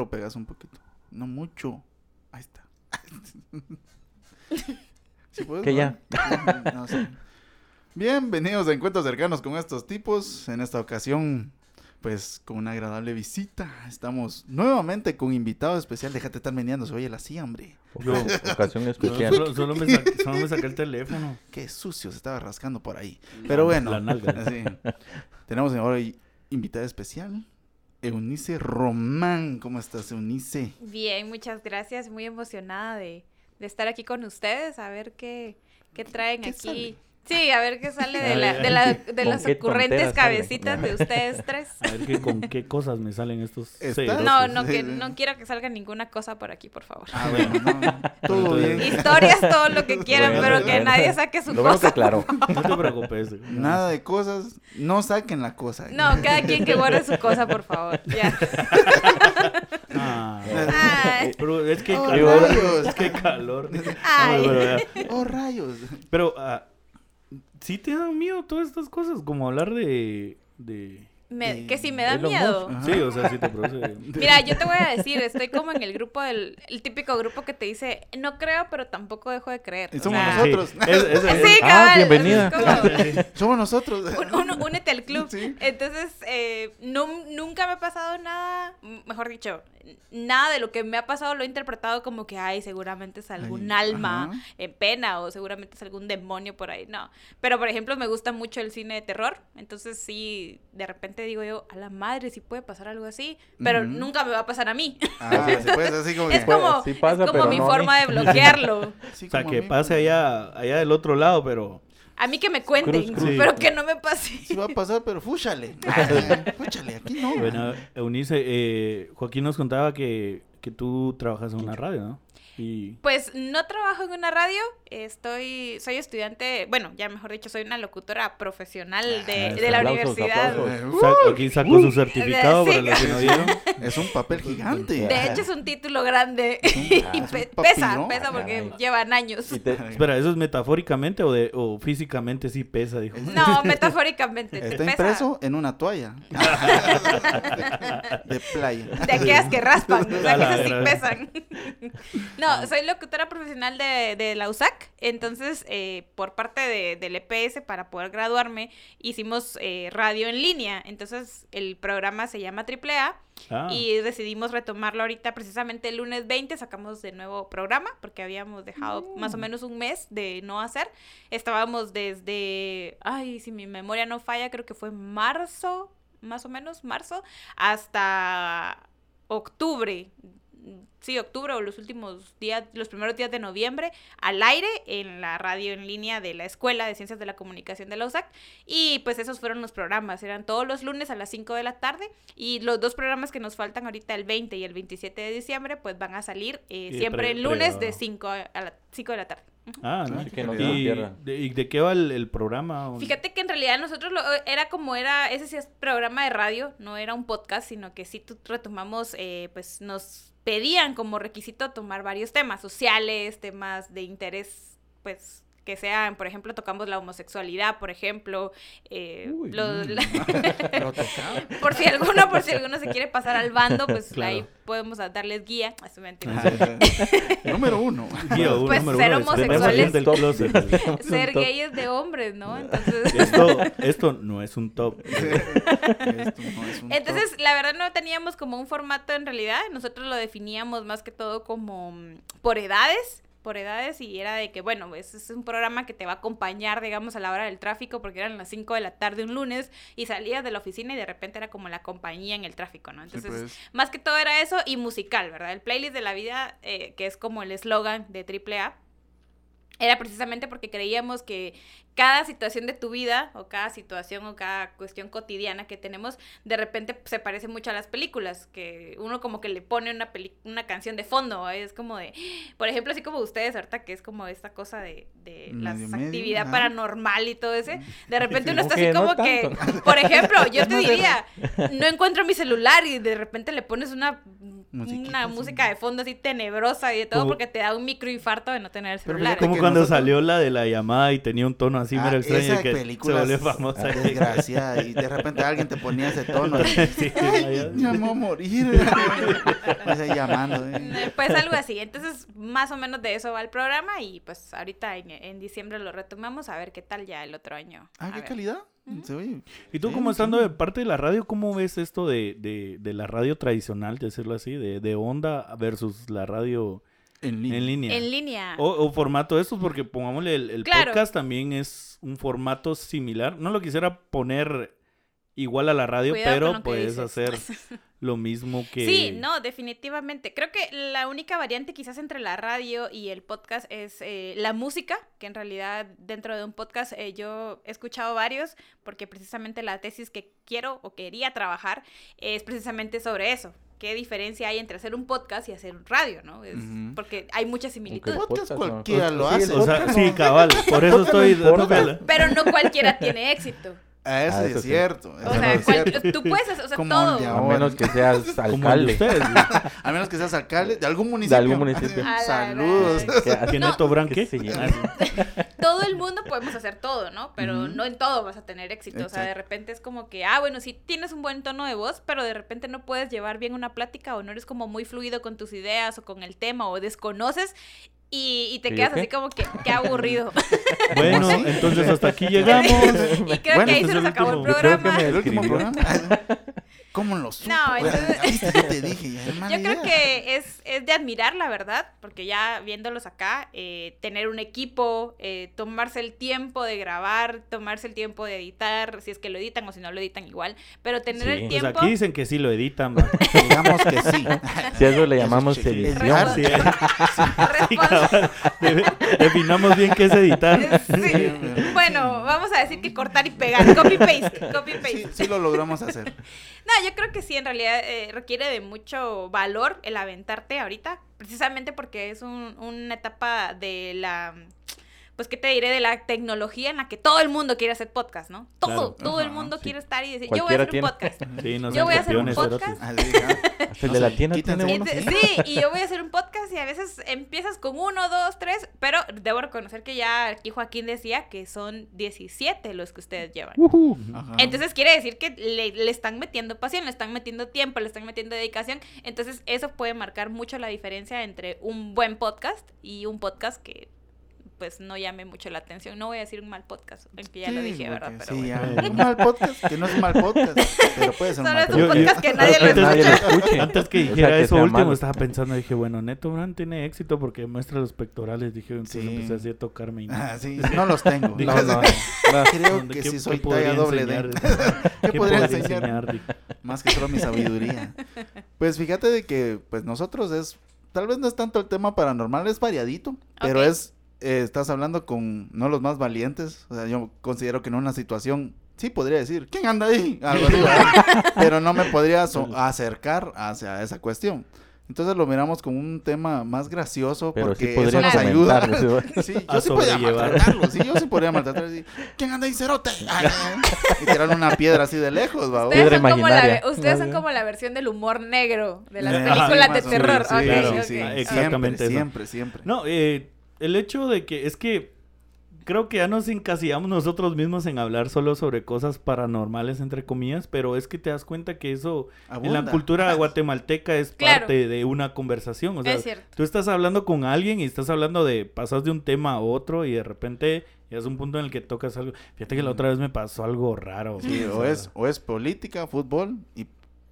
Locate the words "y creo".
382.72-383.56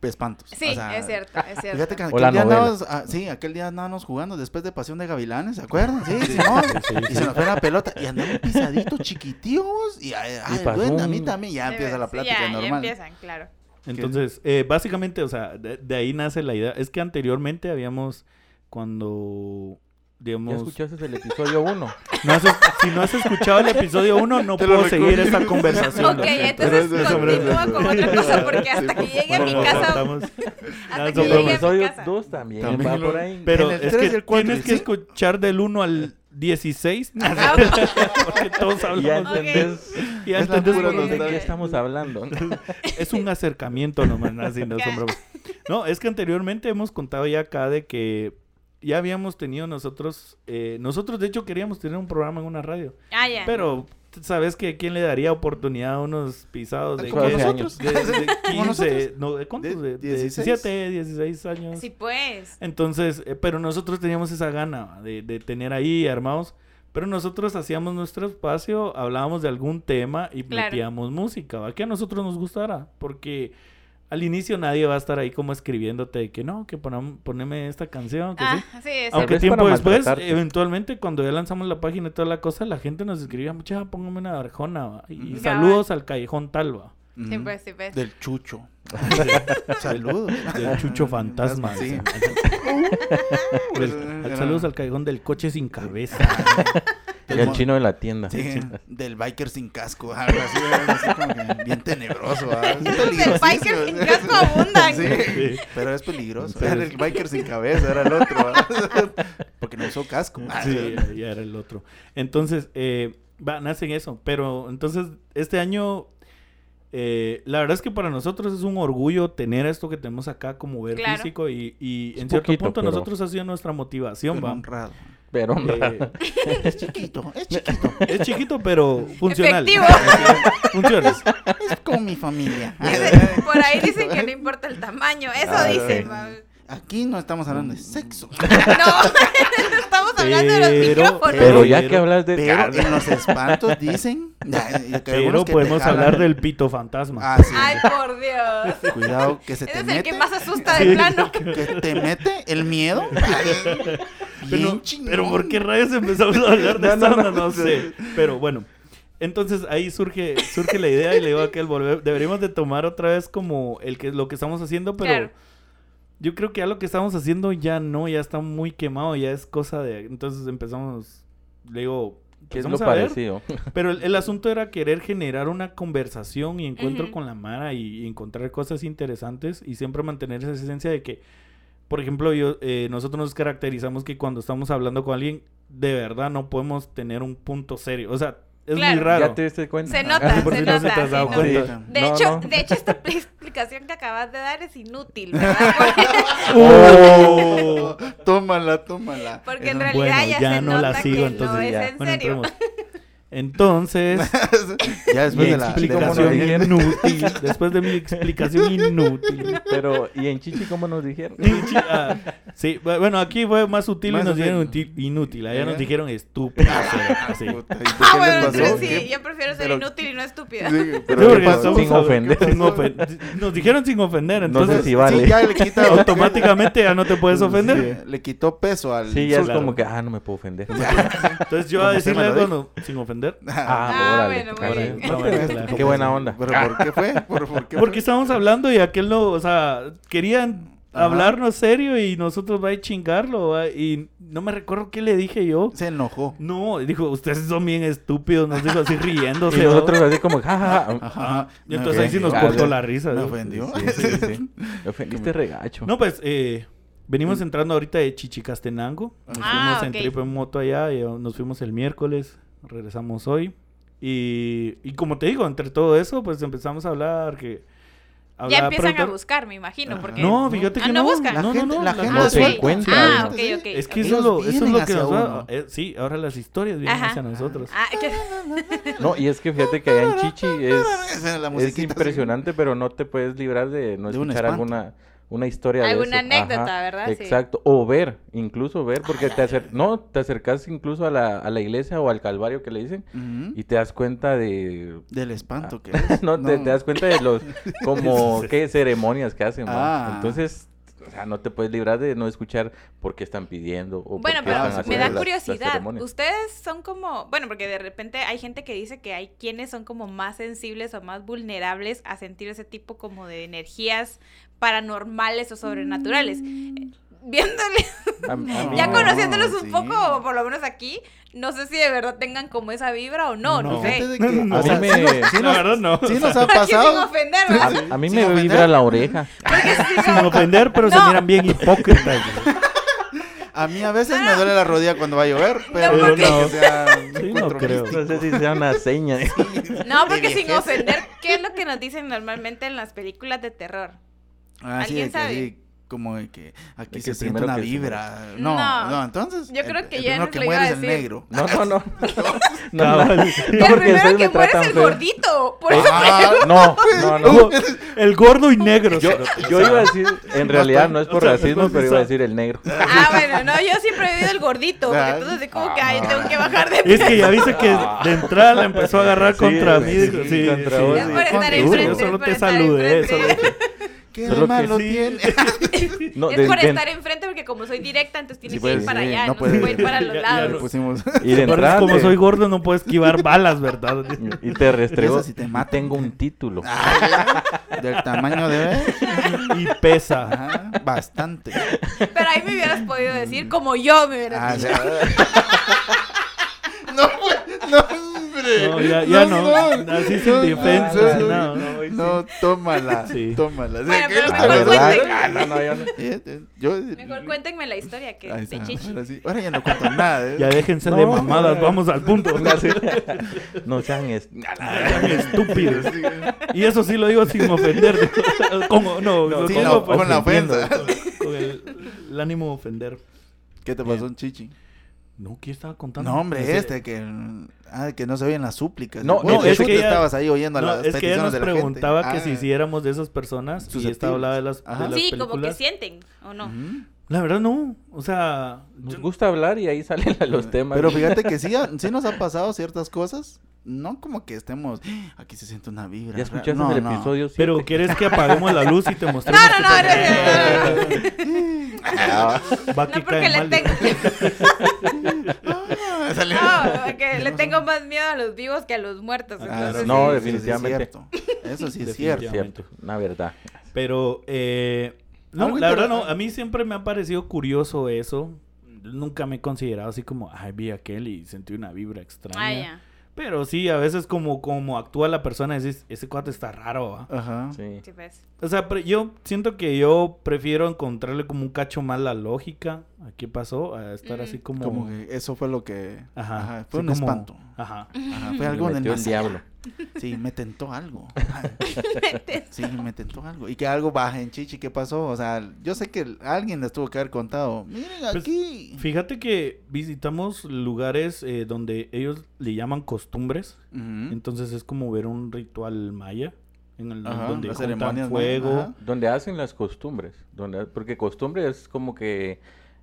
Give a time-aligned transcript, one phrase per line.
[0.09, 0.51] espantos.
[0.51, 1.77] Sí, O sea, es cierto, es cierto.
[1.77, 4.99] Fíjate que O aquel la día ah, sí, aquel día andábamos jugando después de Pasión
[4.99, 6.05] de Gavilanes, ¿se acuerdan?
[6.05, 6.63] Sí, Simón.
[6.89, 11.03] sí, Y se nos fue la pelota y andamos pisaditos chiquitíos y ay, Y duende,
[11.03, 12.75] a mí también ya Sí, empieza la sí, plática ya, ya normal.
[12.85, 13.49] empiezan, claro.
[13.87, 16.71] Entonces, eh, básicamente, o sea, de, de ahí nace la idea.
[16.73, 18.25] Es que anteriormente habíamos,
[18.69, 19.79] cuando,
[20.19, 21.75] ¿Ya digamos, escuchaste el episodio 1?
[22.25, 22.43] no has
[22.81, 26.19] si no has escuchado el episodio 1, no Te puedo seguir esta conversación.
[26.19, 29.53] Ok, entonces Pero es continúa con otra cosa porque hasta Sí, que llegue a mi
[29.55, 32.03] casa, estamos- hasta ya que El llegue a mi episodio casa.
[32.05, 33.43] 2 también, También va lo- por ahí.
[33.45, 37.13] Pero el es que el tienes que escuchar del 1 al 16.
[37.21, 37.55] Ah,
[38.25, 39.37] porque todos ya hablamos.
[39.37, 39.91] Entendés
[40.27, 42.27] Ya por dónde- ¿De qué estamos hablando?
[42.99, 44.97] Es un acercamiento nomás, así no son Ya.
[44.97, 45.19] bromas.
[45.69, 48.33] No, es que anteriormente hemos contado ya acá de que
[48.87, 52.95] ya habíamos tenido nosotros, eh, nosotros de hecho queríamos tener un programa en una radio,
[53.13, 53.43] Ah, ya.
[53.47, 53.87] pero
[54.23, 57.33] sabes que quién le daría oportunidad a unos pisados de, Como qué?
[57.33, 57.77] nosotros.
[57.79, 59.83] de, de Como 15, no, ¿de cuántos?
[59.83, 60.45] De De, de 16.
[60.47, 61.81] 17, 16 años.
[61.81, 62.57] Sí, pues.
[62.61, 66.55] Entonces, eh, pero nosotros teníamos esa gana de, de tener ahí armados.
[66.93, 70.71] Pero nosotros hacíamos nuestro espacio, hablábamos de algún tema y Claro.
[70.71, 71.75] metíamos música, ¿va?
[71.75, 72.89] que a nosotros nos gustara.
[72.99, 73.53] Porque
[74.11, 77.69] al inicio nadie va a estar ahí como escribiéndote de que no, que ponam- poneme
[77.69, 78.81] esta canción, que Ah, sí.
[78.85, 82.79] sí, Aunque tiempo después, eventualmente, cuando ya lanzamos la página y toda la cosa, la
[82.79, 85.05] gente nos escribía, mucha, póngame una arjona, ¿va?
[85.09, 86.93] y saludos al Callejón Talva.
[87.17, 87.95] Sí, pues, sí, pues.
[87.95, 88.69] Del chucho.
[89.81, 90.31] Saludos.
[90.55, 91.75] Del Chucho Fantasma.
[91.75, 91.99] Sí.
[93.75, 93.91] Pues,
[94.37, 96.19] saludos al Callejón del Coche Sin Cabeza.
[97.29, 98.31] Y el chino de la tienda.
[98.31, 102.47] Sí, del biker sin casco, algo así, algo así como que bien tenebroso.
[102.49, 102.79] ¿verdad?
[102.87, 104.95] Es Del biker sin casco abundan.
[104.95, 105.57] Sí, Sí.
[105.75, 106.57] pero es peligroso.
[106.59, 108.37] Pero Era es- el biker sin cabeza, era el otro.
[108.37, 108.67] ¿verdad?
[109.61, 110.41] Porque no usó casco.
[110.65, 111.83] Sí, ya- ya era el otro.
[112.15, 113.17] Entonces, eh,
[113.47, 114.21] va, nacen eso.
[114.23, 116.07] Pero entonces, este año,
[116.93, 120.57] eh, la verdad es que para nosotros es un orgullo tener esto que tenemos acá
[120.59, 121.17] como ver Claro.
[121.19, 124.53] físico y, y en cierto poquito, punto pero- nosotros ha sido nuestra motivación, Pero va.
[124.53, 124.93] honrado.
[125.37, 127.93] Pero Eh, Es chiquito, es chiquito.
[128.01, 129.69] es chiquito, pero funcional.
[129.69, 129.85] Efectivo.
[130.73, 131.11] Funciona.
[131.11, 132.75] Es como mi familia.
[133.45, 135.31] Por ahí dicen que no importa el tamaño.
[135.33, 136.09] Eso Ah, dicen.
[136.69, 138.29] Aquí no estamos hablando de sexo.
[138.41, 138.43] No,
[139.79, 141.37] estamos hablando de los micrófonos.
[141.39, 142.37] Pero ya Pero- que hablas de...
[142.37, 144.35] Pero en los espantos dicen.
[144.41, 147.21] que Pero que podemos hablar el- del pito fantasma.
[147.23, 147.55] Ah, sí.
[147.57, 148.93] Ay, por Dios.
[148.95, 150.11] Cuidado que se Ese te es el mete.
[150.11, 151.31] que más asusta de plano.
[151.31, 151.41] Que
[151.81, 153.09] te mete el miedo.
[154.49, 157.31] Pero, ¿por qué rayos empezamos a hablar de No, no, onda?
[157.31, 157.37] no.
[157.37, 157.93] No sé.
[158.15, 158.65] Pero bueno.
[159.19, 162.85] Entonces ahí surge, surge la idea y le digo a aquel volver, deberíamos de tomar
[162.85, 165.31] otra vez como el que lo que estamos haciendo, pero Claro.
[166.21, 169.31] yo creo que ya lo que estamos haciendo ya no, ya está muy quemado, ya
[169.33, 171.25] es cosa de entonces empezamos,
[171.73, 173.41] le digo, Que es lo ver, parecido.
[173.73, 178.03] pero el, el asunto era querer generar una conversación y encuentro con la Mara y,
[178.03, 181.23] y encontrar cosas interesantes y siempre mantener esa esencia de que,
[181.89, 186.31] por ejemplo, yo eh, nosotros nos caracterizamos que cuando estamos hablando con alguien, de verdad
[186.31, 188.11] no podemos tener un punto serio.
[188.11, 189.29] O sea, es muy raro.
[189.29, 189.93] ¿Ya te diste cuenta?
[189.93, 190.81] Se nota, se si no se nota.
[190.95, 191.37] te has se dado nota.
[191.37, 191.83] cuenta.
[191.87, 192.49] De, No, hecho, no.
[192.49, 195.57] de hecho, esta explicación que acabas de dar es inútil, ¿verdad?
[196.57, 197.97] ¡Oh!
[198.25, 199.43] Tómala, tómala.
[199.45, 201.73] Porque en Bueno, realidad ya, ya se no nota la sigo, que no entonces es
[201.73, 201.89] ya.
[201.89, 202.33] en Bueno, serio.
[202.43, 202.53] entremos.
[203.37, 204.19] Entonces,
[205.15, 206.63] Ya después mi de la, de explicación la- dijeron.
[206.73, 209.59] inútil, después de mi explicación inútil.
[209.69, 211.37] Pero, ¿y en Chichi cómo nos dijeron?
[211.89, 212.17] Ah,
[212.55, 215.47] sí, bu- bueno, aquí fue más sutil Más y nos dijeron inútil.
[215.47, 215.79] Allá nos ¿Eh?
[215.79, 216.71] dijeron estúpido.
[217.39, 217.45] sí.
[217.45, 220.71] Puta, ¿y por Ah, bueno, entonces sí, yo prefiero ser Pero- inútil y no estúpida.
[220.71, 221.77] Sí, Sí, pero ¿qué porque pasó?
[221.77, 222.39] Sin ofender.
[222.39, 225.25] sin ofen- Nos dijeron sin ofender, No entonces sé si vale.
[225.25, 227.99] Sí, ya le quita automáticamente ya no te puedes ofender.
[228.03, 229.13] Sí, le quitó peso al.
[229.13, 229.61] Sí, ya es Claro.
[229.61, 230.67] como que, ah, no me puedo ofender.
[231.41, 233.26] Entonces yo a decirle algo no- sin ofender.
[233.49, 234.43] Ah, Ah, órale.
[234.43, 235.77] bueno, claro.
[235.77, 236.35] Qué buena onda.
[236.39, 237.21] ¿Pero por qué fue?
[237.29, 241.05] ¿Por, por qué Porque estábamos hablando y aquel no, o sea, querían Ajá.
[241.07, 243.51] hablarnos serio y nosotros va a chingarlo.
[243.51, 243.69] ¿va?
[243.69, 245.71] Y no me recuerdo qué le dije yo.
[245.75, 246.35] Se enojó.
[246.39, 249.59] No, dijo, ustedes son bien estúpidos, nos dijo así riéndose.
[249.61, 250.93] Y nosotros así como, jajaja.
[250.93, 250.99] Ajá.
[251.07, 251.49] Ajá.
[251.69, 253.11] Y entonces ahí sí nos cortó la risa.
[253.11, 253.27] Me ¿no?
[253.27, 253.73] ofendió.
[253.77, 254.51] Sí, sí, sí.
[254.85, 255.85] Me ofendiste regacho.
[255.87, 256.67] No, pues, eh,
[257.09, 259.15] venimos entrando ahorita de Chichicastenango.
[259.29, 263.55] Nos Ah, fuimos en trip en moto allá, y nos fuimos el miércoles, regresamos hoy.
[264.01, 267.65] Y, y como te digo, entre todo eso, pues empezamos a hablar que...
[268.51, 270.21] Ya empiezan a buscar, me imagino, porque...
[270.21, 271.09] No, fíjate Ah, que no no.
[271.09, 271.35] buscan.
[271.37, 272.95] No, no, La no, gente- la la gente No se encuentra.
[273.23, 273.55] Ah, ok, Sí.
[273.55, 273.63] ok.
[273.65, 275.45] Es que eso es lo, eso es lo que nos va...
[275.49, 277.13] eh, sí, ahora las historias vienen Ajá.
[277.13, 277.71] hacia nosotros.
[277.73, 277.87] Ah,
[279.01, 281.25] No, y es que fíjate que allá en Chichi es,
[281.61, 284.53] es impresionante, pero no te puedes librar de no De escuchar espanto.
[284.53, 284.95] alguna
[285.29, 286.27] una historia de Alguna eso.
[286.27, 287.07] anécdota, ¿verdad?
[287.09, 287.13] Sí.
[287.15, 291.51] Exacto, o ver, incluso ver, porque te acer no, te acercas incluso a la, a
[291.51, 293.05] la iglesia o al calvario que le dicen
[293.57, 296.23] y te das cuenta de Del espanto que es.
[296.23, 297.43] no, Te, te das cuenta de los
[297.85, 299.67] como qué ceremonias que hacen.
[299.69, 300.13] Ah.
[300.17, 300.69] entonces
[301.07, 304.43] o sea, no te puedes librar de no escuchar por qué están pidiendo o Bueno,
[304.43, 305.83] por qué pero están Ah, me da las- curiosidad.
[306.03, 309.85] Ustedes son como, bueno, porque de repente hay gente que dice que hay quienes son
[309.85, 314.19] como más sensibles o más vulnerables a sentir ese tipo como de energías
[314.59, 316.39] paranormales o sobrenaturales.
[317.29, 317.87] Viéndole,
[318.29, 319.67] A- a mí ya No, conociéndolos un sí.
[319.73, 321.01] poco, o por lo menos aquí,
[321.33, 323.83] no sé si de verdad tengan como esa vibra o no, no, No.
[323.83, 323.99] sé.
[324.01, 324.57] No, que, no, no.
[324.57, 326.01] A mí sí me- sí nos- verdad no.
[326.07, 327.11] sí nos ha sin pasado.
[327.91, 328.43] A, a mí Sin me ofender.
[328.45, 329.27] vibra la oreja.
[329.45, 331.07] Porque si sin no- ofender, pero se No.
[331.09, 332.23] miran bien hipócritas.
[333.55, 336.15] A mí a veces me duele la rodilla cuando va a llover, pero No, no
[336.15, 336.43] creo no.
[336.45, 336.87] que sea
[337.19, 337.85] Sí, no creo.
[337.87, 339.19] No sé si sea una seña.
[339.87, 343.41] No, De porque sin ofender, ¿qué es lo que nos dicen normalmente en las películas
[343.41, 343.93] de terror?
[344.63, 345.27] Ah, sí, ¿Alguien de que sabe?
[345.27, 345.59] así,
[345.89, 348.19] como de que aquí De se que siente primero una que se vibra.
[348.39, 348.91] No, No.
[348.91, 349.49] no, entonces.
[349.53, 350.97] Yo creo el- que el ya primero nos que muere a es el decir.
[350.99, 351.27] negro.
[351.31, 351.85] No, no, no.
[352.73, 353.17] No, Cabal.
[353.17, 355.59] no, el porque primero que me muere es el gordito.
[355.61, 357.51] Por eso Ah, No, no, no.
[357.97, 358.99] El gordo y negro.
[358.99, 359.11] Yo,
[359.49, 362.01] yo iba a decir, en realidad no es por o sea, racismo, pero iba a
[362.01, 362.61] decir el negro.
[362.69, 364.89] Ah, bueno, no, yo siempre he vivido el gordito.
[364.89, 365.15] porque Ah.
[365.17, 367.69] entonces es como que ay, tengo que bajar de Es que ya viste que
[368.05, 369.93] de entrada la empezó a agarrar contra mí.
[370.29, 370.83] sí, contra sí.
[370.83, 371.77] vos.
[371.79, 373.07] Yo solo te saludé.
[374.17, 374.85] ¿Qué Solo malo sí.
[374.89, 375.19] tiene?
[376.17, 378.73] No, es de- por de- estar enfrente porque como soy directa, entonces tienes Sí, que
[378.73, 380.33] ir pues, para sí, allá, no no, puede- se puede ir para los Ya- ya
[380.41, 380.63] lados.
[380.63, 381.01] pusimos.
[381.23, 384.07] y de entrada como soy gordo, no puedo esquivar balas, ¿verdad?
[384.43, 385.17] y te restregó.
[385.19, 385.71] Eso sí te mata.
[385.73, 386.63] Tengo un título.
[386.65, 387.43] Ah,
[387.83, 388.79] del tamaño de.
[389.59, 390.31] Y pesa.
[390.33, 391.53] Ajá, bastante.
[391.99, 394.69] Pero ahí me hubieras podido decir como yo me hubieras Ah, dicho.
[394.69, 394.81] ya.
[396.95, 397.37] no, pues,
[397.71, 397.87] no,
[398.71, 399.49] No, ya, ya no.
[399.93, 401.55] Así sin defensa, no, sin no, nada.
[401.91, 403.07] No, tómala.
[403.13, 403.33] Sí.
[403.37, 403.83] Tómala.
[403.83, 404.15] Bueno, ¿qué?
[404.15, 404.77] pero Ah, mejor.
[404.79, 405.85] Ah, no, no, yo no.
[406.59, 408.89] Yo, Mejor cuéntenme la historia que está, Chichi.
[408.89, 409.21] ahora, sí.
[409.25, 410.27] Ahora ya no cuento nada.
[410.33, 410.37] ¿eh?
[410.39, 411.63] Ya déjense No, de mamadas, no.
[411.63, 412.35] vamos al punto.
[413.67, 414.29] No sean es-
[415.03, 415.87] Estúpidos.
[415.87, 416.03] Sí,
[416.55, 418.11] Y eso sí lo digo sin ofender.
[418.51, 419.01] No, No, no, ¿cómo?
[419.01, 420.69] no, Pues, con la ofensa.
[421.19, 422.99] Con, el ánimo de ofender.
[423.65, 424.51] ¿Qué te pasó, un chichi?
[425.19, 426.11] No, ¿qué estaba contando?
[426.11, 427.03] No, hombre, Ese- este que.
[427.73, 429.03] Ah, que no se oyen las súplicas.
[429.05, 430.89] No, no, es es que que tú ella- estabas ahí oyendo No, las es que
[430.89, 431.61] ella peticiones nos de la gente.
[431.61, 434.89] preguntaba que Ah, si hiciéramos de esas personas y estaba hablando de las, de Ajá.
[434.89, 436.51] las Sí, como que sienten, ¿o no?
[437.09, 440.77] La verdad no, o sea, Nos yo- gusta hablar y ahí salen los temas.
[440.77, 443.41] Pero fíjate que sí, sí nos han pasado ciertas cosas.
[443.65, 444.81] No como que estemos.
[444.85, 446.17] "Ah, Aquí se siente una vibra.
[446.17, 446.93] ¿Ya escuchaste No, el no.
[446.95, 447.29] episodio?
[447.37, 447.67] pero siete?
[447.67, 450.85] ¿quieres que apaguemos la luz y te mostremos no, no, no, no, no,
[451.97, 452.33] no,
[452.69, 452.75] no.
[452.75, 453.51] Va que No, porque le mal?
[453.51, 453.69] tengo,
[455.45, 459.39] no, porque le tengo más miedo a los vivos que a los muertos.
[459.43, 460.15] Ah, entonces no, sí.
[460.15, 460.91] definitivamente.
[461.45, 462.25] Eso sí es cierto.
[462.25, 462.31] Eso sí es.
[462.33, 463.33] Cierto, una verdad.
[463.73, 464.97] Pero, eh,
[465.37, 468.31] no, la verdad no, a mí siempre me ha parecido curioso eso.
[468.83, 472.75] Nunca me he considerado así como, ay, vi a aquel y sentí una vibra extraña.
[472.77, 472.81] Ah.
[473.17, 477.09] Pero sí, a veces como, como actúa la persona, decís, ese cuate está raro, ¿va?".
[477.11, 477.51] Ajá.
[477.57, 477.81] Sí.
[477.83, 478.23] Sí, pues.
[478.43, 483.13] O sea, yo siento que yo prefiero encontrarle como un cacho más la lógica a
[483.13, 484.23] qué pasó, a estar Mm.
[484.23, 484.63] así como...
[484.65, 486.03] Como que eso fue lo que.
[486.15, 487.37] Ajá, Ajá, fue sí, un como- espanto.
[487.57, 487.89] Ajá.
[487.95, 489.21] Ajá, fue algo del metió el más allá.
[489.21, 489.41] diablo.
[489.97, 491.09] Sí, me tentó algo.
[492.51, 493.49] Sí, me tentó algo.
[493.49, 495.07] Y que algo baje en Chichi, ¿qué pasó?
[495.09, 497.65] O sea, yo sé que alguien les tuvo que haber contado.
[497.65, 498.75] Miren Pues, aquí.
[498.79, 503.59] Fíjate que visitamos lugares eh, donde ellos le llaman costumbres.
[503.73, 506.33] Entonces es como ver un ritual maya.
[506.79, 508.75] En el Ajá, donde las juntan fuego.
[508.81, 510.15] Donde hacen las costumbres.
[510.33, 512.41] Donde, porque costumbre es como que...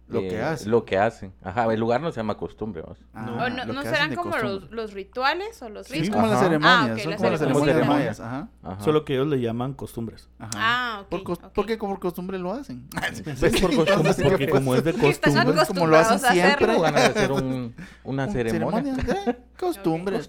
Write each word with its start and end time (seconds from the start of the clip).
eh, 0.09 0.13
Lo 0.13 0.21
que 0.21 0.41
hacen. 0.41 0.71
Lo 0.71 0.85
que 0.85 0.97
hacen. 0.97 1.33
Ajá, 1.41 1.71
el 1.73 1.79
lugar 1.79 2.01
no 2.01 2.11
se 2.11 2.17
llama 2.17 2.35
costumbre. 2.37 2.81
vamos. 2.81 2.99
Ah, 3.13 3.25
No. 3.25 3.33
¿O 3.43 3.49
no, 3.49 3.65
lo 3.65 3.73
no 3.73 3.81
que 3.81 3.89
serán 3.89 4.13
como 4.15 4.37
los, 4.37 4.69
los 4.71 4.93
rituales 4.93 5.61
o 5.61 5.69
los 5.69 5.87
Sí, 5.87 6.01
ritos? 6.01 6.15
como 6.15 6.27
las 6.27 6.39
ceremonias. 6.39 6.89
Ah, 6.89 6.93
ok, 6.93 6.99
son 6.99 7.11
las 7.11 7.19
como 7.21 7.29
las 7.65 7.75
ceremonias. 7.75 8.19
Ajá. 8.19 8.47
Solo 8.79 9.05
que 9.05 9.13
ellos 9.13 9.27
le 9.27 9.39
llaman 9.39 9.73
costumbres. 9.73 10.29
Ajá. 10.39 10.51
Ah, 10.55 10.99
ok. 11.03 11.09
Por 11.09 11.23
cos- 11.23 11.43
ok. 11.43 11.51
Porque 11.53 11.77
por 11.77 11.99
costumbre 11.99 12.37
lo 12.37 12.53
hacen. 12.53 12.87
Es 13.23 13.61
por 13.61 13.73
costumbre, 13.75 13.93
Entonces, 13.93 14.23
porque 14.23 14.45
¿qué 14.45 14.51
como 14.51 14.75
es 14.75 14.83
de 14.83 14.91
costumbre. 14.93 15.53
Pues, 15.53 15.67
como 15.67 15.87
lo 15.87 15.97
hacen 15.97 16.19
siempre. 16.19 16.77
Van 16.77 16.95
a 16.97 17.05
hacer 17.05 17.31
un- 17.31 17.75
una 18.03 18.27
ceremonia. 18.31 18.95
¿eh? 19.27 19.37
Costumbres. 19.59 20.27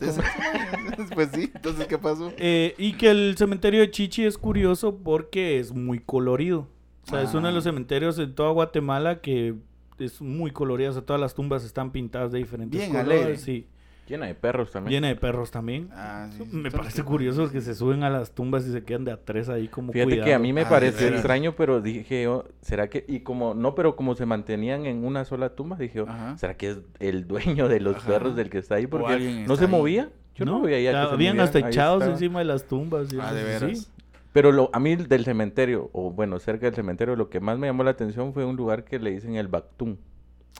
pues 1.14 1.30
sí, 1.34 1.50
entonces, 1.54 1.87
¿qué 1.87 1.98
pasó? 1.98 2.32
Eh, 2.37 2.74
y 2.78 2.92
que 2.94 3.10
el 3.10 3.34
cementerio 3.37 3.80
de 3.80 3.90
Chichi 3.90 4.24
es 4.24 4.38
curioso 4.38 4.96
porque 4.96 5.58
es 5.58 5.72
muy 5.72 5.98
colorido. 5.98 6.68
O 7.06 7.10
sea, 7.10 7.22
es 7.22 7.34
uno 7.34 7.48
de 7.48 7.52
los 7.54 7.64
Ah. 7.66 7.70
cementerios 7.70 8.18
en 8.18 8.34
toda 8.34 8.50
Guatemala 8.50 9.20
que 9.20 9.54
es 9.98 10.20
muy 10.20 10.50
colorido. 10.50 10.90
O 10.90 10.92
sea, 10.94 11.02
todas 11.02 11.20
las 11.20 11.34
tumbas 11.34 11.64
están 11.64 11.90
pintadas 11.92 12.32
de 12.32 12.38
diferentes 12.38 12.78
Bien 12.80 12.92
colores. 12.92 13.20
alegre. 13.20 13.36
Sí. 13.38 13.66
Llena 14.06 14.26
de 14.26 14.34
perros 14.34 14.70
también. 14.70 14.92
Llena 14.92 15.08
de 15.08 15.16
perros 15.16 15.50
también. 15.50 15.88
Ah, 15.92 16.28
sí, 16.36 16.44
Me 16.52 16.70
parece 16.70 16.98
los 16.98 17.06
que- 17.06 17.10
curioso 17.10 17.50
que 17.50 17.62
se 17.62 17.74
suben 17.74 18.02
a 18.02 18.10
las 18.10 18.32
tumbas 18.32 18.66
y 18.66 18.72
se 18.72 18.82
quedan 18.84 19.04
de 19.06 19.12
a 19.12 19.16
tres 19.24 19.48
ahí 19.48 19.66
como 19.68 19.92
Fíjate 19.92 20.10
cuidando. 20.10 20.26
que 20.26 20.34
a 20.34 20.38
mí 20.38 20.52
me 20.52 20.60
Ah, 20.60 20.68
veras. 20.78 21.00
extraño, 21.00 21.54
pero 21.56 21.80
dije 21.80 22.24
yo, 22.24 22.44
¿será 22.60 22.90
que? 22.90 23.06
Y 23.08 23.20
como, 23.20 23.54
no, 23.54 23.74
pero 23.74 23.96
como 23.96 24.14
se 24.14 24.26
mantenían 24.26 24.84
en 24.84 25.06
una 25.06 25.24
sola 25.24 25.54
tumba, 25.54 25.76
dije 25.78 25.96
yo, 26.00 26.04
Ajá. 26.06 26.36
¿será 26.36 26.54
que 26.54 26.72
es 26.72 26.78
el 27.00 27.26
dueño 27.26 27.66
de 27.68 27.80
los 27.80 27.96
Ajá. 27.96 28.08
perros 28.08 28.36
del 28.36 28.50
que 28.50 28.58
está 28.58 28.74
ahí? 28.74 28.86
Porque 28.86 29.44
no 29.48 29.56
se 29.56 29.64
ahí. 29.64 29.70
movía. 29.70 30.10
Yo 30.34 30.44
no, 30.44 30.60
veía 30.60 30.76
que 30.78 30.82
ya 30.84 31.06
se 31.06 31.12
habían 31.14 31.40
hasta 31.40 31.60
echados 31.60 32.02
encima 32.04 32.40
de 32.40 32.44
las 32.44 32.64
tumbas. 32.66 33.10
y 33.10 33.18
Ah, 33.18 33.32
de 33.32 33.74
sí. 33.74 33.86
Pero 34.34 34.50
lo, 34.52 34.68
a 34.74 34.80
mí 34.80 34.96
del 34.96 35.24
cementerio, 35.24 35.88
o 35.94 36.10
bueno, 36.10 36.38
cerca 36.40 36.66
del 36.66 36.74
cementerio, 36.74 37.14
lo 37.16 37.30
que 37.30 37.38
más 37.40 37.56
me 37.56 37.68
llamó 37.68 37.84
la 37.84 37.92
atención 37.92 38.34
fue 38.34 38.44
un 38.44 38.56
lugar 38.56 38.84
que 38.84 38.98
le 38.98 39.12
dicen 39.12 39.36
el 39.36 39.48
Bactún. 39.48 39.98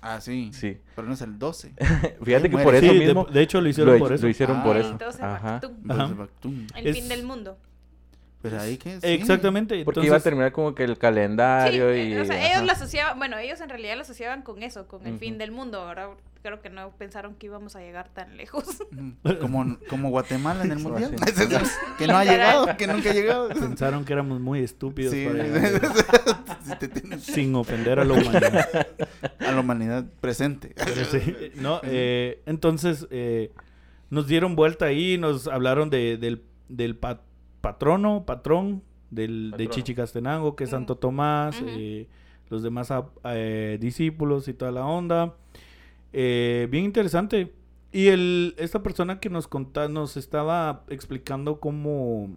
Ah, 0.01 0.21
sí. 0.21 0.51
Sí. 0.55 0.79
Pero 0.97 1.07
no 1.09 1.15
es 1.15 1.21
el 1.23 1.39
12. 1.39 1.75
Fíjate 2.23 2.49
que 2.49 2.57
muere. 2.57 2.65
por 2.65 2.75
eso 2.77 2.87
Sí, 2.93 2.99
de- 2.99 3.05
mismo 3.05 3.25
de, 3.25 3.43
hecho 3.43 3.61
lo 3.61 3.69
hicieron 3.69 3.95
lo, 3.95 3.99
por 3.99 4.13
eso. 4.13 4.23
lo 4.23 4.29
hicieron 4.31 4.63
por 4.63 4.77
Ah. 4.77 4.81
eso. 4.81 4.91
Entonces, 4.91 5.21
Ajá. 5.21 5.53
Bactún, 5.55 5.85
Ajá. 5.89 6.79
El 6.79 6.87
Es- 6.87 6.97
fin 6.97 7.09
del 7.09 7.25
mundo. 7.25 7.59
Pero 8.43 8.61
ahí 8.61 8.77
que 8.77 9.01
sí. 9.01 9.07
Exactamente. 9.09 9.75
Porque 9.85 10.01
entonces, 10.01 10.07
iba 10.09 10.17
a 10.19 10.21
terminar 10.21 10.53
como 10.53 10.75
que 10.75 10.85
el 10.85 10.95
Sí, 10.95 11.01
calendario 11.01 11.97
y... 11.97 12.13
eh, 12.13 12.21
o 12.21 12.25
sea, 12.27 12.37
ajá. 12.37 12.47
ellos 12.53 12.65
lo 12.67 12.73
asociaban, 12.73 13.19
bueno, 13.19 13.39
ellos 13.39 13.61
en 13.61 13.69
realidad 13.71 13.97
lo 13.97 14.03
asociaban 14.03 14.43
con 14.43 14.63
eso, 14.63 14.87
con 14.87 15.07
el 15.07 15.19
fin 15.19 15.37
del 15.39 15.51
mundo. 15.51 15.81
Ahora 15.81 16.11
creo 16.45 16.61
que 16.61 16.69
no 16.69 16.91
pensaron 16.99 17.35
que 17.37 17.47
íbamos 17.47 17.75
a 17.75 17.81
llegar 17.81 18.11
tan 18.13 18.37
lejos. 18.37 18.65
Como, 19.41 19.79
como 19.89 20.11
Guatemala 20.11 20.63
en 20.63 20.73
el 20.73 20.79
mundial. 20.79 21.17
que 21.99 22.07
no 22.07 22.17
ha 22.19 22.25
llegado, 22.25 22.77
que 22.77 22.87
nunca 22.87 23.11
ha 23.11 23.15
llegado. 23.15 23.49
Pensaron 23.49 24.05
que 24.05 24.13
éramos 24.13 24.41
muy 24.41 24.61
estúpidos 24.61 25.15
Sí. 25.15 25.27
para 25.27 27.19
sin 27.19 27.55
ofender 27.55 27.99
a 27.99 28.05
la 28.05 28.13
humanidad. 28.13 28.87
A 29.41 29.53
la 29.53 29.61
humanidad 29.61 30.05
presente. 30.21 30.75
Sí, 31.11 31.51
¿no? 31.57 31.81
Eh, 31.83 32.43
entonces 32.45 33.07
eh, 33.11 33.51
nos 34.11 34.27
dieron 34.27 34.55
vuelta 34.55 34.85
ahí, 34.85 35.17
nos 35.17 35.49
hablaron 35.49 35.89
de, 35.89 36.19
del, 36.19 36.43
del 36.69 36.95
pa- 36.97 37.23
patrono, 37.63 38.27
patrón 38.27 38.83
del, 39.11 39.47
de 39.47 39.51
Patrono. 39.53 39.71
Chichicastenango, 39.71 40.57
que 40.57 40.65
es. 40.65 40.71
Santo 40.71 40.97
Tomás, 40.97 41.57
eh, 41.67 42.07
los 42.51 42.63
demás 42.63 42.91
ah, 42.91 43.07
eh, 43.33 43.79
discípulos 43.81 44.47
y 44.49 44.53
toda 44.53 44.73
la 44.73 44.85
onda. 44.85 45.35
Eh, 46.17 46.69
bien 46.71 46.85
interesante. 46.85 47.53
Y 47.93 48.07
el, 48.09 48.55
esta 48.59 48.83
persona 48.83 49.21
que 49.21 49.29
nos 49.31 49.47
conta, 49.49 49.89
nos 49.89 50.17
estaba 50.17 50.85
explicando 50.89 51.61
cómo, 51.61 52.31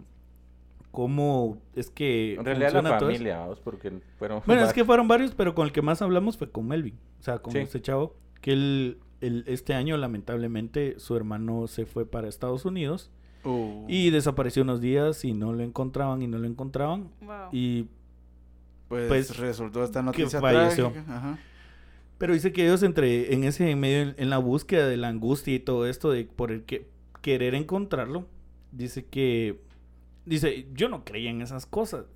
cómo 0.90 1.58
es 1.74 1.90
que 1.90 2.34
En 2.34 2.44
realidad 2.44 2.72
la 2.82 2.98
familia, 2.98 3.38
vamos, 3.38 3.60
porque 3.60 3.92
fueron... 4.18 4.42
Bueno, 4.46 4.64
es 4.64 4.72
que 4.72 4.84
fueron 4.84 5.08
varios, 5.08 5.34
pero 5.34 5.54
con 5.54 5.66
el 5.66 5.72
que 5.72 5.82
más 5.82 6.02
hablamos 6.02 6.36
fue 6.36 6.50
con 6.50 6.66
Melvin. 6.66 6.94
O 7.20 7.22
sea, 7.22 7.38
con 7.38 7.52
Sí. 7.52 7.58
este 7.58 7.80
chavo. 7.80 8.14
Que 8.40 8.52
él, 8.52 8.98
él- 9.20 9.44
este 9.46 9.74
año, 9.74 9.96
lamentablemente, 9.96 10.98
su 10.98 11.16
hermano 11.16 11.66
se 11.66 11.86
fue 11.86 12.06
para 12.06 12.28
Estados 12.28 12.64
Unidos. 12.64 13.10
Uh, 13.44 13.84
Y 13.88 14.10
desapareció 14.10 14.62
unos 14.62 14.80
días 14.80 15.24
y 15.24 15.32
no 15.34 15.52
lo 15.52 15.62
encontraban 15.62 16.22
y 16.22 16.26
no 16.26 16.38
lo 16.38 16.46
encontraban. 16.46 17.08
Wow. 17.20 17.48
Y 17.52 17.86
pues, 18.88 19.08
pues, 19.08 19.36
resultó 19.38 19.82
esta 19.84 20.00
que 20.00 20.06
noticia 20.06 20.40
falleció. 20.40 20.90
trágica. 20.90 21.16
Ajá. 21.16 21.38
Pero 22.18 22.34
dice 22.34 22.52
que 22.52 22.64
ellos 22.64 22.82
entre 22.82 23.32
en 23.32 23.44
ese 23.44 23.74
medio 23.76 24.12
en 24.16 24.30
la 24.30 24.38
búsqueda 24.38 24.88
de 24.88 24.96
la 24.96 25.08
angustia 25.08 25.54
y 25.54 25.60
todo 25.60 25.86
esto 25.86 26.10
de 26.10 26.24
por 26.24 26.50
el 26.50 26.64
que 26.64 26.88
querer 27.22 27.54
encontrarlo, 27.54 28.26
dice 28.72 29.04
que 29.06 29.60
dice, 30.26 30.66
yo 30.74 30.88
no 30.88 31.04
creía 31.04 31.30
en 31.30 31.42
esas 31.42 31.64
cosas. 31.66 32.06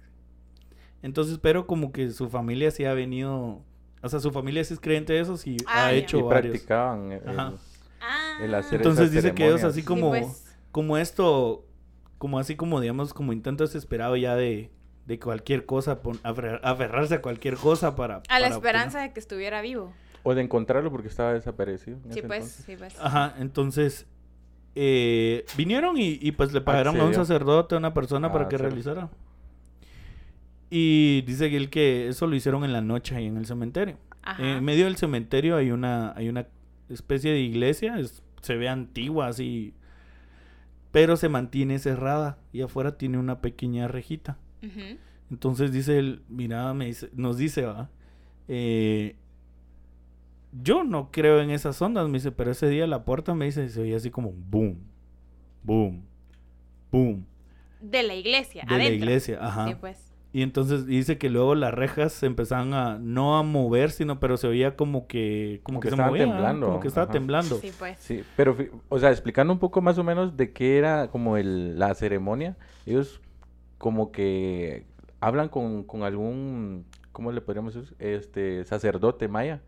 Entonces, 1.03 1.39
pero 1.39 1.67
como 1.67 1.93
que 1.93 2.11
su 2.11 2.29
familia 2.29 2.71
sí 2.71 2.85
ha 2.85 2.95
venido, 2.95 3.63
o 4.03 4.09
sea, 4.09 4.21
su 4.21 4.31
familia 4.33 4.63
sí 4.65 4.75
es 4.75 4.81
creyente 4.81 5.13
de 5.13 5.21
eso 5.21 5.37
Ah, 5.67 5.87
ha 5.87 5.93
ya. 5.93 5.97
hecho 5.99 6.19
y 6.19 6.23
varios. 6.23 6.53
practicaban 6.53 7.13
el, 7.13 7.29
Ajá. 7.29 7.55
Ah. 8.01 8.39
el 8.43 8.55
hacer 8.55 8.75
Entonces 8.81 9.11
esas 9.11 9.23
dice 9.23 9.35
que 9.35 9.47
ellos 9.47 9.63
así 9.65 9.81
Sí, 9.81 9.87
como 9.87 10.11
pues. 10.11 10.57
como 10.73 10.97
esto 10.99 11.65
como 12.19 12.39
así 12.39 12.55
como 12.57 12.81
digamos 12.81 13.15
como 13.15 13.33
intento 13.33 13.65
desesperado 13.65 14.17
ya 14.17 14.37
de 14.37 14.71
de 15.07 15.19
cualquier 15.19 15.67
cosa, 15.67 16.01
aferrarse 16.63 17.15
a 17.17 17.23
cualquier 17.23 17.57
cosa 17.57 17.97
para... 17.97 18.23
A 18.29 18.39
la 18.41 18.49
esperanza 18.49 19.01
de 19.01 19.13
que 19.13 19.21
estuviera 19.21 19.61
vivo. 19.63 19.93
O 20.23 20.35
de 20.35 20.43
encontrarlo 20.43 20.91
porque 20.93 21.09
estaba 21.09 21.33
desaparecido. 21.35 21.97
en 22.05 22.13
Sí, 22.13 22.19
ese 22.21 22.29
pues, 22.29 22.39
entonces. 22.43 22.65
sí, 22.65 22.77
pues. 22.79 22.97
Ajá, 23.01 23.35
entonces 23.41 24.07
eh, 24.77 25.45
vinieron 25.57 25.97
y, 25.99 26.19
y, 26.23 26.33
pues 26.33 26.53
le 26.53 26.61
pagaron 26.61 26.99
a 27.01 27.05
un 27.05 27.15
sacerdote, 27.15 27.75
a 27.75 27.79
una 27.79 27.93
persona 27.93 28.31
para 28.33 28.45
Ah, 28.45 28.49
que 28.49 28.57
realizara. 28.59 29.11
Y 30.71 31.23
dice 31.23 31.51
que 31.51 31.57
él 31.57 31.69
que 31.71 32.09
eso 32.09 32.27
lo 32.27 32.35
hicieron 32.35 32.65
en 32.65 32.73
la 32.73 32.81
noche 32.81 33.15
ahí 33.15 33.27
en 33.27 33.37
el 33.37 33.47
cementerio. 33.47 33.97
Ajá. 34.23 34.43
En 34.43 34.65
medio 34.65 34.85
del 34.87 34.97
cementerio 34.97 35.57
hay 35.57 35.71
una, 35.71 36.13
hay 36.17 36.29
una 36.29 36.47
especie 36.89 37.33
de 37.33 37.41
iglesia, 37.41 37.99
es- 37.99 38.23
se 38.41 38.57
ve 38.57 38.69
antigua 38.69 39.27
así, 39.27 39.75
pero 40.93 41.17
se 41.17 41.29
mantiene 41.29 41.79
cerrada 41.79 42.39
y 42.53 42.63
afuera 42.63 42.97
tiene 42.97 43.19
una 43.19 43.41
pequeña 43.41 43.89
rejita. 43.89 44.39
Entonces 45.31 45.73
dice 45.73 45.99
él, 45.99 46.23
mira, 46.29 46.73
me 46.75 46.87
dice, 46.87 47.09
nos 47.15 47.37
dice, 47.39 47.63
va, 47.63 47.91
eh, 48.49 49.17
yo 50.53 50.85
no 50.85 51.11
creo 51.11 51.41
en 51.41 51.51
esas 51.51 51.81
ondas, 51.81 52.07
me 52.09 52.15
dice, 52.19 52.33
pero 52.33 52.51
ese 52.51 52.69
día 52.69 52.87
la 52.87 53.05
puerta 53.05 53.35
me 53.35 53.47
dice, 53.47 53.69
se 53.69 53.81
oía 53.81 53.97
así 53.97 54.11
como 54.11 54.33
boom, 54.33 54.79
boom, 55.63 56.03
boom, 56.91 57.27
De 57.81 58.03
la 58.03 58.15
iglesia, 58.15 58.65
de 58.69 58.77
la 58.77 58.85
iglesia, 58.91 59.39
ajá. 59.41 59.69
Sí, 59.69 59.75
pues. 59.81 60.13
Y 60.35 60.43
entonces 60.43 60.87
dice 60.87 61.19
que 61.19 61.29
luego 61.29 61.55
las 61.55 61.75
rejas 61.75 62.13
se 62.13 62.25
empezaban 62.27 62.73
a, 62.73 62.99
no 62.99 63.37
a 63.37 63.43
mover, 63.43 63.91
sino, 63.91 64.19
pero 64.19 64.39
se 64.39 64.47
oía 64.47 64.77
como 64.77 65.07
que, 65.07 65.61
como 65.63 65.77
Como 65.77 65.81
que, 65.81 65.87
que 65.87 65.91
se 65.91 65.95
estaba 65.95 66.09
movía, 66.11 66.25
temblando, 66.25 66.67
como 66.67 66.81
que 66.81 66.89
estaba 66.89 67.05
ajá. 67.05 67.13
temblando. 67.13 67.59
Sí, 67.61 67.71
pues. 67.79 67.99
Sí, 67.99 68.25
pero, 68.35 68.57
o 68.89 68.99
sea, 68.99 69.11
explicando 69.11 69.53
un 69.53 69.59
poco 69.59 69.83
más 69.83 69.99
o 69.99 70.05
menos 70.05 70.37
de 70.37 70.53
qué 70.53 70.79
era 70.79 71.11
como 71.11 71.37
el, 71.37 71.79
la 71.79 71.95
ceremonia, 71.95 72.57
ellos 72.87 73.21
como 73.83 74.13
que 74.13 74.85
hablan 75.19 75.49
con, 75.49 75.83
con 75.83 76.05
algún, 76.05 76.87
¿cómo 77.11 77.33
le 77.33 77.41
podríamos 77.41 77.75
decir? 77.75 77.97
Este, 77.99 78.65
sacerdote 78.65 79.27
maya, 79.27 79.61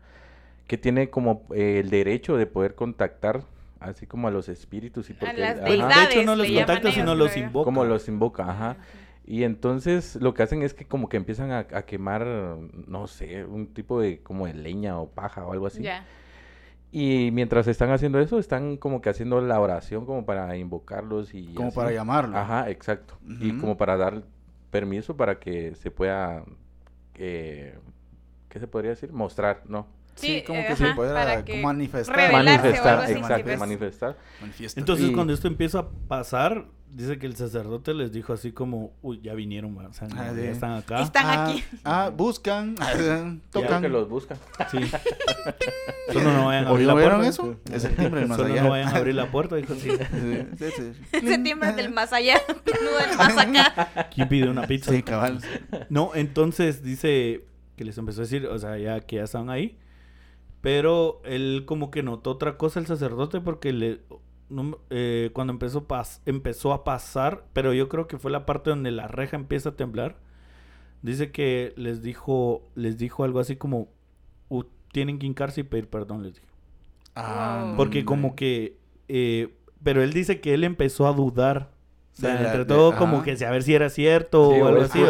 que 0.67 0.77
tiene 0.77 1.09
como 1.09 1.43
eh, 1.53 1.81
el 1.83 1.89
derecho 1.89 2.37
de 2.37 2.45
poder 2.45 2.75
contactar 2.75 3.43
así 3.81 4.07
como 4.07 4.29
a 4.29 4.31
los 4.31 4.47
espíritus 4.47 5.09
y 5.09 5.13
A 5.13 5.19
porque, 5.19 5.35
las 5.35 5.61
De 5.61 5.73
hecho, 5.73 6.23
no 6.23 6.37
los 6.37 6.47
contacta, 6.47 6.79
ellos, 6.79 6.93
sino 6.93 7.13
los 7.13 7.35
invoca. 7.35 7.65
como 7.65 7.83
los 7.83 8.07
invoca, 8.07 8.49
ajá. 8.49 8.77
Y 9.25 9.43
entonces 9.43 10.15
lo 10.15 10.33
que 10.33 10.43
hacen 10.43 10.61
es 10.61 10.73
que 10.73 10.85
como 10.85 11.09
que 11.09 11.17
empiezan 11.17 11.51
a, 11.51 11.67
a 11.73 11.81
quemar, 11.81 12.25
no 12.87 13.07
sé, 13.07 13.43
un 13.43 13.73
tipo 13.73 13.99
de 13.99 14.19
como 14.19 14.47
de 14.47 14.53
leña 14.53 14.97
o 14.97 15.09
paja 15.09 15.45
o 15.45 15.51
algo 15.51 15.67
así. 15.67 15.83
Ya. 15.83 16.05
Y 16.97 17.29
mientras 17.31 17.67
están 17.67 17.91
haciendo 17.91 18.19
eso, 18.21 18.39
están 18.39 18.77
como 18.77 19.01
que 19.01 19.09
haciendo 19.09 19.41
la 19.41 19.59
oración 19.59 20.05
como 20.05 20.25
para 20.25 20.55
invocarlos 20.55 21.33
y 21.33 21.53
Como 21.53 21.67
así. 21.67 21.75
para 21.75 21.91
llamarlo. 21.91 22.37
Ajá, 22.37 22.69
exacto. 22.69 23.15
Y 23.27 23.51
como 23.57 23.75
para 23.75 23.97
dar 23.97 24.23
permiso 24.71 25.17
para 25.17 25.37
que 25.37 25.75
se 25.75 25.91
pueda, 25.91 26.45
eh, 27.15 27.77
¿qué 28.47 28.59
se 28.61 28.67
podría 28.67 28.91
decir? 28.91 29.11
Mostrar, 29.11 29.63
¿no? 29.67 29.87
Sí, 30.15 30.27
Sí, 30.27 30.43
como 30.47 30.59
eh, 30.59 30.65
que 30.67 30.73
ajá, 30.73 30.87
se 30.87 30.93
pueda 30.95 31.13
para 31.13 31.43
que 31.45 31.61
manifestar. 31.61 32.31
manifestar, 32.31 32.99
así, 32.99 33.13
exacto, 33.13 33.57
manifestar. 33.57 34.17
Manifiesta. 34.41 34.79
Entonces, 34.79 35.09
Y- 35.09 35.13
cuando 35.13 35.33
esto 35.33 35.47
empieza 35.49 35.79
a 35.79 35.89
pasar, 36.07 36.65
dice 36.89 37.19
que 37.19 37.25
el 37.27 37.35
sacerdote 37.35 37.93
les 37.93 38.13
dijo 38.13 38.31
así 38.31 38.53
como, 38.53 38.93
uy, 39.01 39.19
ya 39.21 39.33
vinieron, 39.33 39.77
o 39.77 39.93
sea, 39.93 40.07
Ah, 40.15 40.27
ya 40.33 40.41
sí. 40.41 40.47
están 40.47 40.71
acá. 40.77 41.01
Están 41.01 41.25
ah, 41.25 41.43
aquí. 41.49 41.63
Ah, 41.83 42.11
buscan, 42.15 42.75
Creo 42.93 43.37
tocan. 43.51 43.81
que 43.81 43.89
los 43.89 44.07
buscan. 44.07 44.37
Sí. 44.71 44.77
Solo 46.13 46.31
no 46.31 46.45
vayan 46.45 46.65
a 46.65 46.69
abrir 46.69 46.83
¿Oí- 46.83 46.87
la 46.87 46.93
¿Oyeron 46.93 47.19
puerta. 47.21 47.29
eso? 47.29 47.55
Es 47.73 47.97
del 47.97 48.27
más 48.27 48.39
allá. 48.39 48.63
no 48.63 48.69
vayan 48.69 48.87
a 48.87 48.95
abrir 48.97 49.15
la 49.15 49.29
puerta, 49.31 49.55
dijo 49.57 49.73
sí. 49.75 49.89
Sí, 49.91 49.97
sí, 50.57 50.65
sí. 50.77 50.91
Ese 51.11 51.37
timbre 51.39 51.73
del 51.73 51.91
más 51.91 52.13
allá, 52.13 52.39
no 52.47 53.07
del 53.07 53.17
más 53.17 53.37
acá. 53.37 54.09
¿Quién 54.13 54.29
pidió 54.29 54.49
una 54.51 54.65
pizza? 54.65 54.91
Sí, 54.91 55.03
cabal. 55.03 55.39
No, 55.89 56.11
entonces 56.15 56.83
dice 56.83 57.43
que 57.75 57.83
les 57.83 57.97
empezó 57.97 58.21
a 58.21 58.23
decir, 58.23 58.45
o 58.47 58.57
sea, 58.57 58.77
ya 58.77 59.01
que 59.01 59.17
ya 59.17 59.23
estaban 59.23 59.49
ahí. 59.49 59.77
Pero 60.65 61.21
él 61.25 61.61
como 61.67 61.91
que 61.91 62.01
notó 62.01 62.31
otra 62.31 62.57
cosa 62.57 62.79
el 62.79 62.87
sacerdote 62.87 63.39
porque 63.39 63.71
le 63.71 63.99
no- 64.49 64.79
eh, 64.89 65.29
cuando 65.31 65.53
empezó 65.53 65.87
pas- 65.87 66.21
empezó 66.25 66.73
a 66.73 66.83
pasar, 66.83 67.45
pero 67.53 67.71
yo 67.71 67.87
creo 67.87 68.07
que 68.07 68.17
fue 68.17 68.31
la 68.31 68.47
parte 68.47 68.71
donde 68.71 68.89
la 68.89 69.07
reja 69.07 69.35
empieza 69.37 69.69
a 69.69 69.75
temblar. 69.75 70.17
Dice 71.03 71.31
que 71.31 71.73
les 71.77 72.01
dijo 72.01 72.63
les 72.73 72.97
dijo 72.97 73.23
algo 73.23 73.39
así 73.39 73.57
como 73.57 73.89
"U- 74.49 74.63
tienen 74.91 75.19
que 75.19 75.27
hincarse 75.27 75.61
y 75.61 75.65
pedir 75.65 75.87
perdón, 75.87 76.23
les 76.23 76.33
dijo. 76.33 76.47
Ah, 77.13 77.67
no, 77.69 77.77
Porque 77.77 78.03
como 78.03 78.35
que 78.35 78.79
eh, 79.07 79.53
pero 79.83 80.01
él 80.01 80.13
dice 80.13 80.41
que 80.41 80.55
él 80.55 80.63
empezó 80.63 81.05
a 81.07 81.13
dudar. 81.13 81.74
O 82.17 82.21
sea, 82.21 82.29
De 82.29 82.35
la- 82.35 82.45
entre 82.45 82.59
de- 82.59 82.65
todo 82.65 82.95
como 82.95 83.17
ajá. 83.17 83.25
que 83.25 83.35
si 83.35 83.43
a 83.43 83.51
ver 83.51 83.61
si 83.63 83.75
era 83.75 83.89
cierto 83.89 84.51
Sí, 84.53 84.61
o 84.61 84.67
algo 84.67 84.81
es 84.83 84.89
así. 84.89 84.99
no 84.99 85.05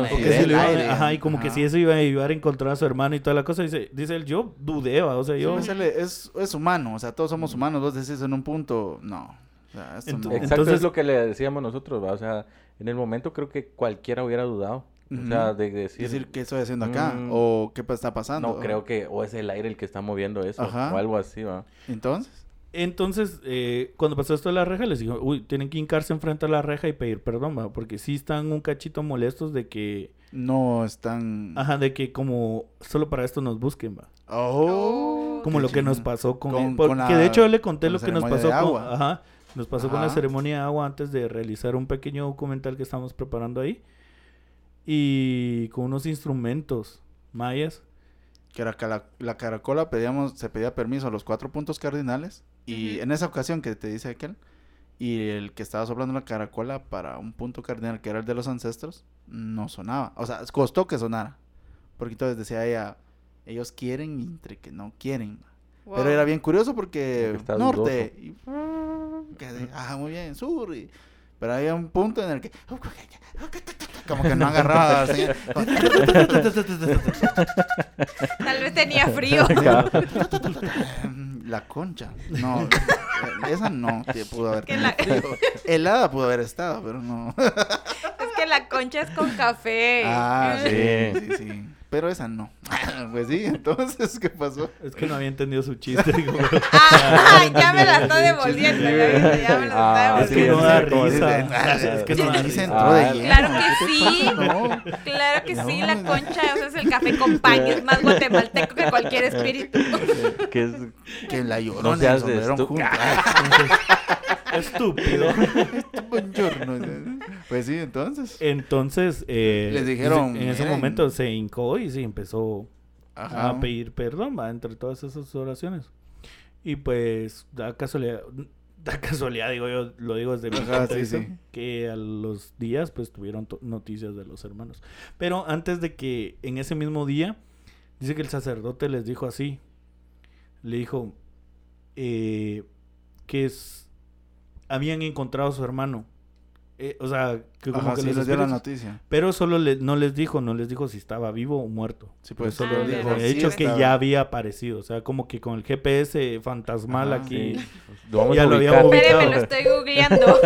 lo 0.00 0.50
iba- 0.50 0.62
aire. 0.66 0.88
ajá, 0.88 1.12
y 1.14 1.18
como 1.18 1.38
que 1.38 1.48
si 1.50 1.62
eso 1.62 1.78
iba 1.78 1.94
a 1.94 1.98
ayudar 1.98 2.30
a 2.30 2.32
encontrar 2.34 2.72
a 2.72 2.76
su 2.76 2.84
hermano 2.84 3.14
y 3.14 3.20
toda 3.20 3.34
la 3.34 3.44
cosa, 3.44 3.62
dice, 3.62 3.88
dice 3.92 4.16
él, 4.16 4.24
yo 4.24 4.54
dudé, 4.58 5.00
¿va? 5.00 5.16
o 5.16 5.22
sea, 5.22 5.36
yo... 5.36 5.56
Es, 5.58 6.32
es 6.34 6.54
humano, 6.54 6.94
o 6.94 6.98
sea, 6.98 7.12
todos 7.12 7.30
somos 7.30 7.54
humanos. 7.54 7.80
Vos 7.80 7.94
decís 7.94 8.20
en 8.20 8.32
un 8.32 8.42
punto, 8.42 8.98
no. 9.02 9.36
O 9.68 9.72
sea, 9.72 9.98
esto 9.98 10.10
Ento- 10.10 10.24
no. 10.24 10.32
Exacto, 10.32 10.54
Entonces- 10.54 10.74
es 10.74 10.82
lo 10.82 10.92
que 10.92 11.04
le 11.04 11.12
decíamos 11.26 11.62
nosotros, 11.62 12.02
¿va? 12.02 12.12
O 12.12 12.18
sea, 12.18 12.46
en 12.80 12.88
el 12.88 12.96
momento 12.96 13.32
creo 13.32 13.48
que 13.48 13.66
cualquiera 13.66 14.24
hubiera 14.24 14.42
dudado. 14.42 14.84
O 15.12 15.26
sea, 15.28 15.50
Ujú. 15.50 15.56
de 15.58 15.70
decir, 15.70 16.02
decir 16.02 16.26
qué 16.32 16.40
estoy 16.40 16.60
haciendo 16.60 16.86
acá 16.86 17.14
Mm. 17.16 17.30
o 17.32 17.72
qué 17.74 17.84
está 17.88 18.12
pasando. 18.14 18.46
no 18.48 18.58
creo 18.60 18.84
que, 18.84 19.06
o 19.08 19.22
es 19.24 19.34
el 19.34 19.50
aire 19.50 19.68
el 19.68 19.76
que 19.76 19.84
está 19.84 20.00
moviendo 20.00 20.42
eso, 20.42 20.62
Ajá. 20.62 20.92
o 20.94 20.98
algo 20.98 21.16
así, 21.16 21.42
¿va? 21.44 21.64
Entonces, 21.88 22.32
Entonces, 22.72 23.40
eh, 23.44 23.94
cuando 23.96 24.16
pasó 24.16 24.32
esto 24.34 24.48
de 24.48 24.54
la 24.54 24.64
reja, 24.64 24.86
les 24.86 25.00
dijo, 25.00 25.18
uy, 25.20 25.40
tienen 25.40 25.68
que 25.70 25.78
hincarse 25.78 26.12
enfrente 26.12 26.46
a 26.46 26.48
la 26.48 26.62
reja 26.62 26.86
y 26.88 26.92
pedir 26.92 27.20
perdón, 27.22 27.58
¿va? 27.58 27.72
porque 27.72 27.98
sí 27.98 28.14
están 28.14 28.52
un 28.52 28.60
cachito 28.60 29.02
molestos 29.02 29.52
de 29.52 29.66
que, 29.68 30.12
no 30.30 30.84
están. 30.84 31.54
ajá, 31.58 31.78
de 31.78 31.92
que 31.92 32.12
como 32.12 32.66
solo 32.80 33.08
para 33.10 33.24
esto 33.24 33.40
nos 33.40 33.58
busquen, 33.58 33.96
¿va? 33.98 34.08
Oh, 34.28 35.40
Como 35.42 35.58
lo 35.58 35.68
que 35.68 35.82
nos 35.82 36.00
pasó 36.00 36.38
con, 36.38 36.52
Con- 36.52 36.62
él. 36.62 36.76
Porque 36.76 36.88
con 36.90 36.98
la- 36.98 37.08
de 37.08 37.26
hecho 37.26 37.46
le 37.48 37.60
conté 37.60 37.88
con 37.88 37.94
lo 37.94 37.98
que 38.00 38.12
nos 38.12 38.22
pasó 38.22 38.46
de 38.48 38.60
con, 38.62 38.80
ajá, 38.82 39.22
nos 39.56 39.66
pasó 39.66 39.88
con 39.88 40.00
la 40.00 40.08
ceremonia 40.08 40.58
de 40.58 40.62
agua 40.62 40.86
antes 40.86 41.10
de 41.10 41.26
realizar 41.26 41.74
un 41.74 41.88
pequeño 41.88 42.24
documental 42.26 42.76
que 42.76 42.84
estamos 42.84 43.12
preparando 43.12 43.60
ahí. 43.60 43.82
Y 44.86 45.68
con 45.70 45.84
unos 45.86 46.06
instrumentos 46.06 47.02
mayas. 47.32 47.82
Que 48.52 48.64
la, 48.64 49.04
la 49.18 49.36
caracola 49.36 49.90
pedíamos, 49.90 50.32
se 50.38 50.48
pedía 50.48 50.74
permiso 50.74 51.08
a 51.08 51.10
los 51.10 51.24
cuatro 51.24 51.50
puntos 51.50 51.78
cardinales. 51.78 52.44
Y 52.66 53.00
en 53.00 53.10
esa 53.12 53.26
ocasión 53.26 53.62
que 53.62 53.74
te 53.74 53.88
dice 53.88 54.08
aquel, 54.08 54.36
y 54.98 55.28
el 55.30 55.52
que 55.52 55.62
estaba 55.62 55.86
soplando 55.86 56.12
la 56.14 56.24
caracola 56.24 56.84
para 56.84 57.18
un 57.18 57.32
punto 57.32 57.62
cardinal 57.62 58.00
que 58.00 58.10
era 58.10 58.18
el 58.20 58.24
de 58.26 58.34
los 58.34 58.46
ancestros, 58.48 59.04
no 59.26 59.68
sonaba. 59.68 60.12
O 60.16 60.26
sea, 60.26 60.40
costó 60.52 60.86
que 60.86 60.98
sonara. 60.98 61.36
Porque 61.96 62.12
entonces 62.14 62.36
decía 62.36 62.64
ella, 62.66 62.96
ellos 63.46 63.72
quieren 63.72 64.20
entre 64.20 64.56
que 64.58 64.70
no 64.72 64.92
quieren. 64.98 65.38
Wow. 65.86 65.96
Pero 65.96 66.10
era 66.10 66.24
bien 66.24 66.38
curioso 66.38 66.74
porque 66.74 67.38
norte, 67.58 68.14
y, 68.18 68.32
que 69.38 69.68
ajá, 69.72 69.96
muy 69.96 70.12
bien, 70.12 70.34
sur. 70.34 70.74
y- 70.76 70.90
pero 71.38 71.54
había 71.54 71.74
un 71.74 71.88
punto 71.88 72.22
en 72.22 72.30
el 72.32 72.40
que 72.42 72.52
como 74.06 74.22
que 74.22 74.36
no 74.36 74.46
agarraba. 74.46 75.02
así, 75.02 75.24
Tal 78.38 78.60
vez 78.62 78.74
tenía 78.74 79.06
frío. 79.08 79.46
La 81.50 81.66
concha. 81.66 82.10
No, 82.30 82.62
eh, 83.44 83.50
esa 83.50 83.68
no 83.70 84.04
te 84.12 84.24
pudo 84.24 84.50
haber 84.52 84.64
Que 84.64 84.74
tenido 84.74 84.88
la- 84.96 85.04
frío. 85.20 85.38
Helada 85.64 86.10
pudo 86.10 86.24
haber 86.26 86.40
estado, 86.40 86.80
pero 86.84 87.00
no. 87.02 87.34
es 87.36 88.28
que 88.36 88.46
la 88.46 88.68
concha 88.68 89.00
es 89.02 89.10
con 89.10 89.30
café. 89.32 90.04
Ah, 90.06 90.56
sí, 90.64 90.70
Sí. 90.70 91.12
sí, 91.20 91.36
sí. 91.38 91.68
Pero 91.90 92.08
esa 92.08 92.28
no. 92.28 92.50
pues 93.12 93.26
sí, 93.28 93.44
entonces, 93.44 94.18
¿qué 94.20 94.30
pasó? 94.30 94.70
Es 94.82 94.94
que 94.94 95.06
no 95.06 95.16
había 95.16 95.28
entendido 95.28 95.62
su 95.62 95.74
chiste. 95.74 96.12
Ah, 96.72 97.44
ya 97.52 97.72
me 97.72 97.84
la 97.84 98.02
está 98.02 98.16
devolviendo. 98.16 98.82
Ya 98.82 99.58
me 99.58 99.66
la 99.66 99.74
Ah, 99.74 100.20
está 100.20 100.24
Es 100.24 100.28
sí, 100.28 100.34
que 100.36 100.46
no 100.48 100.56
es 100.58 100.62
da 100.62 100.80
risa. 100.80 101.38
Es 101.96 102.04
que 102.04 102.14
no 102.14 102.24
da 102.26 102.42
risa. 102.42 102.62
de 102.62 102.68
Ah. 102.72 103.12
Claro 103.12 103.48
que 103.48 103.60
¿qué 103.60 103.86
te 103.86 103.86
sí. 103.86 104.30
Claro 105.04 105.44
que 105.44 105.56
sí, 105.56 105.80
la 105.82 105.96
concha 106.02 106.40
o 106.54 106.56
sea, 106.56 106.66
es 106.68 106.74
el 106.76 106.90
café 106.90 107.18
con 107.18 107.38
paño, 107.38 107.66
es 107.66 107.84
más 107.84 108.02
guatemalteco 108.02 108.74
que 108.74 108.84
cualquier 108.90 109.24
espíritu. 109.24 109.78
que 110.50 110.64
es 110.64 110.72
Que 111.28 111.44
la 111.44 111.60
llorona 111.60 111.90
No 111.90 111.96
seas 111.96 112.22
juntos. 112.22 112.68
Estúpido. 114.54 115.26
Buongiorno. 116.10 117.18
Pues 117.48 117.66
sí, 117.66 117.74
entonces. 117.78 118.36
Entonces, 118.40 119.24
eh, 119.28 119.70
Les 119.72 119.86
dijeron, 119.86 120.36
en 120.36 120.48
ese 120.48 120.62
miren. 120.62 120.78
momento 120.78 121.10
se 121.10 121.30
hincó 121.30 121.78
y 121.78 121.90
se 121.90 122.02
empezó 122.02 122.68
Ajá. 123.14 123.50
a 123.50 123.60
pedir 123.60 123.92
perdón, 123.92 124.36
va, 124.38 124.50
entre 124.50 124.76
todas 124.76 125.02
esas 125.04 125.34
oraciones. 125.34 125.90
Y 126.64 126.76
pues, 126.76 127.46
da 127.52 127.76
casualidad, 127.76 128.22
da 128.84 129.00
casualidad, 129.00 129.50
digo 129.50 129.68
yo, 129.68 129.92
lo 129.98 130.14
digo 130.16 130.36
desde 130.36 130.50
mi 130.50 130.58
Ajá, 130.64 130.86
sí, 130.88 131.06
sí. 131.06 131.28
que 131.52 131.88
a 131.88 131.96
los 131.96 132.54
días, 132.58 132.90
pues, 132.90 133.12
tuvieron 133.12 133.48
noticias 133.62 134.14
de 134.14 134.24
los 134.24 134.44
hermanos. 134.44 134.82
Pero 135.18 135.48
antes 135.48 135.80
de 135.80 135.94
que, 135.94 136.36
en 136.42 136.58
ese 136.58 136.74
mismo 136.74 137.06
día, 137.06 137.36
dice 137.98 138.14
que 138.14 138.22
el 138.22 138.28
sacerdote 138.28 138.88
les 138.88 139.06
dijo 139.06 139.26
así, 139.26 139.58
le 140.62 140.76
dijo, 140.76 141.14
eh, 141.96 142.62
que 143.26 143.44
es, 143.46 143.89
habían 144.70 145.02
encontrado 145.02 145.50
a 145.50 145.52
su 145.52 145.62
hermano. 145.64 146.04
Eh, 146.82 146.96
o 146.98 147.06
sea, 147.08 147.38
que 147.60 147.72
como 147.72 147.88
Ajá, 147.88 147.94
que 147.96 148.00
sí, 148.00 148.06
los 148.06 148.16
les 148.16 148.26
dio 148.26 148.36
la 148.38 148.46
noticia. 148.46 149.00
pero 149.10 149.34
solo 149.34 149.58
le- 149.58 149.76
no 149.76 149.96
les 149.96 150.14
dijo, 150.14 150.40
no 150.40 150.54
les 150.54 150.66
dijo 150.70 150.88
si 150.88 150.96
estaba 150.96 151.30
vivo 151.30 151.62
o 151.62 151.68
muerto. 151.68 152.08
Sí, 152.22 152.32
pues, 152.32 152.54
solo 152.54 152.74
Ah, 152.82 152.86
dijo, 152.86 153.10
de 153.16 153.20
sí 153.32 153.36
hecho 153.38 153.50
que 153.50 153.64
estaba. 153.64 153.78
ya 153.78 153.92
había 153.92 154.22
aparecido, 154.22 154.78
o 154.78 154.82
sea, 154.82 155.02
como 155.02 155.28
que 155.28 155.42
con 155.42 155.58
el 155.58 155.62
GPS 155.62 156.40
fantasmal 156.42 157.12
Ajá, 157.12 157.22
aquí. 157.22 157.54
Sí. 157.54 157.68
Lo 158.10 158.18
vamos 158.18 158.34
Ya 158.34 158.44
a 158.44 158.46
lo 158.46 158.54
Espéreme, 158.58 158.88
ubicado. 158.88 159.30
lo 159.30 159.36
estoy 159.36 159.64
googleando. 159.64 160.40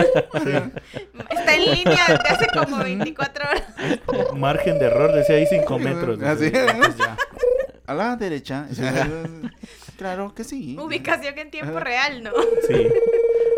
Está 1.30 1.54
en 1.54 1.64
línea 1.72 2.04
desde 2.08 2.28
hace 2.28 2.46
como 2.52 2.78
24 2.82 3.44
horas. 3.48 4.34
Margen 4.36 4.78
de 4.80 4.86
error, 4.86 5.12
decía 5.14 5.36
ahí 5.36 5.46
5 5.48 5.78
metros. 5.78 6.20
Así 6.20 6.46
dice, 6.46 6.66
es. 6.66 6.72
pues 6.74 6.96
ya. 6.96 7.16
A 7.86 7.94
la 7.94 8.16
derecha. 8.16 8.66
Claro 9.96 10.34
que 10.34 10.44
sí. 10.44 10.76
Ubicación 10.78 11.38
en 11.38 11.50
tiempo 11.50 11.78
real, 11.80 12.22
¿no? 12.22 12.30
Sí. 12.68 12.86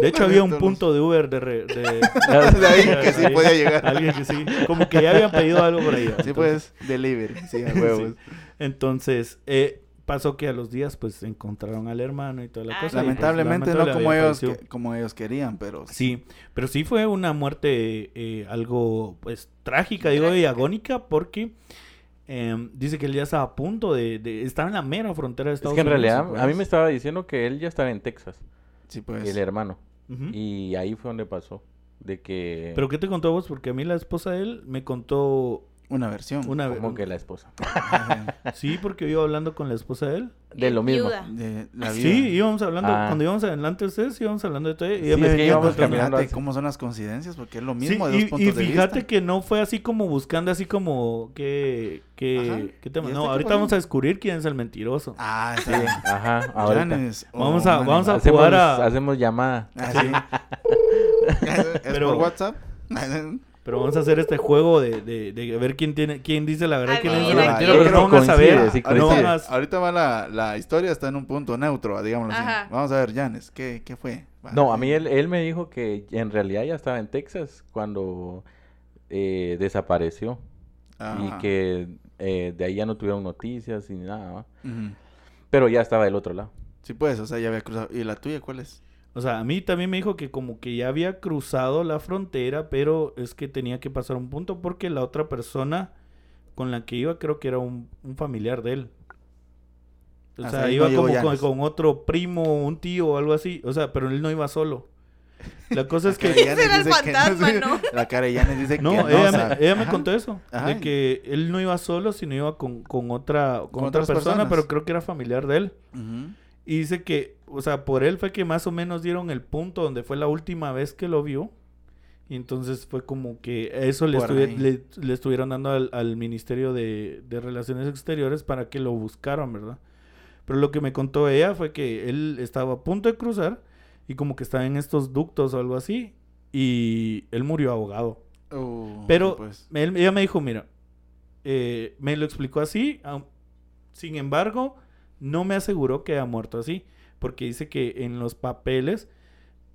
De 0.01 0.09
hecho 0.09 0.25
había 0.25 0.42
un 0.42 0.59
punto 0.59 0.92
de 0.92 1.01
Uber 1.01 1.29
de, 1.31 1.40
re- 1.40 1.64
de, 1.66 1.83
De 2.61 2.66
ahí 2.66 2.85
que 3.03 3.12
sí 3.12 3.29
podía 3.33 3.53
llegar. 3.53 3.87
Alguien 3.87 4.12
que 4.14 4.25
sí, 4.25 4.44
como 4.66 4.88
que 4.88 5.01
ya 5.03 5.11
habían 5.12 5.31
pedido 5.31 5.62
algo 5.62 5.81
por 5.83 5.94
ahí. 5.94 6.14
Sí, 6.25 6.33
pues, 6.35 6.75
delivery. 6.87 7.35
Sí, 7.51 7.62
a 7.64 7.72
huevos. 7.81 8.12
Entonces, 8.59 9.38
eh, 9.46 9.83
pasó 10.05 10.37
que 10.37 10.49
a 10.49 10.53
los 10.53 10.70
días 10.70 10.96
pues 10.96 11.22
encontraron 11.22 11.88
al 11.88 12.01
hermano 12.01 12.42
y 12.44 12.49
toda 12.49 12.66
la 12.66 12.75
Ah, 12.79 12.81
cosa. 12.83 12.87
y, 12.87 12.90
pues, 12.90 13.07
Lamentablemente 13.07 13.75
no 13.75 13.90
como 13.92 14.12
ellos, 14.12 14.40
que- 14.40 14.66
como 14.68 14.94
ellos 14.94 15.14
querían, 15.14 15.59
pero 15.59 15.85
Sí, 15.88 16.25
pero 16.55 16.68
sí 16.68 16.85
fue 16.85 17.07
una 17.07 17.33
muerte 17.33 18.11
eh, 18.14 18.46
algo 18.49 19.16
pues 19.20 19.49
trágica, 19.62 20.11
digo, 20.11 20.33
y 20.35 20.44
agónica 20.44 21.07
porque 21.09 21.53
em, 22.29 22.71
dice 22.75 22.99
que 22.99 23.07
él 23.07 23.12
ya 23.15 23.23
estaba 23.23 23.43
a 23.45 23.55
punto 23.57 23.95
de, 23.95 24.19
de- 24.19 24.43
estaba 24.43 24.69
en 24.69 24.75
la 24.75 24.83
mera 24.83 25.12
frontera 25.15 25.51
de 25.51 25.55
Es 25.55 25.59
Estados 25.61 25.75
que 25.75 25.81
en 25.83 25.87
Unidos. 25.89 26.03
realidad, 26.03 26.29
pues. 26.31 26.41
a 26.43 26.47
mí 26.47 26.55
me 26.55 26.62
estaba 26.62 26.89
diciendo 26.89 27.27
que 27.27 27.47
él 27.47 27.59
ya 27.61 27.69
estaba 27.69 27.91
en 27.91 28.01
Texas, 28.01 28.41
sí, 28.89 29.01
pues. 29.01 29.29
el 29.29 29.39
hermano. 29.39 29.79
Y 30.33 30.75
ahí 30.77 30.95
fue 30.95 31.09
donde 31.09 31.27
pasó. 31.27 31.62
De 31.99 32.21
que. 32.21 32.73
Pero 32.75 32.89
¿qué 32.89 32.99
te 32.99 33.09
contó 33.09 33.33
vos? 33.33 33.49
Porque 33.49 33.71
a 33.71 33.73
mí 33.73 33.83
la 33.85 33.95
esposa 33.97 34.31
de 34.33 34.43
él 34.43 34.62
me 34.67 34.85
contó 34.85 35.67
Una 35.88 36.09
versión. 36.09 36.42
una. 36.49 36.68
Como 36.68 36.94
que 36.94 37.07
la 37.07 37.14
esposa. 37.14 37.51
Sí, 38.55 38.77
porque 38.83 39.05
yo 39.05 39.11
iba 39.12 39.22
hablando 39.22 39.55
con 39.55 39.68
la 39.68 39.75
esposa 39.75 40.07
de 40.07 40.16
él. 40.16 40.31
De 40.55 40.70
lo 40.70 40.83
mismo. 40.83 41.05
Viuda. 41.09 41.27
De 41.29 41.68
la 41.75 41.92
vida. 41.92 42.03
Sí, 42.03 42.29
íbamos 42.31 42.61
hablando, 42.62 42.88
Ah. 42.90 43.05
cuando 43.09 43.22
íbamos 43.25 43.44
adelante 43.44 43.85
ustedes, 43.85 44.18
íbamos 44.20 44.44
hablando 44.44 44.68
de 44.70 44.75
todo. 44.75 44.90
Y 44.92 44.99
Sí, 44.99 45.07
ella 45.07 45.16
me 45.18 45.27
es 45.29 45.35
que 45.37 45.46
íbamos 45.46 45.77
caminando 45.77 46.16
Fíjate 46.16 46.35
cómo 46.35 46.53
son 46.53 46.64
las 46.64 46.79
coincidencias, 46.79 47.37
porque 47.37 47.59
es 47.59 47.64
lo 47.64 47.72
Sí, 47.75 47.79
mismo 47.81 48.09
de 48.09 48.16
y, 48.16 48.20
dos 48.22 48.31
puntos 48.31 48.49
y 48.49 48.51
de 48.53 48.64
fíjate 48.66 48.94
vista. 48.94 49.07
que 49.07 49.20
no 49.20 49.42
fue 49.42 49.61
así 49.61 49.81
como 49.81 50.09
buscando 50.09 50.51
así 50.51 50.64
como 50.66 51.31
que, 51.35 52.03
que. 52.16 52.75
¿qué 52.81 52.90
tema? 52.90 53.11
¿Y 53.11 53.12
No, 53.12 53.20
este 53.20 53.31
ahorita 53.33 53.55
vamos 53.55 53.72
a 53.72 53.77
descubrir 53.77 54.18
quién 54.18 54.38
es 54.38 54.44
el 54.44 54.55
mentiroso. 54.55 55.14
Ah, 55.18 55.55
sí. 55.62 55.70
Ajá, 56.05 56.38
ahorita. 56.55 56.79
Janes. 56.96 57.27
Oh, 57.33 57.40
Vamos 57.44 57.66
a- 57.66 57.77
man. 57.79 57.87
vamos 57.87 58.09
a- 58.09 58.14
Hacemos, 58.14 58.38
jugar 58.40 58.55
a- 58.55 58.85
hacemos 58.87 59.18
llamada. 59.18 59.68
Ah, 59.77 59.92
sí. 59.92 60.09
¿Es 61.46 61.81
Pero- 61.83 62.09
por 62.14 62.22
WhatsApp? 62.22 62.57
Pero 63.67 63.81
vamos 63.81 63.97
a 63.97 64.01
hacer 64.01 64.19
este 64.19 64.39
juego 64.39 64.81
de, 64.81 65.03
de, 65.03 65.33
de 65.33 65.57
ver 65.59 65.77
quién 65.77 65.95
tiene 65.95 66.23
quién 66.23 66.47
dice 66.47 66.67
la 66.69 66.79
verdad 66.79 66.95
y 66.97 67.01
quién 67.03 67.19
dice 67.19 67.35
la 67.35 67.47
mentira. 67.49 67.73
quién. 67.73 67.85
Pero 67.85 67.91
no 67.91 68.09
van 68.09 68.23
a 68.23 68.25
saber. 68.25 68.57
Coincide, 68.59 68.71
sí, 68.71 68.83
no 68.83 68.89
coincide. 69.09 69.23
van 69.25 69.41
a- 69.41 69.43
Ahorita 69.55 69.79
va 69.81 69.93
la, 69.93 70.29
la 70.33 70.57
historia, 70.57 70.91
está 70.93 71.09
en 71.09 71.17
un 71.17 71.27
punto 71.27 71.59
neutro, 71.59 72.03
digámoslo 72.03 72.33
Ajá. 72.33 72.61
así. 72.63 72.73
Vamos 72.73 72.93
a 72.93 72.97
ver, 73.01 73.13
Janes, 73.15 73.51
¿qué, 73.51 73.83
qué 73.85 73.97
fue? 73.97 74.25
No, 74.55 74.73
a 74.73 74.77
mí 74.79 74.91
él, 74.93 75.07
él 75.09 75.29
me 75.29 75.43
dijo 75.43 75.69
que 75.69 76.07
en 76.13 76.31
realidad 76.31 76.63
ya 76.63 76.75
estaba 76.77 76.99
en 77.01 77.09
Texas 77.09 77.65
cuando 77.73 78.45
eh, 79.11 79.57
desapareció. 79.59 80.39
Ajá. 80.99 81.19
Y 81.25 81.39
que 81.43 81.89
eh, 82.19 82.55
de 82.57 82.65
ahí 82.65 82.77
ya 82.77 82.87
no 82.87 82.97
tuvieron 82.97 83.23
noticias 83.23 83.91
ni 83.91 83.99
nada. 83.99 84.47
Ujú. 84.65 84.95
Pero 85.51 85.69
ya 85.69 85.81
estaba 85.81 86.05
del 86.05 86.15
otro 86.15 86.33
lado. 86.33 86.51
Sí, 86.83 86.95
pues, 86.95 87.19
o 87.19 87.27
sea, 87.27 87.39
ya 87.41 87.49
había 87.49 87.61
cruzado. 87.63 87.89
¿Y 87.93 88.05
la 88.05 88.15
tuya 88.15 88.41
cuál 88.41 88.61
es? 88.61 88.83
O 89.17 89.23
sea, 89.23 89.39
a 89.39 89.45
mí 89.45 89.63
también 89.63 89.89
me 89.89 89.97
dijo 89.97 90.15
que 90.15 90.31
como 90.31 90.61
que 90.61 90.77
ya 90.77 90.89
había 90.89 91.21
cruzado 91.21 91.85
la 91.85 92.01
frontera, 92.01 92.69
pero 92.69 93.15
es 93.17 93.35
que 93.35 93.49
tenía 93.49 93.81
que 93.81 93.89
pasar 93.89 94.19
un 94.19 94.29
punto 94.29 94.61
porque 94.61 94.91
la 94.91 95.03
otra 95.03 95.27
persona 95.31 95.93
con 96.55 96.71
la 96.71 96.85
que 96.85 96.97
iba 96.97 97.19
creo 97.19 97.39
que 97.41 97.49
era 97.49 97.57
un, 97.59 97.89
un 98.03 98.17
familiar 98.17 98.63
de 98.63 98.73
él. 98.75 98.91
O 100.39 100.45
Hasta 100.45 100.61
sea, 100.65 100.71
iba 100.71 100.91
no 100.91 101.03
como 101.07 101.37
con, 101.39 101.61
otro 101.61 102.05
primo, 102.05 102.67
un 102.67 102.77
tío 102.79 103.07
o 103.09 103.17
algo 103.17 103.33
así. 103.33 103.63
O 103.65 103.73
sea, 103.73 103.95
pero 103.95 104.11
él 104.11 104.21
no 104.21 104.31
iba 104.31 104.47
solo. 104.49 104.87
La 105.71 105.87
cosa 105.89 106.11
es 106.11 106.19
que... 106.19 106.29
Ese 106.33 106.43
era 106.65 106.77
el 106.77 106.85
dice 106.85 107.03
que 107.03 107.13
fantasma, 107.13 107.47
sé. 107.49 107.61
¿no? 107.61 107.81
La 107.95 108.07
cara 108.09 108.27
de 108.27 108.35
Janes 108.35 108.59
dice 108.59 108.83
No, 108.83 108.91
que 108.91 108.97
no. 108.99 109.09
ella, 109.09 109.29
o 109.29 109.33
sea, 109.33 109.49
me, 109.59 109.65
ella 109.65 109.75
me 109.77 109.87
contó 109.87 110.13
eso. 110.15 110.43
Ajá. 110.53 110.67
De 110.69 110.81
que 110.81 111.23
él 111.25 111.51
no 111.51 111.59
iba 111.59 111.79
solo, 111.79 112.13
sino 112.13 112.35
iba 112.35 112.59
con, 112.59 112.83
con 112.83 113.11
otra, 113.11 113.61
con 113.61 113.71
Con 113.71 113.85
otra 113.85 114.01
persona, 114.05 114.21
personas. 114.21 114.47
pero 114.51 114.67
creo 114.69 114.85
que 114.85 114.93
era 114.93 115.01
familiar 115.01 115.47
de 115.47 115.57
él. 115.57 115.73
Ujú. 115.95 116.33
Y 116.67 116.79
dice 116.79 117.03
que, 117.05 117.37
o 117.47 117.63
sea, 117.63 117.85
por 117.85 118.03
él 118.05 118.19
fue 118.19 118.33
que 118.33 118.45
más 118.45 118.67
o 118.67 118.73
menos 118.73 119.03
dieron 119.03 119.31
el 119.31 119.41
punto 119.41 119.83
donde 119.83 120.03
fue 120.03 120.17
la 120.17 120.27
última 120.27 120.73
vez 120.73 120.93
que 120.93 121.09
lo 121.09 121.23
vio. 121.23 121.51
Y 122.29 122.35
entonces 122.35 122.87
fue 122.87 123.07
como 123.07 123.41
que 123.41 123.71
eso 123.89 124.09
le, 124.09 124.19
estuvi- 124.19 124.57
le, 124.59 124.85
le 125.07 125.13
estuvieron 125.15 125.51
dando 125.51 125.71
al, 125.71 125.91
al 125.93 126.17
Ministerio 126.17 126.73
de, 126.73 127.23
de 127.29 127.41
Relaciones 127.41 127.87
Exteriores 127.89 128.43
para 128.43 128.69
que 128.69 128.81
lo 128.81 128.91
buscaran, 128.93 129.53
¿verdad? 129.53 129.79
Pero 130.45 130.59
lo 130.59 130.73
que 130.73 130.81
me 130.81 130.93
contó 130.93 131.29
ella 131.29 131.55
fue 131.55 131.73
que 131.73 132.09
él 132.09 132.39
estaba 132.41 132.73
a 132.75 132.83
punto 132.85 133.09
de 133.09 133.17
cruzar 133.17 133.63
y 134.09 134.17
como 134.17 134.35
que 134.35 134.43
estaba 134.43 134.67
en 134.67 134.77
estos 134.77 135.13
ductos 135.13 135.55
o 135.55 135.61
algo 135.61 135.77
así 135.77 136.15
y 136.53 137.27
él 137.31 137.45
murió 137.45 137.71
ahogado. 137.71 138.25
Uh, 138.53 139.05
Pero 139.07 139.37
pues. 139.37 139.69
él- 139.73 139.97
ella 139.97 140.11
me 140.11 140.21
dijo, 140.21 140.41
mira, 140.41 140.67
eh, 141.45 141.95
me 142.01 142.17
lo 142.17 142.25
explicó 142.25 142.59
así, 142.61 143.01
sin 143.93 144.17
embargo, 144.17 144.77
no 145.21 145.45
me 145.45 145.55
aseguró 145.55 146.05
que 146.05 146.19
ha 146.19 146.25
muerto 146.25 146.59
así, 146.59 146.85
porque 147.19 147.45
dice 147.47 147.69
que 147.69 147.95
en 148.05 148.19
los 148.19 148.35
papeles 148.35 149.09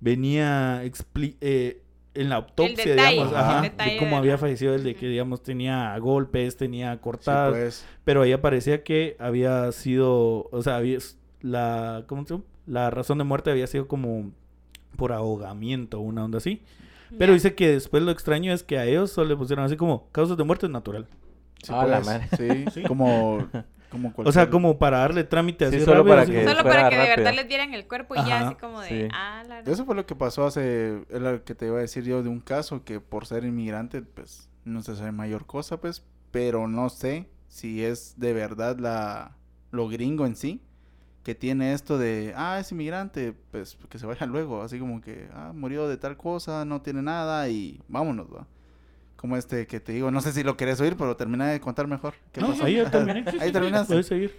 venía 0.00 0.84
expli- 0.84 1.36
eh, 1.40 1.82
en 2.14 2.28
la 2.28 2.36
autopsia, 2.36 2.84
detalle, 2.94 3.10
digamos, 3.12 3.32
el 3.32 3.38
ajá, 3.38 3.62
de 3.62 3.96
cómo 3.96 4.10
de 4.10 4.16
había 4.16 4.32
la- 4.32 4.38
fallecido 4.38 4.74
él, 4.74 4.84
de 4.84 4.94
que, 4.94 5.06
digamos, 5.08 5.42
tenía 5.42 5.96
golpes, 5.98 6.56
tenía 6.56 6.92
Sí, 6.94 6.98
cortadas, 7.00 7.52
pues. 7.52 7.86
pero 8.04 8.22
ahí 8.22 8.32
aparecía 8.32 8.82
que 8.84 9.16
había 9.18 9.72
sido, 9.72 10.48
o 10.50 10.62
sea, 10.62 10.76
había, 10.76 10.98
la, 11.40 12.04
¿cómo 12.06 12.24
se 12.26 12.34
llama? 12.34 12.44
La 12.66 12.90
razón 12.90 13.18
de 13.18 13.24
muerte 13.24 13.50
había 13.50 13.66
sido 13.66 13.88
como 13.88 14.30
por 14.96 15.12
ahogamiento, 15.12 16.00
una 16.00 16.24
onda 16.24 16.38
así. 16.38 16.62
Pero 17.18 17.32
dice 17.34 17.54
que 17.54 17.68
después 17.68 18.02
lo 18.02 18.10
extraño 18.10 18.52
es 18.52 18.62
que 18.62 18.78
a 18.78 18.86
ellos 18.86 19.10
solo 19.10 19.28
le 19.30 19.36
pusieron 19.36 19.64
así 19.64 19.76
como 19.76 20.08
causas 20.12 20.36
de 20.36 20.44
muerte 20.44 20.68
natural. 20.68 21.06
Sí, 21.62 21.72
Ah, 21.74 21.86
la 21.86 22.00
pues, 22.00 22.06
madre. 22.06 22.28
Sí, 22.36 22.70
Sí. 22.70 22.86
como, 22.86 23.48
como 23.92 24.12
O 24.16 24.32
sea, 24.32 24.50
como 24.50 24.78
para 24.78 24.98
darle 24.98 25.22
trámite 25.22 25.66
así 25.66 25.78
Sí, 25.78 25.84
solo 25.84 25.98
rápido, 25.98 26.08
para 26.12 26.22
así 26.22 26.32
que- 26.32 26.38
como- 26.38 26.50
Solo 26.50 26.62
fuera 26.62 26.76
para 26.78 26.88
que 26.90 26.96
de 26.96 27.02
rápido. 27.02 27.16
verdad 27.24 27.34
les 27.36 27.48
dieran 27.48 27.74
el 27.74 27.86
cuerpo 27.86 28.14
y 28.16 28.24
ya 28.26 28.40
así 28.48 28.54
como 28.56 28.80
de, 28.80 28.88
sí. 28.88 29.08
ah, 29.12 29.44
la 29.46 29.60
Eso 29.60 29.84
fue 29.84 29.94
lo 29.94 30.04
que 30.06 30.16
pasó 30.16 30.44
hace, 30.46 31.02
es 31.10 31.20
lo 31.20 31.44
que 31.44 31.54
te 31.54 31.66
iba 31.66 31.78
a 31.78 31.82
decir 31.82 32.02
yo 32.04 32.22
de 32.24 32.28
un 32.28 32.40
caso 32.40 32.82
que 32.84 32.98
por 33.00 33.26
ser 33.26 33.44
inmigrante, 33.44 34.02
pues 34.02 34.48
no 34.64 34.82
se 34.82 34.96
sabe 34.96 35.12
mayor 35.12 35.46
cosa, 35.46 35.78
pues, 35.80 36.04
pero 36.32 36.66
no 36.66 36.88
sé 36.88 37.28
si 37.48 37.84
es 37.84 38.14
de 38.18 38.32
verdad 38.32 38.78
la 38.78 39.36
lo 39.70 39.88
gringo 39.88 40.26
en 40.26 40.34
sí 40.36 40.60
que 41.22 41.34
tiene 41.36 41.72
esto 41.72 41.98
de, 41.98 42.32
ah, 42.36 42.58
es 42.58 42.72
inmigrante, 42.72 43.32
pues 43.52 43.78
que 43.88 43.98
se 43.98 44.06
vaya 44.06 44.26
luego, 44.26 44.62
así 44.62 44.78
como 44.80 45.00
que, 45.00 45.28
ah, 45.32 45.52
murió 45.54 45.86
de 45.88 45.96
tal 45.96 46.16
cosa, 46.16 46.64
no 46.64 46.82
tiene 46.82 47.00
nada 47.02 47.48
y 47.48 47.80
vámonos, 47.88 48.26
¿va? 48.26 48.46
Como 49.22 49.36
este 49.36 49.66
que 49.68 49.78
te 49.80 49.92
digo, 49.92 50.10
no 50.10 50.20
sé 50.20 50.32
si 50.32 50.42
lo 50.42 50.56
querés 50.56 50.80
oír, 50.80 50.96
pero 50.98 51.16
termina 51.16 51.46
de 51.48 51.60
contar 51.60 51.86
mejor. 51.86 52.14
¿Qué 52.32 52.40
No, 52.40 52.48
pasó? 52.48 52.64
ahí 52.64 52.74
ya 52.74 52.90
terminé. 52.90 53.24
Ahí 53.40 53.52
terminaste. 53.52 53.86
Puedes 53.94 54.06
seguir. 54.08 54.36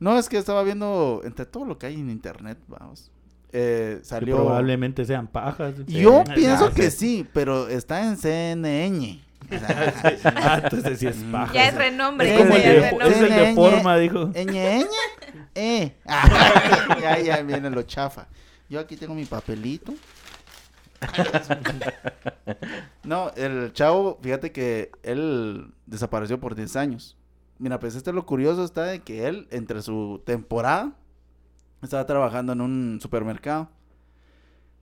No, 0.00 0.16
es 0.16 0.28
que 0.28 0.38
estaba 0.38 0.62
viendo 0.62 1.20
entre 1.24 1.44
todo 1.44 1.64
lo 1.64 1.76
que 1.76 1.86
hay 1.86 1.94
en 1.94 2.08
internet, 2.08 2.56
vamos. 2.68 3.10
Eh, 3.52 3.96
Que 3.98 4.04
salió. 4.04 4.36
probablemente 4.36 5.04
sean 5.04 5.26
pajas. 5.26 5.74
Yo 5.86 6.22
Sí. 6.26 6.32
pienso 6.36 6.66
Ah, 6.66 6.72
que 6.74 6.90
sí, 6.90 7.26
pero 7.32 7.66
está 7.68 8.04
en 8.06 8.16
CNN. 8.16 9.20
Ah, 10.24 10.60
entonces 10.62 10.98
sí 11.00 11.06
es 11.08 11.16
paja. 11.32 11.52
Ya 11.54 11.68
es 11.68 11.74
renombre. 11.74 12.32
Es 12.34 12.40
como 12.40 12.54
el 12.54 12.60
ese 12.60 12.66
ya 12.66 12.72
de, 12.72 12.78
es 12.88 12.92
es 12.92 13.00
el 13.22 13.28
renombre. 13.28 13.46
de 13.46 13.54
forma, 13.54 13.96
dijo. 13.98 14.30
Eñe, 14.34 14.76
eñe, 14.76 14.86
eh. 15.54 15.94
ya, 17.00 17.18
ya 17.18 17.42
viene 17.42 17.70
lo 17.70 17.82
chafa. 17.82 18.28
Yo 18.68 18.78
aquí 18.78 18.96
tengo 18.96 19.14
mi 19.14 19.24
papelito. 19.24 19.94
No, 23.04 23.30
el 23.36 23.72
chavo, 23.72 24.18
fíjate 24.22 24.52
que 24.52 24.90
él 25.02 25.72
desapareció 25.86 26.40
por 26.40 26.54
10 26.54 26.76
años. 26.76 27.16
Mira, 27.58 27.78
pues 27.80 27.94
este 27.94 28.12
lo 28.12 28.26
curioso 28.26 28.64
está 28.64 28.84
de 28.84 29.00
que 29.00 29.26
él, 29.26 29.48
entre 29.50 29.82
su 29.82 30.22
temporada, 30.24 30.92
estaba 31.82 32.06
trabajando 32.06 32.52
en 32.52 32.60
un 32.60 32.98
supermercado. 33.00 33.68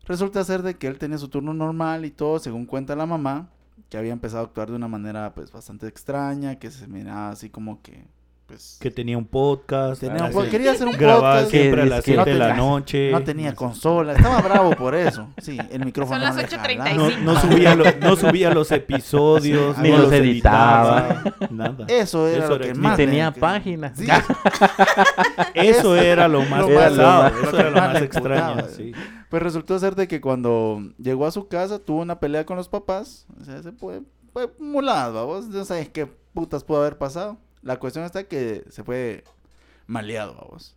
Resulta 0.04 0.44
ser 0.44 0.62
de 0.62 0.76
que 0.76 0.86
él 0.86 0.98
tenía 0.98 1.18
su 1.18 1.28
turno 1.28 1.52
normal 1.52 2.04
y 2.04 2.10
todo, 2.10 2.38
según 2.38 2.66
cuenta 2.66 2.94
la 2.94 3.06
mamá, 3.06 3.50
que 3.88 3.98
había 3.98 4.12
empezado 4.12 4.42
a 4.42 4.46
actuar 4.46 4.70
de 4.70 4.76
una 4.76 4.88
manera 4.88 5.34
pues 5.34 5.50
bastante 5.50 5.86
extraña, 5.88 6.58
que 6.58 6.70
se 6.70 6.86
miraba 6.86 7.30
así 7.30 7.50
como 7.50 7.82
que 7.82 8.06
pues 8.46 8.78
Que 8.80 8.90
tenía 8.92 9.18
un 9.18 9.26
podcast. 9.26 10.00
tenía 10.00 10.24
un 10.32 10.48
quería 10.48 10.70
hacer 10.72 10.86
un 10.86 10.92
Grababa 10.96 11.32
podcast. 11.34 11.50
siempre 11.50 11.82
a 11.82 11.86
las 11.86 11.98
dice 12.04 12.12
que 12.12 12.22
7 12.24 12.30
de 12.30 12.38
la 12.38 12.54
noche. 12.54 13.10
No 13.10 13.22
tenía 13.24 13.54
consola, 13.56 14.12
estaba 14.12 14.40
bravo 14.40 14.70
por 14.76 14.94
eso. 14.94 15.28
Sí, 15.38 15.58
el 15.70 15.84
micrófono 15.84 16.20
Son 16.20 16.28
no 16.28 16.42
las 16.42 16.52
le 16.52 16.56
8:35. 16.58 16.78
jalaba. 16.78 17.10
No, 17.18 17.32
no 17.34 17.40
subía 17.40 17.74
lo- 17.74 17.84
no 18.00 18.16
subía 18.16 18.50
los 18.54 18.70
episodios, 18.72 19.74
Sí, 19.76 19.82
ni 19.82 19.90
los 19.90 20.00
los 20.02 20.12
editaba. 20.12 21.24
Nada. 21.50 21.86
Eso 21.88 22.28
era 22.28 22.44
Eso 22.44 22.48
lo 22.50 22.54
era 22.56 22.64
que 22.66 22.72
que 22.72 22.78
Ni 22.78 22.82
más 22.84 22.96
tenía 22.96 23.26
le- 23.28 23.34
que- 23.34 23.40
página. 23.40 23.92
Sí, 23.96 24.06
Eso 25.54 25.96
era 25.96 26.28
lo 26.28 26.42
más 26.42 26.60
Lo 26.60 26.68
más- 26.70 26.90
pesado, 26.90 27.26
Eso 27.42 27.58
era 27.58 27.70
lo 27.70 27.76
más 27.76 27.92
más 27.94 28.02
extraño. 28.02 28.64
sí. 28.76 28.92
pues 29.28 29.42
resultó 29.42 29.76
ser 29.78 29.96
de 29.96 30.06
que 30.06 30.20
cuando 30.20 30.80
llegó 30.98 31.26
a 31.26 31.30
su 31.32 31.48
casa 31.48 31.78
tuvo 31.80 32.00
una 32.02 32.20
pelea 32.20 32.46
con 32.46 32.56
los 32.56 32.68
papás. 32.68 33.26
O 33.40 33.44
sea, 33.44 33.60
se 33.62 33.72
fue, 33.72 34.02
fue 34.32 34.48
mulado, 34.60 35.26
vos 35.26 35.48
no 35.48 35.64
sabes 35.64 35.88
qué 35.88 36.06
putas 36.32 36.62
pudo 36.62 36.78
haber 36.80 36.96
pasado. 36.98 37.36
La 37.62 37.78
cuestión 37.78 38.04
está 38.04 38.24
que 38.24 38.64
se 38.70 38.84
fue 38.84 39.24
maleado, 39.86 40.34
vos. 40.50 40.76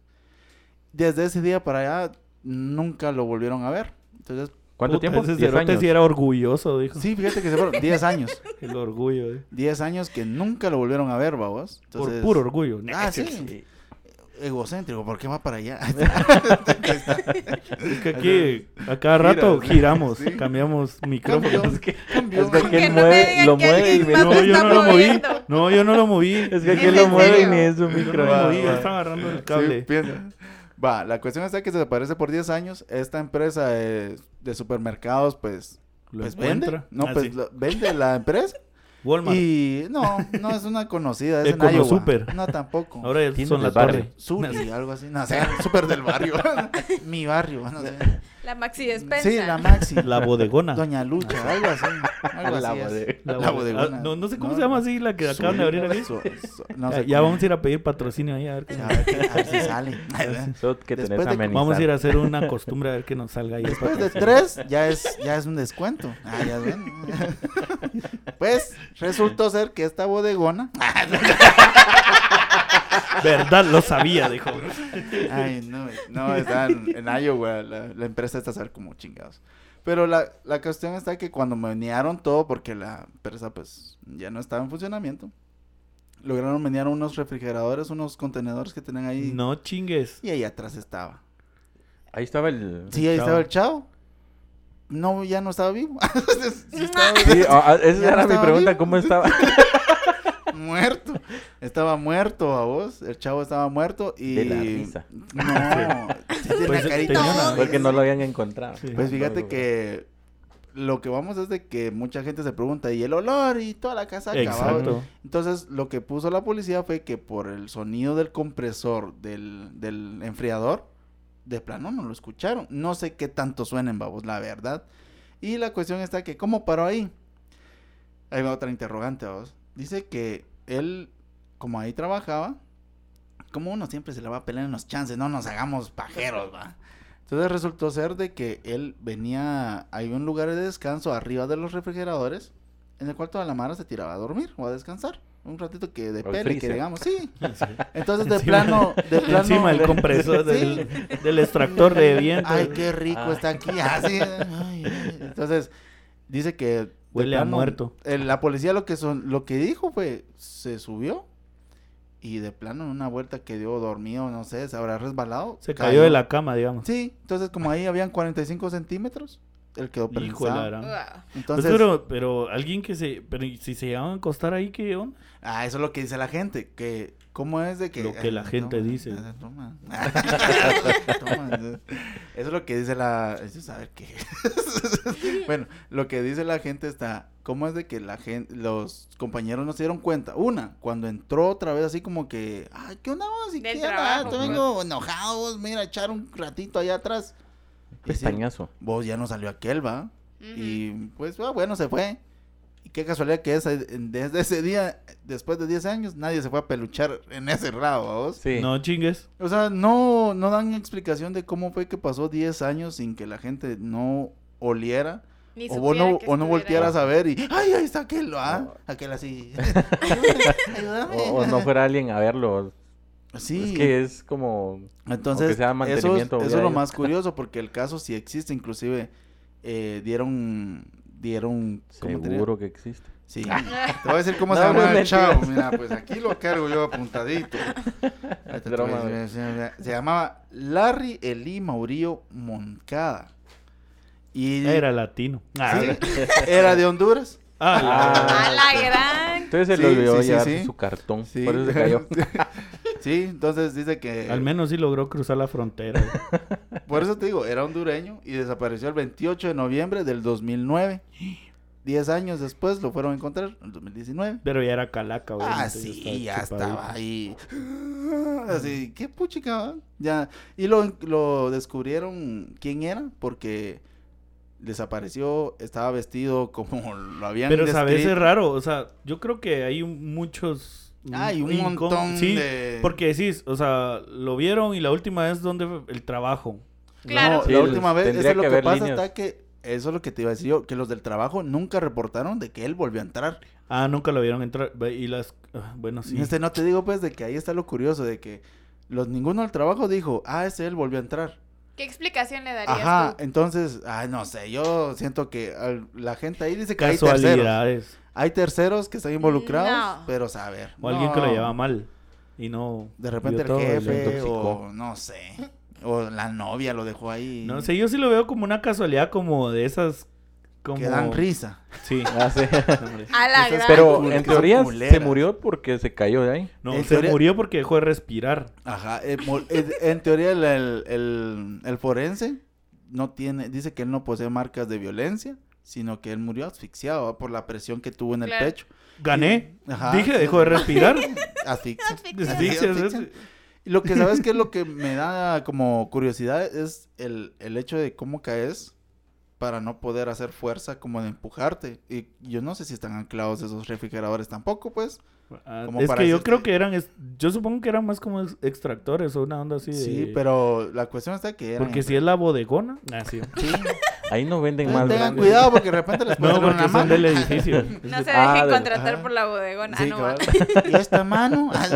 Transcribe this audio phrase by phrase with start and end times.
[0.93, 2.11] Desde ese día para allá
[2.43, 3.93] nunca lo volvieron a ver.
[4.17, 5.19] Entonces, ¿Cuánto Puta, tiempo?
[5.23, 5.81] Ese 10 cerote años.
[5.81, 6.97] sí era orgulloso, dijo.
[6.97, 8.41] sí, fíjate que se fueron 10 años.
[8.61, 9.43] El orgullo, eh.
[9.51, 11.35] 10 años que nunca lo volvieron a ver.
[11.35, 12.81] Por Entonces, puro orgullo.
[12.93, 13.65] Ah, sí.
[14.41, 15.79] Egocéntrico, ¿por qué va para allá?
[17.79, 20.31] Es que aquí, a cada rato giramos, Sí.
[20.37, 21.79] cambiamos Cambió, micrófonos.
[22.13, 22.41] cambió.
[22.43, 24.69] Es que Que aquel no me mueve, lo que mueve y No, lo yo no
[24.69, 24.91] lo moví.
[24.91, 25.27] moviendo.
[25.47, 26.33] No, yo no lo moví.
[26.35, 27.47] Es que ¿Es aquel lo mueve serio?
[27.49, 28.25] ni es un Yo no micro.
[28.25, 29.85] lo moví, va, está agarrando el cable.
[30.83, 32.85] Va, la cuestión está que se desaparece por 10 años.
[32.89, 35.79] Esta empresa de, de supermercados, pues,
[36.11, 36.71] Lo pues encuentra.
[36.71, 36.87] vende.
[36.91, 37.31] No, Ah, pues sí.
[37.31, 38.57] lo- vende la empresa.
[39.03, 39.37] Walmart.
[39.37, 41.87] Y no, no es una conocida, es en Econo Iowa.
[41.87, 42.35] Super.
[42.35, 43.01] No, tampoco.
[43.03, 44.07] Ahora son la del barrio.
[44.17, 45.07] Suri, algo así.
[45.07, 46.35] No sé, súper del barrio.
[47.05, 47.93] Mi barrio, no sé.
[48.49, 49.29] La maxi despensa.
[49.29, 49.93] Sí, la Maxi.
[49.93, 50.73] La bodegona.
[50.73, 51.85] Doña Lucha, algo así.
[52.35, 52.79] Algo La así
[53.53, 53.97] bodegona.
[53.97, 55.99] Ah, no, no sé cómo se llama así la que acaban de abrir aquí.
[56.03, 57.27] Su- su- no ya sé ya cómo.
[57.29, 59.45] vamos a ir a pedir patrocinio ahí a ver qué A ver, qué- a ver
[59.45, 59.99] si sale.
[60.83, 61.47] Que Después de-.
[61.49, 63.63] Vamos a ir a hacer una costumbre a ver que nos salga ahí.
[63.65, 66.11] Después de tres, ya es, ya es un descuento.
[66.25, 66.85] Ah, ya ven.
[68.39, 70.71] Pues resultó ser que esta bodegona.
[73.23, 74.49] Verdad, lo sabía, dijo.
[75.31, 77.61] Ay, no, no, está en, en Iowa.
[77.63, 79.41] La, la empresa está a ser como chingados.
[79.83, 84.39] Pero la, la cuestión está que cuando menearon todo, porque la empresa pues ya no
[84.39, 85.31] estaba en funcionamiento,
[86.21, 89.31] lograron menear unos refrigeradores, unos contenedores que tenían ahí.
[89.33, 90.19] No chingues.
[90.21, 91.21] Y ahí atrás estaba.
[92.11, 92.87] Ahí estaba el...
[92.91, 93.25] Sí, ahí chavo.
[93.27, 93.87] estaba el chavo.
[94.89, 95.99] No, ya no estaba vivo.
[96.71, 98.77] Sí estaba Sí, ah, ah, esa Ya era no mi pregunta, vivo.
[98.79, 99.29] ¿cómo estaba?
[100.53, 101.08] muerto.
[101.61, 103.01] Estaba muerto a vos.
[103.01, 104.35] El chavo estaba muerto y.
[104.35, 105.05] De la risa.
[105.33, 105.43] No,
[106.43, 107.13] sí Pues, carita.
[107.13, 108.77] tenía una- Porque no lo habían encontrado.
[108.77, 108.89] Sí.
[108.95, 110.07] Pues fíjate que
[110.73, 113.95] lo que vamos es de que mucha gente se pregunta, ¿y el olor y toda
[113.95, 115.01] la casa acabada?
[115.23, 120.21] Entonces, lo que puso la policía fue que por el sonido del compresor del, del
[120.23, 120.87] enfriador,
[121.45, 122.67] de plano no lo escucharon.
[122.69, 124.83] No sé qué tanto suenen, babos, la verdad.
[125.41, 127.09] Y la cuestión está que, ¿cómo paró ahí?
[128.29, 129.55] Ahí va otra interrogante, babos.
[129.73, 131.09] Dice que él,
[131.59, 132.55] como ahí trabajaba,
[133.51, 136.51] como uno siempre se le va a pelear en los chances, no nos hagamos pajeros,
[136.53, 136.75] va.
[137.21, 141.71] Entonces resultó ser de que él venía, hay un lugar de descanso arriba de los
[141.73, 142.51] refrigeradores,
[142.97, 145.19] en el cual toda la mara se tiraba a dormir o a descansar.
[145.45, 147.29] Un ratito que de pele, que digamos, sí.
[147.53, 147.65] Sí.
[147.93, 149.37] Entonces de Encima- plano, de plano.
[149.39, 150.51] Encima el compresor Sí.
[150.51, 152.49] del, del extractor de viento.
[152.51, 153.31] Ay, qué rico Ay.
[153.33, 153.79] está aquí.
[153.79, 154.19] Así.
[154.19, 155.17] ay, ay.
[155.21, 155.71] Entonces,
[156.27, 156.91] dice que.
[157.13, 157.95] Huele a muerto.
[158.03, 161.25] la policía lo que son, lo que dijo fue, se subió
[162.21, 165.57] y de plano en una vuelta que dio dormido, no sé, se habrá resbalado.
[165.61, 166.85] Se cayó de la cama, digamos.
[166.85, 169.39] Sí, entonces como ahí habían 45 centímetros,
[169.77, 170.65] él quedó Hijo de la prensado.
[170.69, 170.91] gran- Wow.
[170.91, 173.21] Pues, Entonces, pero, pero alguien que se.
[173.29, 175.17] Pero ¿y si se llegaban a acostar ahí, ¿qué onda?
[175.41, 178.03] ah, eso es lo que dice la gente, que cómo es de que...
[178.03, 179.13] Lo que la Ay, gente toma, dice.
[179.17, 179.77] ah, Toma.
[181.19, 181.57] Toma.
[182.35, 183.35] Eso es lo que dice la...
[183.41, 184.07] eso es saber qué.
[185.47, 187.29] bueno, lo que dice la gente está...
[187.49, 190.35] ¿Cómo es de que la gente, los compañeros no se dieron cuenta?
[190.35, 192.69] Una, cuando entró otra vez así como que...
[192.71, 193.55] Ay, ¿qué onda vos?
[193.55, 194.23] ¿Y qué onda?
[194.25, 194.47] Te pues.
[194.49, 197.33] vengo enojado vos, mira, echar un ratito allá atrás.
[198.03, 198.69] Pestañazo.
[198.79, 200.11] vos ya no salió aquel, ¿va?
[200.39, 200.53] Ujú.
[200.57, 202.19] Y pues ah, bueno, se fue.
[202.83, 206.59] Y qué casualidad que esa, desde ese día, después de 10 años, nadie se fue
[206.59, 208.35] a peluchar en ese lado, ¿vos?
[208.35, 208.59] Sí.
[208.61, 209.27] No chingues.
[209.39, 213.25] O sea, no, no dan explicación de cómo fue que pasó 10 años sin que
[213.25, 215.23] la gente no oliera.
[215.59, 218.73] Ni O vos no, o no voltearas a ver y, ay, ahí está aquel, ¿ah?
[218.87, 219.51] Aquel así.
[220.77, 221.17] Ayúdame.
[221.17, 222.71] O, o no fuera alguien a verlo.
[223.37, 223.63] Sí.
[223.63, 224.79] Es que es como...
[225.05, 228.53] Entonces, sea eso, es, mantenimiento eso es lo más curioso porque el caso sí existe,
[228.53, 229.09] inclusive
[229.63, 230.85] eh, dieron,
[231.19, 231.83] dieron.
[231.89, 233.09] Seguro que existe.
[233.25, 233.43] Sí.
[233.43, 233.49] Te
[234.05, 235.45] voy a decir cómo se No, llama no el chavo.
[235.45, 237.57] Mira, pues aquí lo cargo yo apuntadito.
[239.79, 243.27] Se llamaba Larry Eli Maurillo Moncada.
[244.33, 245.41] Y Era latino.
[245.59, 245.87] Ah, Sí,
[246.47, 247.39] era de Honduras.
[247.59, 249.43] ah, la- A la gran.
[249.43, 250.65] Entonces se Sí, le olvidó sí, sí, llevarse sí.
[250.65, 251.25] su cartón.
[251.25, 251.43] Sí.
[251.43, 252.07] Por eso se cayó.
[252.99, 254.29] sí, entonces dice que...
[254.29, 256.03] Al menos sí logró cruzar la frontera.
[256.87, 261.01] Por eso te digo, era hondureño y desapareció el 28 de noviembre del 2009.
[261.85, 264.39] Diez años después lo fueron a encontrar, en el 2019.
[264.43, 266.55] Pero ya era calaca, Ah, obviamente, sí, ya chupadito.
[266.55, 267.35] estaba ahí.
[268.49, 269.75] Así, qué puchica, ¿va?
[269.97, 270.29] ya.
[270.57, 273.81] Y lo, lo descubrieron quién era, porque
[274.59, 278.13] desapareció, estaba vestido como lo habían Pero sabes, descrito.
[278.13, 278.51] es raro.
[278.51, 280.93] O sea, yo creo que hay un- muchos.
[281.13, 282.79] Hay un montón sí, de...
[282.81, 286.59] Porque decís, o sea, lo vieron y la última vez donde fue el trabajo.
[287.05, 287.37] Claro.
[287.37, 288.99] No, Sí, la última vez, eso es lo que pasa, líneas.
[288.99, 291.41] está que, eso es lo que te iba a decir yo, que los del trabajo
[291.41, 293.39] nunca reportaron de que él volvió a entrar.
[293.69, 294.73] Ah, nunca lo vieron entrar.
[294.91, 295.33] Y las.
[295.53, 296.19] ah, Bueno, sí.
[296.21, 298.41] Este no te digo pues de que ahí está lo curioso, de que
[298.89, 301.39] los ninguno del trabajo dijo, ah, ese él volvió a entrar.
[301.79, 303.23] ¿Qué explicación le darías Ajá, tú?
[303.23, 307.97] entonces, ay, no sé, yo siento que al- la gente ahí dice que hay terceros.
[308.13, 309.69] Hay terceros que están involucrados,
[309.99, 310.03] No.
[310.05, 310.73] pero saber.
[310.81, 311.87] O alguien que lo lleva mal.
[312.37, 312.89] Y no.
[312.97, 315.15] De repente el jefe, o no sé.
[315.81, 317.45] O la novia lo dejó ahí.
[317.47, 320.05] No sé, yo sí lo veo como una casualidad como de esas.
[320.73, 320.81] Como...
[320.81, 321.59] Que dan risa.
[321.83, 322.03] Sí.
[322.07, 322.41] Ah, sí.
[322.41, 323.07] hombre.
[323.13, 323.67] A la Esas gran.
[323.67, 326.51] Pero en teoría se murió porque se cayó de ahí.
[326.63, 328.47] No, En se teoría- murió porque dejó de respirar.
[328.63, 328.99] Ajá.
[329.03, 329.17] eh,
[329.49, 332.35] eh, en teoría, el, el, el- el forense
[332.89, 337.05] no tiene, dice que él no posee marcas de violencia, sino que él murió asfixiado
[337.05, 337.17] ¿va?
[337.19, 338.45] por la presión que tuvo en el Claro.
[338.45, 338.65] pecho.
[339.01, 339.59] Gané.
[339.67, 339.95] Ajá.
[339.95, 340.97] Dije, dejó de respirar.
[341.45, 341.95] Asfixia.
[341.95, 342.31] Asfixia.
[342.33, 342.99] Asfixia, asfixia.
[343.01, 343.11] ¿sí?
[343.65, 347.55] Y lo que sabes que es lo que me da como curiosidad es el, el
[347.57, 348.73] hecho de cómo caes
[349.39, 351.79] para no poder hacer fuerza como de empujarte.
[351.89, 354.99] Y yo no sé si están anclados esos refrigeradores tampoco, pues.
[355.45, 357.99] Ah, Como es para que yo creo que eran, es- yo supongo que eran más
[357.99, 359.77] como ex- extractores o una onda así de...
[359.77, 361.67] Sí, pero la cuestión está que eran...
[361.67, 363.21] Porque si es la bodegona, ah, sí.
[363.37, 363.47] Sí.
[364.11, 365.23] Ahí no venden más Tengan grandes.
[365.25, 366.89] cuidado porque de repente les pueden No, porque una son mano.
[366.93, 367.63] del edificio.
[367.83, 369.77] No se Ah, dejen de- contratar por la bodegona.
[369.79, 370.15] Ah, no va.
[370.15, 370.71] cabal.
[370.71, 371.51] ¿Y esta mano?
[371.53, 371.67] Ah,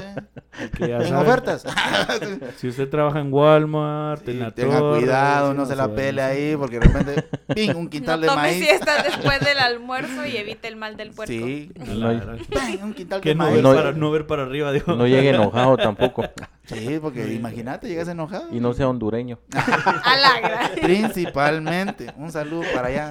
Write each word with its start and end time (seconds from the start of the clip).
En 0.60 0.70
saben, 1.02 1.16
ofertas. 1.16 1.66
Si 2.58 2.68
usted 2.68 2.88
trabaja 2.90 3.20
en 3.20 3.34
Walmart, 3.34 4.28
en 4.28 4.34
Sí, 4.36 4.40
la 4.40 4.52
tenga 4.52 4.78
torre, 4.80 5.00
cuidado, 5.00 5.52
sí, 5.52 5.58
no 5.58 5.66
se 5.66 5.76
la 5.76 5.84
sabe, 5.86 5.96
pele 5.96 6.22
no 6.22 6.28
ahí 6.28 6.56
porque 6.56 6.80
de 6.80 6.86
repente, 6.88 7.24
¡ping! 7.56 7.70
un 7.76 7.84
No 7.86 7.90
quintal 7.90 8.22
de 8.22 8.28
tome 8.28 8.42
maíz. 8.44 8.58
siestas 8.64 9.04
después 9.04 9.40
del 9.40 9.58
almuerzo 9.60 10.26
y 10.26 10.38
evite 10.38 10.68
el 10.68 10.76
mal 10.76 10.96
del 10.96 11.12
puerco. 11.12 11.34
Sí. 11.34 11.72
No. 11.76 12.10
¡ping! 12.50 12.84
un 12.84 12.94
quintal 12.94 13.22
de 13.22 13.36
no 13.36 13.44
maíz. 13.44 13.56
ver, 13.56 13.64
No- 13.64 13.74
para, 13.76 13.92
no 13.94 14.12
ver 14.12 14.28
para 14.28 14.44
arriba, 14.44 14.72
dijo. 14.72 14.94
No 14.96 15.08
llegue 15.08 15.30
enojado 15.32 15.76
tampoco. 15.78 16.24
Sí, 16.66 17.00
porque 17.02 17.34
imagínate, 17.34 17.88
llegas 17.90 18.08
enojado. 18.08 18.48
Y 18.56 18.60
no 18.60 18.74
sea 18.74 18.88
hondureño. 18.88 19.40
A 19.54 20.18
la 20.18 20.40
gran. 20.40 20.72
Principalmente. 20.82 22.14
Un 22.18 22.32
saludo 22.32 22.64
para 22.74 22.88
allá. 22.88 23.10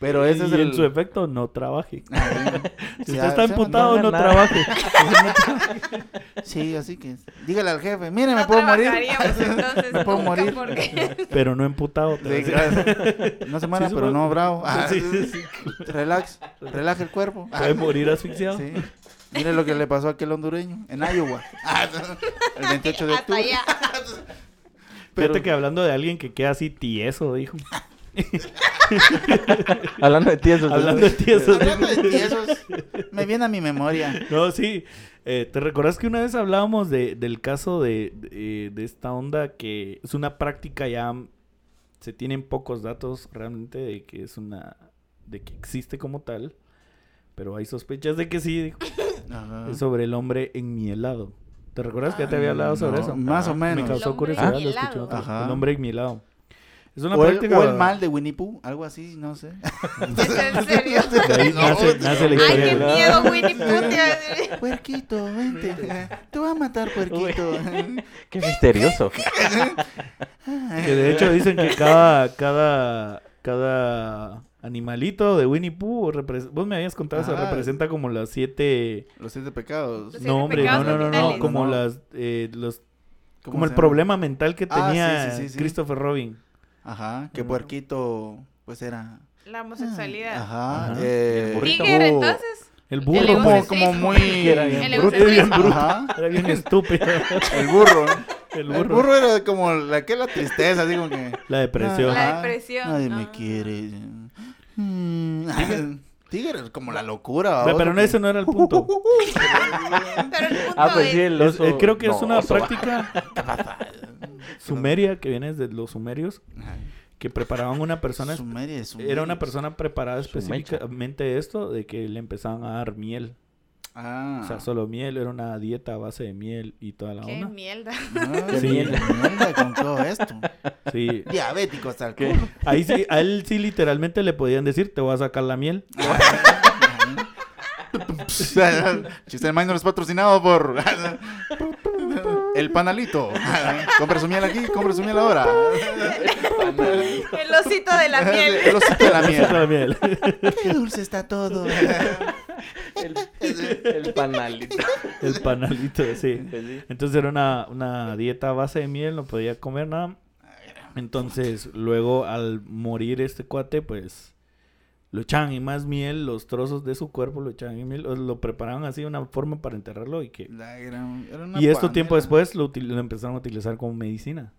Pero 0.00 0.24
ese 0.24 0.44
es 0.46 0.50
y 0.50 0.54
el... 0.54 0.60
en 0.62 0.74
su 0.74 0.82
efecto, 0.84 1.26
no 1.26 1.48
trabaje. 1.48 2.02
Ah, 2.12 2.60
Si 3.04 3.12
usted 3.12 3.20
ah, 3.24 3.28
está 3.28 3.44
sí, 3.46 3.50
imputado, 3.52 4.02
no 4.02 4.10
trabaje. 4.10 4.60
Sí, 6.44 6.74
así 6.74 6.96
que 6.96 7.16
dígale 7.46 7.70
al 7.70 7.80
jefe, 7.80 8.10
mire, 8.10 8.34
me 8.34 8.44
puedo 8.46 8.62
morir. 8.62 8.90
entonces 9.20 9.92
Me 9.92 10.04
puedo 10.04 10.18
nunca 10.18 10.30
morir. 10.30 10.54
porque- 10.54 11.26
Pero 11.30 11.54
no 11.54 11.64
imputado. 11.66 12.16
te 12.16 12.44
Sí. 12.44 12.52
No 13.46 13.60
se 13.60 13.66
muera, 13.66 13.88
Sí, 13.88 13.94
pero 13.94 14.08
supongo- 14.08 14.12
no 14.12 14.30
bravo. 14.30 14.62
Ah, 14.64 14.86
Sí, 14.88 15.00
sí, 15.00 15.26
sí. 15.32 15.40
Relax, 15.86 16.40
relaja 16.60 17.02
el 17.02 17.10
cuerpo. 17.10 17.48
Ah, 17.52 17.58
Puede 17.58 17.74
morir 17.74 18.08
asfixiado. 18.10 18.58
Sí. 18.58 18.72
Mire 19.32 19.52
lo 19.52 19.64
que 19.64 19.74
le 19.74 19.86
pasó 19.86 20.08
a 20.08 20.12
aquel 20.12 20.32
hondureño 20.32 20.86
en 20.88 21.00
Iowa. 21.00 21.42
Ah, 21.64 21.86
el 22.56 22.68
28 22.68 23.06
de 23.06 23.12
octubre. 23.14 23.44
Fíjate 25.14 25.42
que 25.42 25.50
hablando 25.50 25.82
de 25.84 25.92
alguien 25.92 26.18
que 26.18 26.32
queda 26.32 26.50
así 26.50 26.70
tieso, 26.70 27.34
dijo. 27.34 27.56
Hablando 30.00 30.30
de 30.30 30.36
tiesos. 30.36 30.70
Hablando 30.72 31.02
de 31.02 31.10
tiesos. 31.10 31.60
Hablando 31.60 31.86
de 31.86 31.96
tiesos, 32.10 32.48
me 33.12 33.26
viene 33.26 33.44
a 33.44 33.48
mi 33.48 33.60
memoria. 33.60 34.26
No, 34.30 34.50
sí. 34.50 34.84
Eh, 35.24 35.48
¿Te 35.52 35.60
recuerdas 35.60 35.98
que 35.98 36.06
una 36.06 36.20
vez 36.20 36.34
hablábamos 36.34 36.88
de, 36.90 37.14
del 37.14 37.40
caso 37.40 37.82
de, 37.82 38.12
de, 38.14 38.70
de 38.72 38.84
esta 38.84 39.12
onda 39.12 39.54
que 39.56 40.00
es 40.02 40.14
una 40.14 40.38
práctica 40.38 40.88
ya... 40.88 41.14
Se 42.00 42.14
tienen 42.14 42.42
pocos 42.42 42.82
datos 42.82 43.28
realmente 43.30 43.76
de 43.78 44.04
que 44.04 44.22
es 44.22 44.38
una... 44.38 44.76
de 45.26 45.42
que 45.42 45.52
existe 45.54 45.98
como 45.98 46.20
tal. 46.22 46.54
Pero 47.34 47.56
hay 47.56 47.66
sospechas 47.66 48.16
de 48.16 48.28
que 48.30 48.40
sí, 48.40 48.62
dijo. 48.62 48.78
Ajá. 49.30 49.68
Es 49.70 49.78
sobre 49.78 50.04
el 50.04 50.14
hombre 50.14 50.50
enmielado. 50.54 51.32
¿Te 51.74 51.82
recuerdas 51.82 52.14
que 52.14 52.22
ya 52.24 52.28
te 52.30 52.36
había 52.36 52.50
hablado 52.50 52.74
sobre 52.76 52.98
No, 52.98 53.02
eso? 53.04 53.16
Más 53.16 53.48
o 53.48 53.54
Me 53.54 53.74
menos. 53.74 53.88
causó 53.90 54.04
El 54.04 54.10
hombre 54.12 54.34
curiosidad. 54.34 54.52
lo 54.52 54.58
escuché. 55.04 55.44
El 55.44 55.50
hombre 55.50 55.72
enmielado. 55.72 56.22
Es 56.96 57.04
una 57.04 57.16
O 57.16 57.24
el, 57.24 57.38
práctica... 57.38 57.58
o 57.58 57.62
el 57.62 57.74
mal 57.76 58.00
de 58.00 58.08
Winnie 58.08 58.32
Pooh, 58.32 58.60
algo 58.64 58.84
así, 58.84 59.14
no 59.16 59.34
sé. 59.36 59.52
¿Es 60.18 60.28
en 60.56 60.64
serio? 60.64 61.00
De 61.28 61.34
ahí 61.42 61.52
No, 61.52 61.60
nace, 61.62 61.98
nace 62.00 62.28
la 62.28 62.42
Ay, 62.44 62.48
historia. 62.50 62.64
qué 62.64 62.74
¿verdad? 62.74 62.94
miedo, 62.94 63.22
Winnie 63.30 63.54
Pooh. 63.54 64.58
Puerquito, 64.60 65.24
vente. 65.24 65.74
Te 66.30 66.38
voy 66.38 66.50
a 66.50 66.54
matar, 66.54 66.90
puerquito. 66.92 67.52
Qué 68.28 68.40
misterioso. 68.40 69.10
Que 70.84 70.94
de 70.94 71.12
hecho 71.12 71.32
dicen 71.32 71.56
que 71.56 71.68
cada, 71.76 72.34
cada, 72.34 73.22
cada 73.42 74.42
animalito 74.62 75.38
de 75.38 75.46
Winnie 75.46 75.70
Pooh, 75.70 76.12
vos 76.52 76.66
me 76.66 76.76
habías 76.76 76.94
contado 76.94 77.22
eso, 77.22 77.32
Ajá. 77.32 77.46
representa 77.50 77.88
como 77.88 78.08
las 78.08 78.30
siete... 78.30 79.06
Los 79.18 79.32
siete 79.32 79.52
pecados. 79.52 80.14
Los 80.14 80.22
No, 80.22 80.44
hombre, 80.44 80.58
no, 80.58 80.62
pecados 80.64 80.86
no, 80.86 80.92
no, 80.92 81.04
no, 81.04 81.10
capitales. 81.10 81.38
como 81.40 81.64
No. 81.66 81.70
las, 81.70 82.00
eh, 82.14 82.50
los, 82.52 82.82
¿Cómo 83.44 83.52
como 83.52 83.64
el 83.64 83.70
se 83.70 83.72
llama? 83.74 83.76
problema 83.76 84.16
mental 84.16 84.54
que 84.54 84.66
Ah, 84.70 84.86
tenía 84.88 85.30
sí, 85.30 85.36
sí, 85.36 85.42
sí, 85.44 85.48
sí. 85.50 85.58
Christopher 85.58 85.96
Robin. 85.98 86.36
Ajá, 86.84 87.30
que 87.34 87.44
puerquito, 87.44 88.38
pues 88.64 88.82
era. 88.82 89.20
La 89.46 89.62
homosexualidad. 89.62 90.36
Ajá. 90.42 90.84
Ajá. 90.92 90.94
eh, 91.00 91.48
El 91.48 91.54
burrito. 91.54 91.84
Tiger, 91.84 92.00
uh, 92.02 92.04
entonces. 92.14 92.66
El 92.88 92.98
El 92.98 93.04
burro, 93.04 93.26
Como, 93.26 93.44
como, 93.44 93.66
como 93.66 93.92
muy. 93.94 94.48
Era 94.48 94.64
bien 94.66 94.82
El 94.92 95.00
bruto. 95.00 95.16
era 95.16 95.24
bien 95.26 95.50
bruto, 95.50 95.68
Ajá. 95.68 96.06
era 96.18 96.28
bien 96.28 96.46
estúpido. 96.46 97.06
El 97.56 97.66
burro. 97.68 98.06
El 98.52 98.60
El 98.60 98.66
burro. 98.66 98.96
burro 98.96 99.16
era 99.16 99.44
como 99.44 99.72
la 99.72 100.04
que 100.04 100.16
la 100.16 100.26
tristeza, 100.26 100.82
así 100.82 100.94
como 100.96 101.08
que. 101.08 101.32
La 101.48 101.58
depresión. 101.60 102.14
La 102.14 102.36
depresión, 102.36 102.88
Nadie 102.88 103.08
ah. 103.12 103.16
me 103.16 103.30
quiere. 103.30 103.90
Mm, 104.76 105.48
Tigre 106.30 106.60
es 106.60 106.70
como 106.70 106.92
la 106.92 107.02
locura. 107.02 107.64
Pero 107.76 107.92
no, 107.92 108.00
ese 108.00 108.18
no 108.20 108.28
era 108.28 108.40
el 108.40 108.46
punto. 108.46 108.86
Pero 110.30 110.46
el 110.48 110.56
punto 110.56 110.74
Ah, 110.76 110.90
pues 110.94 111.06
es- 111.06 111.12
sí, 111.12 111.20
el 111.20 111.40
Es- 111.40 111.54
oso. 111.54 111.64
eh, 111.66 111.76
creo 111.78 111.98
que 111.98 112.06
es 112.06 112.22
una 112.22 112.40
práctica 112.40 113.10
sumeria 114.58 115.18
que 115.20 115.28
viene 115.28 115.52
de 115.52 115.68
los 115.68 115.90
sumerios 115.90 116.40
que 117.18 117.28
preparaban 117.28 117.80
una 117.82 118.00
persona 118.00 118.34
Sumeria, 118.36 118.82
Era 118.98 119.22
una 119.22 119.38
persona 119.38 119.76
preparada 119.76 120.20
específicamente 120.20 121.36
esto, 121.36 121.70
de 121.70 121.84
que 121.84 122.08
le 122.08 122.18
empezaban 122.18 122.64
a 122.64 122.70
dar 122.78 122.96
miel. 122.96 123.34
Ah. 123.94 124.40
O 124.44 124.46
sea, 124.46 124.60
solo 124.60 124.86
miel, 124.86 125.16
era 125.16 125.30
una 125.30 125.58
dieta 125.58 125.94
a 125.94 125.96
base 125.96 126.24
de 126.24 126.32
miel 126.32 126.74
y 126.80 126.92
toda 126.92 127.14
la 127.14 127.22
Qué 127.22 127.34
onda. 127.34 127.48
mierda. 127.48 127.92
Ah, 128.16 128.46
Qué 128.50 128.60
sí, 128.60 128.68
mierda. 128.68 128.98
mierda 129.00 129.52
con 129.54 129.74
todo 129.74 129.98
esto. 130.02 130.26
Sí. 130.92 131.22
Diabético 131.30 131.90
hasta 131.90 132.08
el. 132.08 132.16
Ahí 132.64 132.82
sí, 132.82 133.06
a 133.08 133.20
él 133.20 133.44
sí 133.46 133.58
literalmente 133.58 134.24
le 134.24 134.32
podían 134.32 134.64
decir, 134.64 134.92
te 134.92 135.00
voy 135.00 135.14
a 135.14 135.18
sacar 135.18 135.44
la 135.44 135.56
miel. 135.56 135.84
Chiste 138.26 139.46
de 139.46 139.52
Minor 139.52 139.76
es 139.76 139.82
patrocinado 139.82 140.42
por 140.42 140.76
El 142.54 142.70
Panalito. 142.70 143.32
Compre 143.98 144.20
su 144.20 144.28
miel 144.28 144.44
aquí, 144.44 144.64
compre 144.72 144.92
su 144.92 145.02
miel 145.02 145.18
ahora. 145.18 145.46
El 147.40 147.54
osito 147.54 147.96
de 147.96 148.08
la 148.08 148.22
miel. 148.22 148.54
El 148.64 148.76
osito 148.76 149.04
de 149.04 149.10
la 149.10 149.22
miel. 149.22 149.46
La 149.52 149.66
miel. 149.66 149.96
Qué 150.62 150.72
dulce 150.72 151.02
está 151.02 151.26
todo. 151.28 151.66
El, 152.96 153.16
el 153.40 154.12
panalito. 154.14 154.76
El 155.22 155.40
panalito, 155.40 156.04
sí. 156.14 156.40
Sí. 156.50 156.82
Entonces 156.88 157.16
era 157.16 157.28
una, 157.28 157.66
una 157.70 158.16
dieta 158.16 158.50
a 158.50 158.52
base 158.52 158.80
de 158.80 158.88
miel, 158.88 159.16
no 159.16 159.24
podía 159.24 159.58
comer 159.58 159.88
nada. 159.88 160.16
Entonces, 160.96 161.70
luego 161.72 162.26
al 162.26 162.60
morir 162.62 163.20
este 163.20 163.44
cuate, 163.44 163.80
pues 163.80 164.34
lo 165.12 165.20
echaban 165.22 165.52
en 165.52 165.64
más 165.64 165.86
miel, 165.86 166.24
los 166.26 166.46
trozos 166.46 166.84
de 166.84 166.94
su 166.94 167.10
cuerpo 167.10 167.40
lo 167.40 167.50
echaban 167.50 167.78
en 167.78 167.88
miel, 167.88 168.02
lo 168.02 168.40
preparaban 168.40 168.84
así 168.84 169.00
de 169.00 169.06
una 169.08 169.24
forma 169.26 169.60
para 169.60 169.74
enterrarlo 169.76 170.22
y 170.22 170.28
que... 170.30 170.48
La 170.48 170.78
gran- 170.78 171.26
era 171.32 171.44
una 171.44 171.60
Y 171.60 171.66
esto 171.66 171.90
tiempo 171.90 172.14
después 172.16 172.54
lo, 172.54 172.72
util- 172.72 172.86
lo 172.86 172.98
empezaron 172.98 173.34
a 173.34 173.38
utilizar 173.38 173.76
como 173.76 173.92
medicina. 173.94 174.52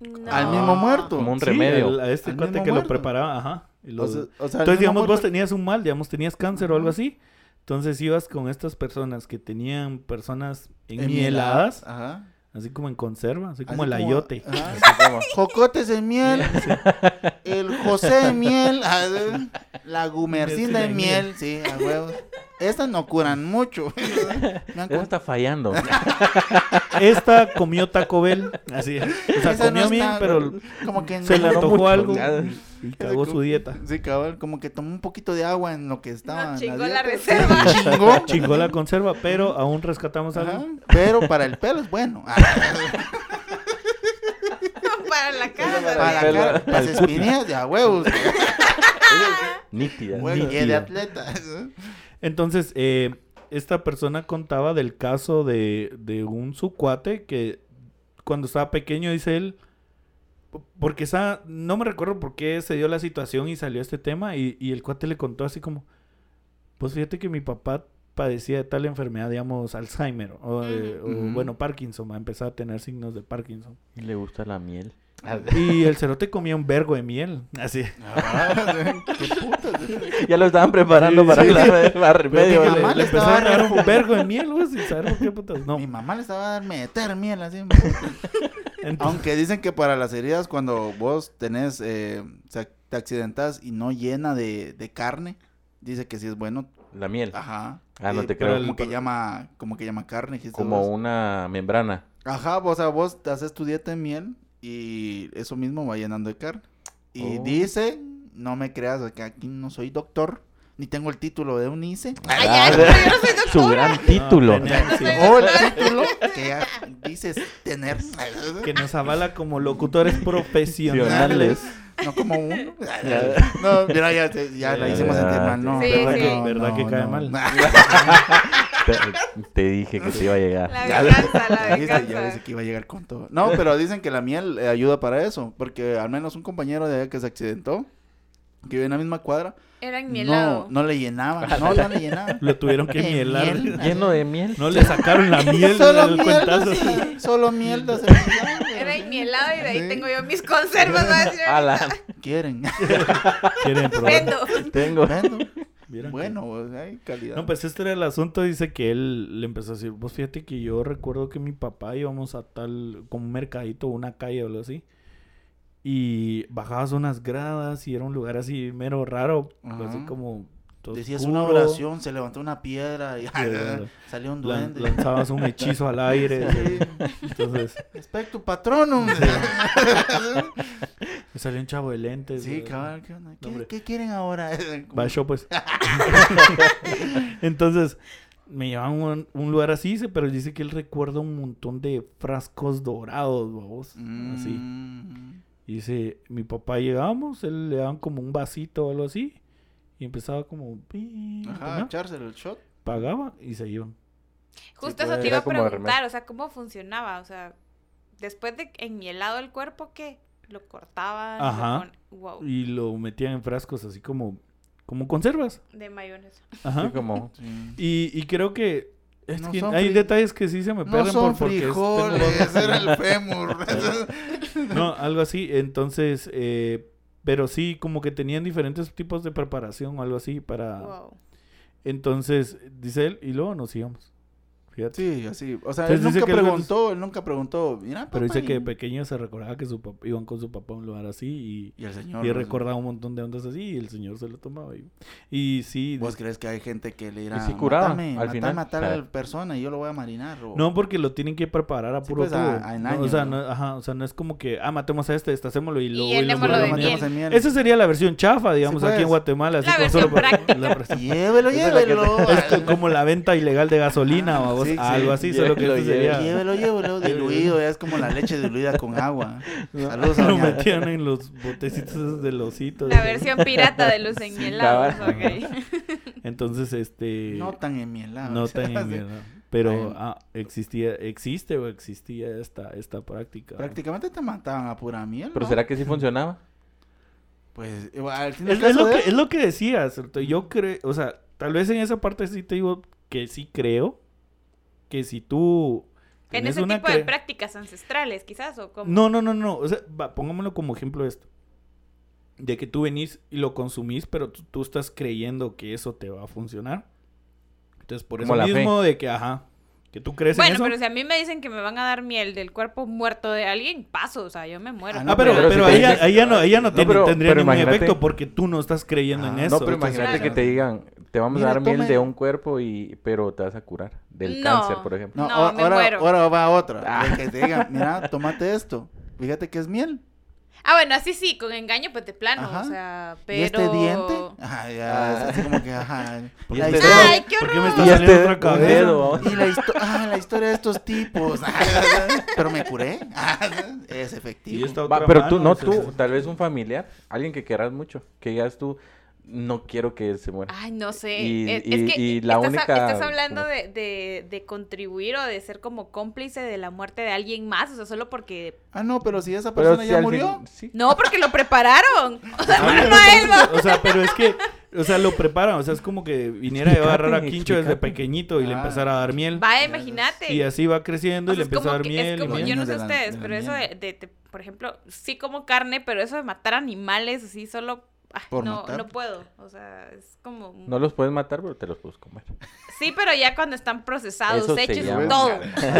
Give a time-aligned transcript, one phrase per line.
[0.00, 0.30] No.
[0.30, 1.16] Al mismo muerto.
[1.16, 2.00] Como un Sí, remedio.
[2.00, 2.82] a este Al cuate que muerto.
[2.82, 3.68] lo preparaba, ajá.
[3.82, 6.36] y lo- O sea, o sea, el Entonces, digamos, vos tenías un mal, digamos, tenías
[6.36, 7.18] cáncer o algo así.
[7.60, 11.82] Entonces ibas con estas personas que tenían personas enmieladas.
[11.82, 12.28] enmieladas, Ajá.
[12.56, 14.42] Así como en conserva, así como Así el ayote.
[14.46, 14.72] ajá.
[14.72, 16.42] Así como- Jocotes de miel.
[17.44, 18.80] El José de miel.
[18.84, 19.38] ah,
[19.84, 21.34] La gumercinda de de miel.
[21.36, 22.12] Sí, a huevos.
[22.58, 23.92] Estas no curan mucho.
[24.88, 25.74] Eso está fallando.
[27.00, 28.98] Esta comió Taco Bell, así.
[28.98, 30.54] O sea, Esa comió no bien, pero
[30.84, 32.14] como que se le antojó algo.
[32.82, 33.76] Y, cagó su dieta.
[33.86, 36.52] Sí, cabal, como que tomó un poquito de agua en lo que estaba.
[36.52, 37.02] en chingó la dieta.
[37.02, 37.64] reserva.
[37.66, 38.18] Chingó.
[38.26, 40.66] Chingó la conserva, pero aún rescatamos Ajá, algo.
[40.88, 42.24] Pero para el pelo es bueno.
[42.36, 42.36] Ah,
[45.08, 45.80] Para la cara.
[45.96, 46.38] para la pelo.
[46.40, 48.06] cara, las espinillas de a huevos.
[49.70, 50.18] Nítida.
[50.18, 51.32] Bueno, de atleta.
[52.20, 53.14] Entonces, eh,
[53.50, 57.60] esta persona contaba del caso de, de un su cuate que
[58.24, 59.56] cuando estaba pequeño, dice él,
[60.78, 64.36] porque esa, no me recuerdo por qué se dio la situación y salió este tema,
[64.36, 65.84] y, y el cuate le contó así como,
[66.78, 67.86] pues fíjate que mi papá
[68.16, 72.54] padecía de tal enfermedad, digamos, Alzheimer, o, eh, o, bueno, Parkinson, va a empezar a
[72.54, 73.76] tener signos de Parkinson.
[73.94, 74.94] Y le gusta la miel.
[75.56, 77.82] Y el cerote comía un vergo de miel, así.
[78.04, 78.72] Ah,
[79.18, 79.70] Qué puta.
[80.28, 81.48] Ya lo estaban preparando Sí, para sí.
[81.48, 82.60] hablar de para remedio.
[82.62, 85.32] mi le, mamá le a dar un vergo de miel, güey, sin saber por qué
[85.32, 85.66] putas.
[85.66, 87.58] No, Mi mamá le estaba a dar meter miel así.
[87.58, 87.96] entonces-
[89.00, 93.72] Aunque dicen que para las heridas, cuando vos tenés, eh, o sea, te accidentas y
[93.72, 95.36] no llena de, de carne,
[95.80, 96.68] dice que sí es bueno.
[96.94, 97.32] La miel.
[97.34, 97.80] Ajá.
[98.00, 98.60] Ah, no Eh, te pero creo.
[98.62, 100.36] Como que llama, como que llama carne.
[100.36, 100.86] dijiste Como vos.
[100.88, 102.04] una membrana.
[102.24, 106.28] Ajá, o sea, vos te haces tu dieta de miel y eso mismo va llenando
[106.28, 106.62] de carne.
[107.12, 107.42] Y Oh.
[107.42, 107.98] dice,
[108.34, 110.42] no me creas, que aquí no soy doctor,
[110.78, 112.14] ni tengo el título de un ICE.
[112.28, 113.52] Ay, Ah, ya, pero yo no soy doctora.
[113.52, 114.58] Su gran título.
[114.58, 115.04] No, tenía- sí.
[115.26, 116.02] O el título
[116.34, 116.66] que ya
[117.08, 117.96] dices tener.
[118.64, 121.58] que nos avala como locutores profesionales.
[122.04, 122.74] No como uno.
[123.62, 125.64] No, mira, ya, ya la hicimos sentir mal.
[125.64, 126.20] No, Sí, ¿verdad sí.
[126.20, 127.32] que, ¿Verdad que cae mal?
[129.52, 130.70] Te, dije que te iba a llegar.
[130.70, 132.22] La Ya- venganza, la viste, ya venganza.
[132.24, 133.26] viste que iba a llegar con todo.
[133.30, 135.52] No, pero dicen que la miel eh, ayuda para eso.
[135.58, 137.84] Porque al menos un compañero de allá que se accidentó,
[138.68, 140.66] que vive en la misma cuadra, Era en no, mielado.
[140.70, 141.46] no le llenaba.
[141.58, 142.36] No, no le llenaba.
[142.40, 143.54] Lo tuvieron que mielar.
[143.58, 143.78] miel.
[143.80, 144.54] Lleno de miel.
[144.58, 146.74] No le sacaron la miel Solo del miel, cuentazo.
[146.74, 147.86] sí, solo miel.
[147.86, 147.94] de
[148.78, 149.88] Era en mielado y de ahí Sí.
[149.88, 151.06] tengo yo mis conservas.
[151.08, 151.14] ¿no?
[151.14, 151.78] Así, Ala,
[152.20, 152.62] Quieren.
[153.64, 154.12] Quieren probar.
[154.12, 154.36] Vendo.
[154.72, 155.06] tengo.
[155.88, 157.36] Bueno, ¿Vieron que- bueno, pues, hay calidad.
[157.36, 158.42] No, pues este era el asunto.
[158.42, 161.96] Dice que él le empezó a decir: Pues fíjate que yo recuerdo que mi papá
[161.96, 164.82] íbamos a tal, como un mercadito, una calle o algo así.
[165.84, 169.50] Y bajabas unas gradas y era un lugar así mero raro.
[169.62, 169.88] Ajá.
[169.88, 170.46] Así como.
[170.86, 171.40] Todo Decías oscuro.
[171.42, 173.26] una oración, se levantó una piedra y
[174.10, 174.80] salió un duende.
[174.80, 176.48] lanzabas un hechizo al aire.
[176.52, 176.78] Sí.
[177.22, 179.06] Entonces, Espectro patronum.
[179.06, 179.14] me
[181.40, 182.44] salió un chavo de lentes.
[182.44, 183.34] Sí, cabal, ¿qué onda?
[183.40, 183.66] ¿Qué, hombre.
[183.66, 184.50] qué quieren ahora?
[184.98, 185.48] Va yo, pues.
[187.42, 187.98] Entonces,
[188.46, 192.06] me llevan a un, un lugar así, pero dice que él recuerda un montón de
[192.18, 193.90] frascos dorados, babos.
[193.96, 194.50] Así.
[194.50, 195.42] Mm.
[195.66, 199.34] Y dice, mi papá llegábamos, él le daban como un vasito o algo así.
[199.98, 200.72] Y empezaba como...
[200.72, 202.58] a Ajá, tomar, echárselo el shot.
[202.84, 203.94] Pagaba y se iban.
[204.76, 207.20] Justo Sí, eso pues, te iba a preguntar, o sea, ¿cómo funcionaba?
[207.20, 207.54] O sea,
[208.20, 210.18] después de enmielado el cuerpo, ¿qué?
[210.48, 211.40] ¿Lo cortaban?
[211.42, 211.90] Ajá.
[212.10, 212.44] Wow.
[212.44, 214.38] Y lo metían en frascos así como...
[214.86, 215.60] Como conservas.
[215.72, 216.42] De mayonesa.
[216.62, 216.82] Ajá.
[216.82, 217.32] Así como.
[217.36, 217.74] Sí.
[217.76, 218.92] Y, y creo que...
[219.26, 221.56] es No que hay fri- detalles que sí se me No pierden son por porque
[221.58, 223.56] es- frijoles, tengo- era el fémur.
[224.74, 225.48] No, algo así.
[225.50, 226.88] Entonces, eh,
[227.26, 230.78] pero sí, como que tenían diferentes tipos de preparación o algo así para...
[230.78, 231.16] Wow.
[231.82, 234.12] Entonces, dice él, y luego nos íbamos.
[234.76, 234.94] Fíjate.
[235.20, 235.58] Sí, así.
[235.64, 237.78] O sea, Entonces él nunca preguntó, él nunca preguntó.
[237.82, 240.38] Mira, Pero dice papá, que de y- pequeño se recordaba que su pap- iban con
[240.38, 242.26] su papá a un lugar así y, Y el señor.
[242.26, 244.74] y recordaba un montón de ondas así y el señor se lo tomaba.
[244.76, 244.84] Y,
[245.30, 245.96] y sí.
[245.98, 248.58] ¿Vos crees que hay gente que le dirá, Y sí curaba, mátame, al mátame final.
[248.58, 249.06] a tal Claro.
[249.10, 250.36] persona y yo lo voy a marinar?
[250.44, 250.54] O...
[250.58, 253.08] No, porque lo tienen que preparar a Sí, puro pues, a- a en No, o
[253.08, 253.42] sea, ¿no?
[253.42, 256.12] no, ajá, o sea, no es como que, ah, matemos a este, destacémoslo y luego...
[256.12, 256.58] lo de matamos.
[256.58, 256.70] miel.
[256.90, 257.32] matemos en miel.
[257.32, 259.08] Esa sería la versión chafa, digamos, Sí, aquí en pues.
[259.08, 259.60] Guatemala.
[259.60, 260.58] Así La como versión práctica.
[260.58, 262.18] la Llévelo, la llévelo.
[262.28, 264.78] Es co- como la venta ilegal de gasolina o Sí, sí.
[264.78, 266.20] algo así, solo que eso sería...
[266.20, 269.40] Llévelo, llévelo, diluido, ya es como la leche diluida con agua.
[269.72, 272.88] Saludos a Lo metían en los botecitos de lositos.
[272.88, 274.94] La versión pirata de los enmielados.
[275.00, 275.50] ok.
[276.24, 277.34] Entonces, este...
[277.36, 278.32] No tan enmielado.
[278.32, 279.08] No tan enviado.
[279.50, 283.56] Pero ah, existía, existe o existía esta, esta práctica.
[283.56, 285.30] Prácticamente te mataban a pura miel.
[285.32, 285.46] Pero.
[285.46, 286.38] ¿será que sí funcionaba?
[287.52, 289.38] Pues, igual, al fin y al Es, es lo de que, él- es lo que
[289.38, 290.00] decías.
[290.26, 294.00] Yo creo, o sea, tal vez en esa parte sí te digo que sí creo
[294.88, 295.84] que si tú...
[296.32, 298.90] En ese una tipo de prácticas ancestrales, quizás, o como.
[298.92, 299.56] No, no, no, no.
[299.58, 301.28] O sea, va, pongámoslo como ejemplo esto.
[302.36, 306.10] De que tú venís y lo consumís, pero tú, tú estás creyendo que eso te
[306.10, 306.84] va a funcionar.
[307.80, 308.54] Entonces, por Como eso fe.
[308.54, 309.44] mismo de que, ajá,
[309.92, 310.64] que tú crees en Bueno, eso.
[310.64, 313.30] pero si a mí me dicen que me van a dar miel del cuerpo muerto
[313.30, 314.98] de alguien, paso, o sea, yo me muero.
[314.98, 316.60] Ah, Ah, pero, pero pero, si te ahí, ya- dices- ahí ya no, ahí ya
[316.60, 319.38] no, No, tiene- pero- tendría pero ningún imagínate- efecto porque tú no estás creyendo en
[319.38, 319.60] Ah, eso.
[319.60, 320.22] No, pero imagínate Claro.
[320.24, 320.84] que te digan,
[321.16, 323.90] te vamos Mira, a dar miel de un cuerpo y pero te vas a curar
[324.10, 324.50] del No.
[324.50, 325.22] cáncer, por ejemplo.
[325.22, 325.98] No, No, a- me ahora, muero.
[326.00, 326.82] ahora va otra.
[326.86, 327.06] Ah.
[327.16, 328.90] que te digan, mira, tómate esto.
[329.18, 330.02] Fíjate que es miel.
[330.62, 332.60] Ah, bueno, así sí, con engaño, pues de plano, Ajá.
[332.60, 333.38] o sea, pero.
[333.40, 334.14] ¿Y este diente?
[334.38, 336.20] Ajá, ya, es así como que, ajá.
[336.50, 337.68] Y La este historia- ¡Ay, qué ¿Por qué me horror!
[337.70, 339.20] está Y saliendo este otra dedo.
[339.24, 341.40] Y la, histo- ah, la historia de estos tipos.
[342.36, 343.00] Pero me curé.
[343.14, 343.38] Ah,
[343.88, 344.86] es Y efectivo.
[344.88, 348.58] Va, pero tú, no tú, tal vez un familiar, alguien que quieras mucho, que digas
[348.58, 348.76] tú,
[349.28, 350.54] no quiero que él se muera.
[350.56, 351.18] Ay, no sé.
[351.20, 355.16] Y- es, es y- que y la estás, única, estás hablando de, de, de contribuir
[355.16, 358.58] o de ser como cómplice de la muerte de alguien más, o sea, solo porque...
[358.72, 360.36] Ah, no, pero si esa persona si ya murió.
[360.38, 360.70] fin- sí.
[360.74, 362.20] No, porque lo prepararon.
[362.38, 363.42] O sea, Ah, no a él, va.
[363.44, 364.34] eso, O sea, pero es que,
[364.76, 367.76] o sea, lo preparan, o sea, es como que viniera a agarrar a Quincho desde
[367.76, 368.58] pequeñito y le Ah.
[368.58, 369.38] empezara a dar miel.
[369.38, 370.32] Vaya, imagínate.
[370.32, 372.06] Y así va creciendo O y le es empieza a dar que- miel.
[372.06, 372.46] es y como- miel.
[372.46, 373.80] yo no sé de la- ustedes, de la pero eso de, miel.
[373.80, 377.84] de- de- por ejemplo, sí como carne, pero eso de matar animales así solo...
[378.16, 378.78] ay, Por no, matar.
[378.78, 379.24] no puedo.
[379.38, 380.54] O sea, es como...
[380.66, 382.24] No los puedes matar, pero te los puedes comer.
[382.78, 385.30] Sí, pero ya cuando están procesados, Eso hechos, llama- todo.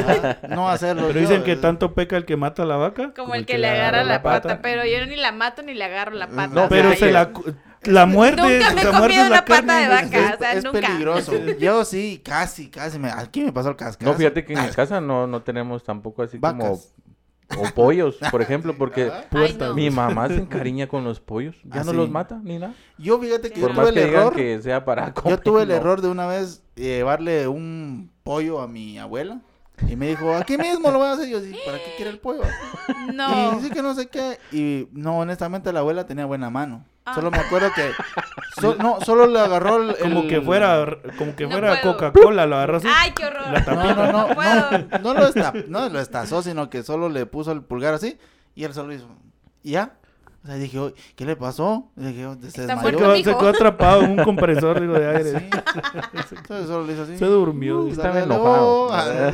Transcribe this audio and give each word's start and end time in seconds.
No 0.49 0.69
hacerlo. 0.69 1.09
Pero 1.09 1.21
yo, 1.21 1.29
dicen 1.29 1.45
que 1.45 1.57
tanto 1.57 1.95
peca 1.95 2.17
el 2.17 2.25
que 2.25 2.37
mata 2.37 2.63
a 2.63 2.67
la 2.67 2.77
vaca. 2.77 3.13
Como 3.15 3.35
el 3.35 3.47
que 3.47 3.59
le 3.59 3.69
agarra 3.69 4.05
la 4.05 4.23
pata, 4.23 4.61
pero 4.63 4.85
yo 4.85 5.05
ni 5.07 5.17
la 5.17 5.33
mato 5.33 5.63
ni 5.63 5.75
le 5.75 5.85
agarro 5.85 6.13
la 6.13 6.29
pata. 6.29 6.49
No, 6.49 6.69
Pero 6.69 6.95
se 6.95 7.11
la, 7.11 7.31
la 7.83 8.07
muerde. 8.07 8.59
Nunca 8.59 8.73
me 8.75 8.83
he 8.83 8.85
comido 9.01 9.27
una 9.27 9.45
pata 9.45 9.79
de 9.81 9.89
vaca. 9.89 10.29
Es, 10.29 10.35
o 10.35 10.39
sea, 10.39 10.53
es 10.53 10.65
nunca. 10.65 10.81
peligroso. 10.81 11.33
Yo 11.59 11.85
sí, 11.85 12.21
casi, 12.25 12.69
casi. 12.71 12.99
Me, 12.99 13.11
aquí 13.11 13.43
me 13.43 13.53
pasó 13.53 13.71
el 13.71 13.77
cascazo. 13.77 14.11
No, 14.11 14.17
fíjate 14.17 14.45
que 14.45 14.53
en 14.55 14.63
mi 14.63 14.69
casa 14.75 15.01
no, 15.01 15.27
no 15.27 15.43
tenemos 15.43 15.85
tampoco 15.85 16.23
así 16.23 16.39
como... 16.39 16.79
O 17.59 17.63
pollos, 17.75 18.17
por 18.31 18.43
ejemplo, 18.43 18.75
porque 18.77 19.11
Ay, 19.31 19.57
no. 19.59 19.75
mi 19.75 19.89
mamá 19.91 20.27
se 20.29 20.35
encariña 20.37 20.89
con 20.89 21.05
los 21.05 21.21
pollos. 21.21 21.55
Ya 21.65 21.81
Ah, 21.81 21.85
no 21.85 21.93
sí. 21.93 21.97
los 21.97 22.11
mata 22.11 22.41
ni 22.43 22.59
nada. 22.59 22.75
Yo 22.99 23.19
fíjate 23.21 23.51
que 23.53 23.61
yo 23.61 23.69
Por 23.69 23.77
tuve 23.77 23.85
más 23.85 23.89
el 23.91 23.95
que 23.95 24.05
digan 24.07 24.21
error. 24.23 24.35
que 24.35 24.63
sea 24.63 24.85
para 24.85 25.15
Yo 25.25 25.39
tuve 25.39 25.63
el 25.63 25.69
no. 25.69 25.75
error 25.75 26.01
de 26.01 26.09
una 26.09 26.27
vez 26.27 26.63
llevarle 26.75 27.47
un 27.49 28.11
pollo 28.25 28.61
a 28.61 28.67
mi 28.67 28.99
abuela. 28.99 29.41
Y 29.89 29.95
me 29.95 30.09
dijo, 30.09 30.35
aquí 30.35 30.57
mismo 30.57 30.91
lo 30.91 30.99
voy 30.99 31.07
a 31.09 31.13
hacer. 31.13 31.29
Yo, 31.29 31.39
sí, 31.41 31.55
¿para 31.67 31.77
qué 31.79 31.93
quiere 31.97 32.11
el 32.11 32.19
pollo? 32.19 32.43
No. 33.13 33.53
Y 33.53 33.57
dice 33.57 33.71
que 33.71 33.83
no 33.83 33.95
sé 33.95 34.07
qué. 34.09 34.39
Y 34.51 34.89
no, 34.93 35.19
honestamente, 35.19 35.73
la 35.73 35.81
abuela 35.81 36.07
tenía 36.07 36.25
buena 36.25 36.49
mano. 36.51 36.85
Ah. 37.07 37.15
Solo 37.15 37.31
me 37.31 37.39
acuerdo 37.39 37.71
que. 37.73 37.93
so- 38.61 38.75
no, 38.77 39.01
solo 39.01 39.27
le 39.27 39.39
agarró 39.39 39.77
el. 39.83 39.97
Como 39.97 40.23
el- 40.23 40.29
que 40.29 40.41
fuera, 40.41 40.85
como 41.17 41.37
que 41.37 41.45
No 41.45 41.51
fuera. 41.53 41.81
Coca-Cola, 41.81 42.47
lo 42.47 42.57
agarras. 42.57 42.83
Ay, 42.85 43.13
qué 43.13 43.27
horror. 43.27 43.43
La 43.53 43.61
No, 43.61 43.65
tapita. 43.65 43.95
no, 43.95 44.13
no. 44.13 44.35
No, 44.35 44.99
no 44.99 45.15
lo, 45.15 45.27
esta- 45.29 45.53
no 45.69 45.89
lo 45.89 46.01
estazó, 46.01 46.43
sino 46.43 46.69
que 46.69 46.83
solo 46.83 47.09
le 47.09 47.25
puso 47.27 47.53
el 47.53 47.63
pulgar 47.63 47.95
así. 47.95 48.19
Y 48.57 48.65
él 48.65 48.75
solo 48.75 48.93
hizo. 48.93 49.07
Y 49.63 49.73
ya. 49.73 49.93
O 50.47 50.49
sea, 50.49 50.55
dije, 50.59 50.79
"Oye, 50.79 50.95
¿qué 51.17 51.25
le 51.25 51.35
pasó? 51.35 51.91
Dije, 51.97 52.25
"Oh, 52.25 52.37
se 52.41 52.47
Está 52.47 52.63
Se 52.63 52.67
desmayó. 52.69 52.99
quedó, 52.99 53.17
se 53.17 53.23
quedó 53.25 53.49
atrapado 53.49 54.03
en 54.03 54.13
un 54.13 54.17
compresor 54.25 54.81
digo, 54.81 54.95
de 54.95 55.09
aire. 55.09 55.41
Sí. 55.41 55.47
Entonces 56.37 56.67
solo 56.69 56.87
le 56.87 56.93
hizo 56.93 57.03
así. 57.03 57.19
Se 57.19 57.25
durmió. 57.25 57.81
Uh, 57.81 57.89
Estaba 57.89 58.21
enojado. 58.23 58.89
ah, 58.93 59.33